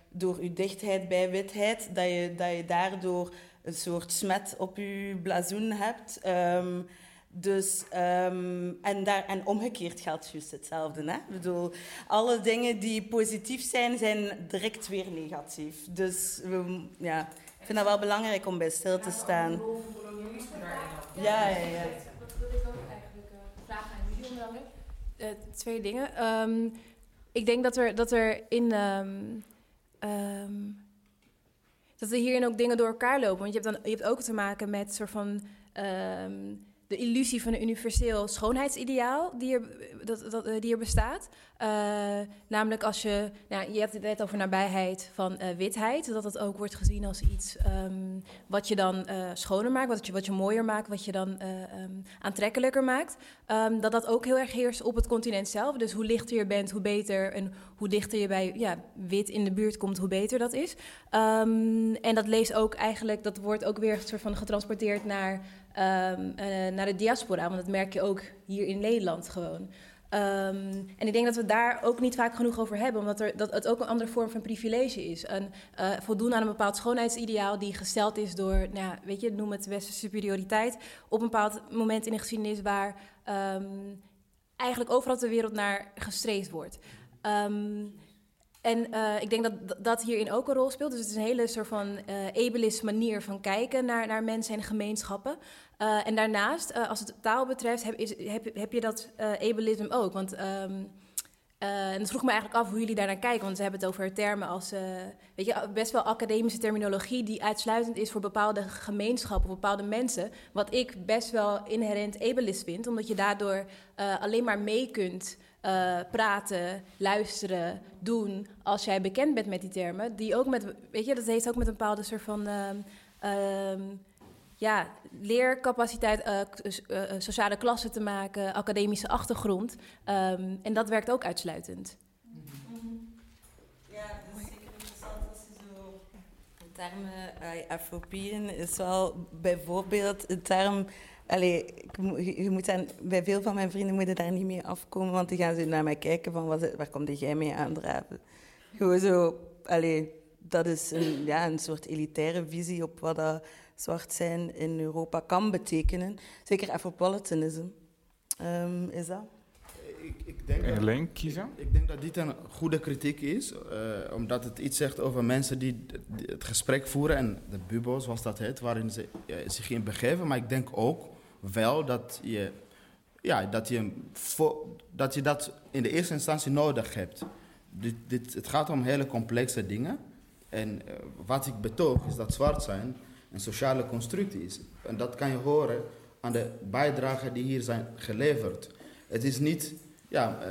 [0.09, 3.33] door uw dichtheid bij witheid, dat je, dat je daardoor
[3.63, 6.27] een soort smet op je blazoen hebt.
[6.27, 6.87] Um,
[7.33, 11.11] dus, um, en, daar, en omgekeerd geldt juist hetzelfde.
[11.11, 11.15] Hè?
[11.15, 11.71] Ik bedoel,
[12.07, 15.75] alle dingen die positief zijn, zijn direct weer negatief.
[15.89, 17.27] Dus we, ja,
[17.59, 19.51] ik vind dat wel belangrijk om bij stil te staan.
[21.15, 21.83] Ja, ja, ja.
[22.19, 24.61] Wat wil ik ook eigenlijk uh, vragen aan jullie?
[25.17, 26.25] Uh, twee dingen.
[26.25, 26.73] Um,
[27.31, 28.71] ik denk dat er, dat er in...
[30.09, 30.80] Um,
[32.01, 33.37] dat er hierin ook dingen door elkaar lopen.
[33.37, 35.41] Want je hebt, dan, je hebt ook te maken met soort van
[36.23, 39.61] um, de illusie van een universeel schoonheidsideaal die er,
[40.03, 41.29] dat, dat, die er bestaat.
[41.61, 41.67] Uh,
[42.47, 46.37] namelijk als je, nou, je hebt het net over nabijheid van uh, witheid, dat dat
[46.37, 50.31] ook wordt gezien als iets um, wat je dan schoner maakt, wat je, wat je
[50.31, 53.17] mooier maakt, wat je dan um, aantrekkelijker maakt.
[53.47, 55.77] Um, dat dat ook heel erg heerst op het continent zelf.
[55.77, 59.43] Dus hoe lichter je bent, hoe beter en hoe dichter je bij ja, wit in
[59.43, 60.75] de buurt komt, hoe beter dat is.
[62.01, 65.41] en dat leest ook eigenlijk, dat wordt ook weer soort van getransporteerd naar,
[66.75, 69.69] naar de diaspora, want dat merk je ook hier in Nederland gewoon.
[70.13, 73.37] Um, en ik denk dat we daar ook niet vaak genoeg over hebben, omdat er,
[73.37, 75.27] dat het ook een andere vorm van privilege is.
[75.27, 79.31] Een, uh, voldoen aan een bepaald schoonheidsideaal die gesteld is door, nou ja, weet je,
[79.31, 80.77] noem het westerse superioriteit,
[81.09, 82.95] op een bepaald moment in de geschiedenis waar
[83.55, 84.01] um,
[84.55, 86.79] eigenlijk overal ter wereld naar gestreefd wordt.
[88.61, 90.91] En uh, ik denk dat dat hierin ook een rol speelt.
[90.91, 94.55] Dus het is een hele soort van uh, ableist manier van kijken naar, naar mensen
[94.55, 95.37] en gemeenschappen.
[95.79, 97.99] Uh, en daarnaast, als het taal betreft, heb,
[98.53, 100.13] heb, je dat ableisme ook.
[100.13, 100.91] Want um,
[101.57, 103.43] en dat vroeg me eigenlijk af hoe jullie daar naar kijken.
[103.43, 104.71] Want ze hebben het over termen als,
[105.35, 110.31] weet je, best wel academische terminologie die uitsluitend is voor bepaalde gemeenschappen of bepaalde mensen.
[110.53, 113.65] Wat ik best wel inherent ableist vind, omdat je daardoor
[114.19, 120.15] alleen maar mee kunt uh, praten, luisteren, doen als jij bekend bent met die termen.
[120.15, 123.73] Die ook met, weet je, dat heeft ook met een bepaalde soort van uh,
[124.55, 124.87] ja,
[125.21, 129.75] leercapaciteit, uh, sociale klasse te maken, academische achtergrond.
[130.05, 131.97] Um, en dat werkt ook uitsluitend.
[133.89, 134.05] Ja,
[134.37, 136.01] zeker interessant als je zo
[136.57, 140.85] de termen Afropien is wel bijvoorbeeld een term
[141.31, 141.65] Allee,
[142.35, 145.37] je moet dan, bij veel van mijn vrienden moeten daar niet mee afkomen, want die
[145.37, 148.19] gaan zo naar mij kijken van wat, waar komt jij mee aandraven?
[148.75, 153.43] Gewoon zo, allee, dat is een, ja, een soort elitaire visie op wat dat
[153.75, 156.17] zwart zijn in Europa kan betekenen.
[156.43, 157.63] Zeker Afropolitanism
[158.41, 159.23] um, is dat.
[160.01, 161.49] Ik, ik, denk dat, kiezen?
[161.55, 163.59] Ik, ik, denk dat dit een goede kritiek is, uh,
[164.13, 165.85] omdat het iets zegt over mensen die,
[166.25, 170.27] het gesprek voeren en de bubbel, zoals dat heet, waarin ze uh, zich in begeven.
[170.27, 171.10] Maar ik denk ook
[171.41, 172.51] wel dat je,
[173.21, 173.91] ja, dat, je,
[174.91, 177.23] dat je dat in de eerste instantie nodig hebt.
[177.69, 179.99] Dit, dit, het gaat om hele complexe dingen.
[180.49, 180.93] En uh,
[181.25, 182.95] wat ik betoog is dat zwart zijn
[183.31, 184.59] een sociale constructie is.
[184.81, 185.83] En dat kan je horen
[186.21, 188.69] aan de bijdragen die hier zijn geleverd.
[189.07, 189.73] Het is niet,
[190.07, 190.47] ja, uh,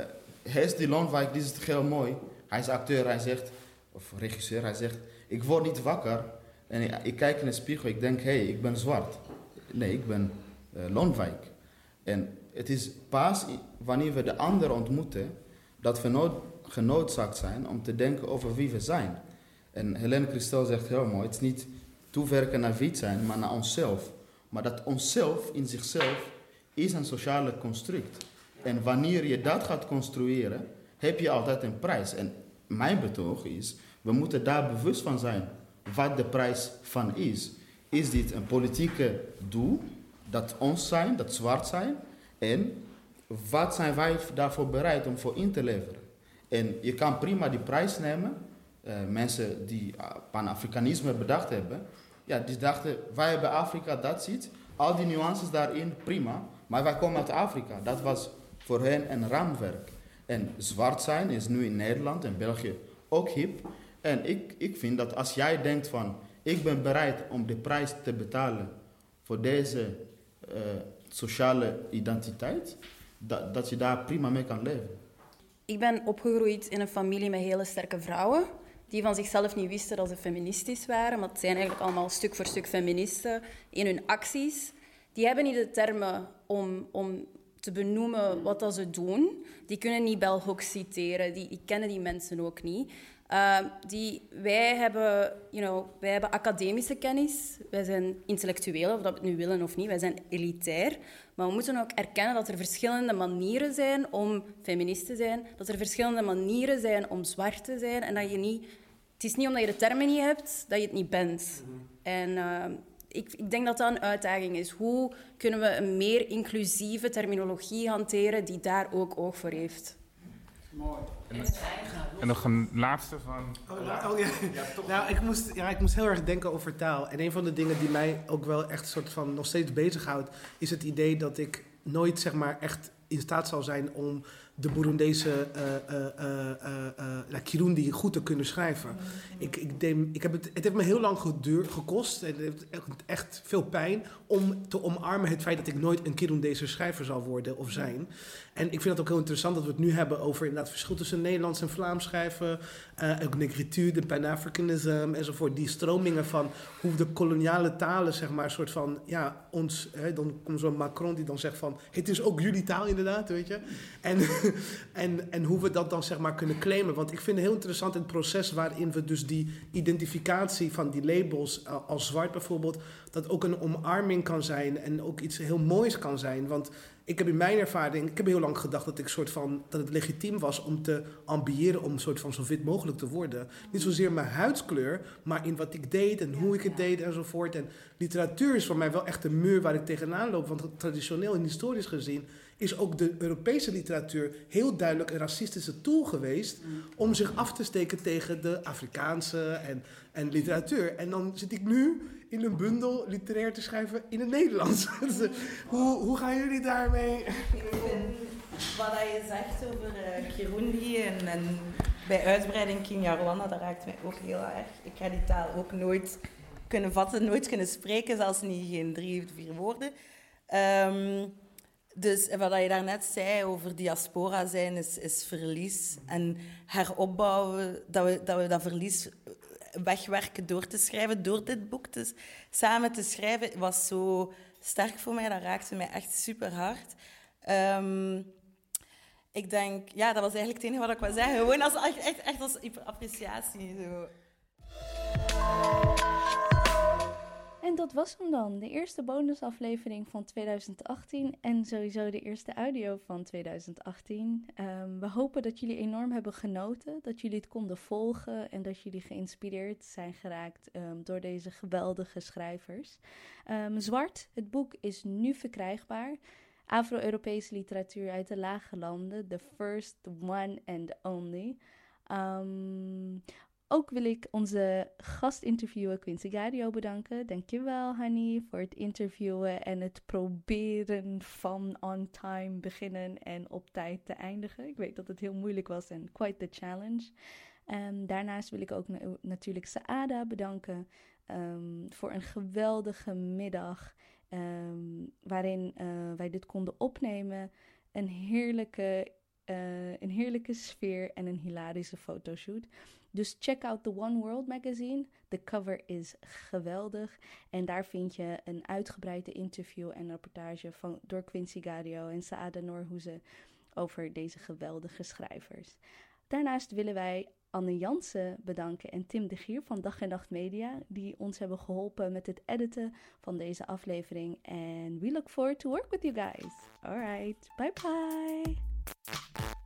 [0.51, 2.15] hij is die Londwijk, die is heel mooi.
[2.47, 3.51] Hij is acteur, hij zegt,
[3.91, 4.97] of regisseur, hij zegt,
[5.27, 6.23] ik word niet wakker.
[6.67, 9.17] En ik, ik kijk in de spiegel, ik denk, hé, hey, ik ben zwart.
[9.71, 10.31] Nee, ik ben
[10.75, 11.25] uh,
[12.03, 13.45] En het is pas
[13.77, 15.31] wanneer we de ander ontmoeten
[15.75, 16.33] dat we nood,
[16.63, 19.21] genoodzaakt zijn om te denken over wie we zijn.
[19.71, 21.67] En Helene Christel zegt heel mooi: het is niet
[22.09, 24.11] toewerken naar wie zijn, maar naar onszelf.
[24.49, 26.29] Maar dat onszelf in zichzelf
[26.73, 28.25] is een sociale construct.
[28.63, 30.67] En wanneer je dat gaat construeren,
[30.97, 32.15] heb je altijd een prijs.
[32.15, 32.33] En
[32.67, 35.49] mijn betoog is, we moeten daar bewust van zijn
[35.95, 37.51] wat de prijs van is.
[37.89, 39.81] Is dit een politieke doel
[40.31, 41.95] dat ons zijn, dat zwart zijn.
[42.37, 42.83] En
[43.49, 46.01] wat zijn wij daarvoor bereid om voor in te leveren?
[46.47, 48.37] En je kan prima die prijs nemen.
[48.83, 51.85] Uh, mensen die uh, pan-Afrikanisme bedacht hebben,
[52.23, 54.49] ja, die dachten, wij hebben Afrika, dat ziet.
[54.75, 56.43] Al die nuances daarin, prima.
[56.67, 57.79] Maar wij komen uit Afrika.
[57.83, 59.91] Dat was voor hen een raamwerk.
[60.25, 62.79] En zwart zijn is nu in Nederland en België
[63.09, 63.67] ook hip.
[64.01, 67.93] En ik, ik vind dat als jij denkt van, ik ben bereid om de prijs
[68.03, 68.69] te betalen
[69.21, 69.95] voor deze
[70.49, 70.59] uh,
[71.09, 72.77] sociale identiteit,
[73.17, 74.89] dat, dat je daar prima mee kan leven.
[75.65, 78.43] ik ben opgegroeid in een familie met hele sterke vrouwen.
[78.87, 81.19] Die van zichzelf niet wisten dat ze feministisch waren.
[81.19, 84.73] Maar het zijn eigenlijk allemaal stuk voor stuk feministen in hun acties.
[85.13, 87.25] Die hebben niet de termen om, om
[87.59, 89.45] te benoemen wat dat ze doen.
[89.65, 91.33] Die kunnen niet Bell citeren.
[91.33, 92.91] Die, die kennen die mensen ook niet.
[93.33, 97.57] Uh, die, wij, hebben, you know, wij hebben academische kennis.
[97.69, 99.87] Wij zijn intellectueel, of dat we het nu willen of niet.
[99.87, 100.97] Wij zijn elitair.
[101.35, 105.45] Maar we moeten ook erkennen dat er verschillende manieren zijn om feminist te zijn.
[105.57, 108.01] Dat er verschillende manieren zijn om zwart te zijn.
[108.01, 108.65] En dat je niet...
[109.13, 111.63] Het is niet omdat je de termen niet hebt, dat je het niet bent.
[112.03, 112.65] En uh,
[113.07, 114.69] ik, ik, denk dat dat een uitdaging is.
[114.69, 119.99] Hoe kunnen we een meer inclusieve terminologie hanteren die daar ook oog voor heeft?
[120.71, 121.01] Mooi.
[121.27, 121.45] En,
[122.19, 123.55] en, nog een laatste van.
[123.69, 124.27] Oh, nou, oh ja.
[124.53, 124.87] ja toch.
[124.87, 127.07] Nou, ik moest, ja, ik moest heel erg denken over taal.
[127.07, 130.29] En een van de dingen die mij ook wel echt soort van nog steeds bezighoudt,
[130.57, 134.23] is het idee dat ik nooit zeg maar echt in staat zal zijn om
[134.55, 135.61] de Burundese uh,
[135.97, 138.95] uh, uh, Kirundi goed te kunnen schrijven.
[139.37, 142.21] Ik, ik, denk, ik heb het, het heeft me heel lang geduur, gekost.
[142.21, 146.13] Het heeft echt, echt, veel pijn om te omarmen het feit dat ik nooit een
[146.13, 148.07] Kirundese schrijver zal worden of zijn.
[148.53, 150.71] En ik vind het ook heel interessant dat we het nu hebben over inderdaad het
[150.71, 152.59] verschil tussen Nederlands en Vlaams schrijven.
[153.03, 155.55] Uh, ook negritude, de Pan-Africanism enzovoort.
[155.55, 156.49] Die stromingen van
[156.81, 160.75] hoe de koloniale talen, zeg maar, een soort van, ja, ons, hè, dan komt zo'n
[160.77, 163.59] Macron die dan zegt van, het is ook jullie taal inderdaad, weet je.
[164.01, 164.17] En,
[164.93, 166.93] en, en hoe we dat dan, zeg maar, kunnen claimen.
[166.93, 171.05] Want ik vind het heel interessant het proces waarin we dus die identificatie van die
[171.05, 172.77] labels, uh, als zwart bijvoorbeeld,
[173.11, 176.47] dat ook een omarming kan zijn en ook iets heel moois kan zijn.
[176.47, 176.71] Want
[177.11, 179.81] ik heb in mijn ervaring, ik heb heel lang gedacht dat ik soort van dat
[179.81, 183.47] het legitiem was om te ambiëren om soort van zo wit mogelijk te worden.
[183.71, 187.55] Niet zozeer mijn huidskleur, maar in wat ik deed en hoe ik het deed enzovoort.
[187.55, 187.65] En
[187.97, 190.47] literatuur is voor mij wel echt een muur waar ik tegenaan loop.
[190.47, 192.27] Want traditioneel en historisch gezien
[192.61, 196.57] is ook de Europese literatuur heel duidelijk een racistische tool geweest
[196.95, 200.95] om zich af te steken tegen de Afrikaanse en, en literatuur.
[200.95, 204.87] En dan zit ik nu in een bundel literair te schrijven in het Nederlands.
[204.99, 205.29] Dus,
[205.67, 207.23] hoe, hoe gaan jullie daarmee?
[207.23, 208.15] Ik vind
[208.77, 211.59] wat je zegt over uh, Kirundi en, en,
[212.07, 214.67] bij uitbreiding Kinyarwanda, dat raakt mij ook heel erg.
[214.83, 216.19] Ik ga die taal ook nooit
[216.67, 219.91] kunnen vatten, nooit kunnen spreken, zelfs niet geen drie of vier woorden.
[220.53, 221.33] Um,
[221.93, 225.97] dus wat je daarnet zei over diaspora zijn, is, is verlies.
[226.05, 229.09] En heropbouwen, dat we, dat we dat verlies
[229.83, 232.13] wegwerken door te schrijven, door dit boek te,
[232.49, 235.29] samen te schrijven, was zo sterk voor mij.
[235.29, 236.93] Dat raakte mij echt super hard.
[237.49, 238.33] Um,
[239.31, 241.37] ik denk, ja, dat was eigenlijk het enige wat ik wou zeggen.
[241.37, 243.75] Gewoon als, echt, echt als appreciatie.
[243.83, 244.07] Zo.
[247.61, 252.97] En dat was hem dan, de eerste bonusaflevering van 2018 en sowieso de eerste audio
[253.05, 254.27] van 2018.
[254.27, 258.61] Um, ehm, we hopen dat jullie enorm hebben genoten, dat jullie het konden volgen en
[258.61, 262.97] dat jullie geïnspireerd zijn geraakt um, door deze geweldige schrijvers.
[263.49, 266.15] Um, Zwart, het boek is nu verkrijgbaar.
[266.65, 271.57] Afro-Europese literatuur uit de lage landen, the first one and only.
[273.71, 277.27] Ook wil ik onze gastinterviewer Quincy Gario bedanken.
[277.27, 284.05] Dankjewel, Hanny, voor het interviewen en het proberen van on time beginnen en op tijd
[284.05, 284.67] te eindigen.
[284.67, 287.09] Ik weet dat het heel moeilijk was en quite the challenge.
[287.67, 288.85] Um, daarnaast wil ik ook
[289.21, 290.87] natuurlijk Saada bedanken
[291.27, 293.95] um, voor een geweldige middag
[294.29, 297.51] um, waarin uh, wij dit konden opnemen.
[297.91, 299.11] Een heerlijke,
[299.45, 302.67] uh, een heerlijke sfeer en een hilarische fotoshoot.
[303.11, 305.05] Dus check out The One World magazine.
[305.27, 307.19] De cover is geweldig.
[307.49, 312.59] En daar vind je een uitgebreide interview en rapportage van, door Quincy Gario en Saada
[312.59, 313.21] Norhoeze
[313.73, 315.77] over deze geweldige schrijvers.
[316.27, 320.79] Daarnaast willen wij Anne Jansen bedanken en Tim de Gier van Dag en Nacht Media,
[320.87, 324.37] die ons hebben geholpen met het editen van deze aflevering.
[324.41, 326.53] En we look forward to work with you guys.
[326.81, 328.70] Alright, bye bye.
[329.11, 329.60] Thank you.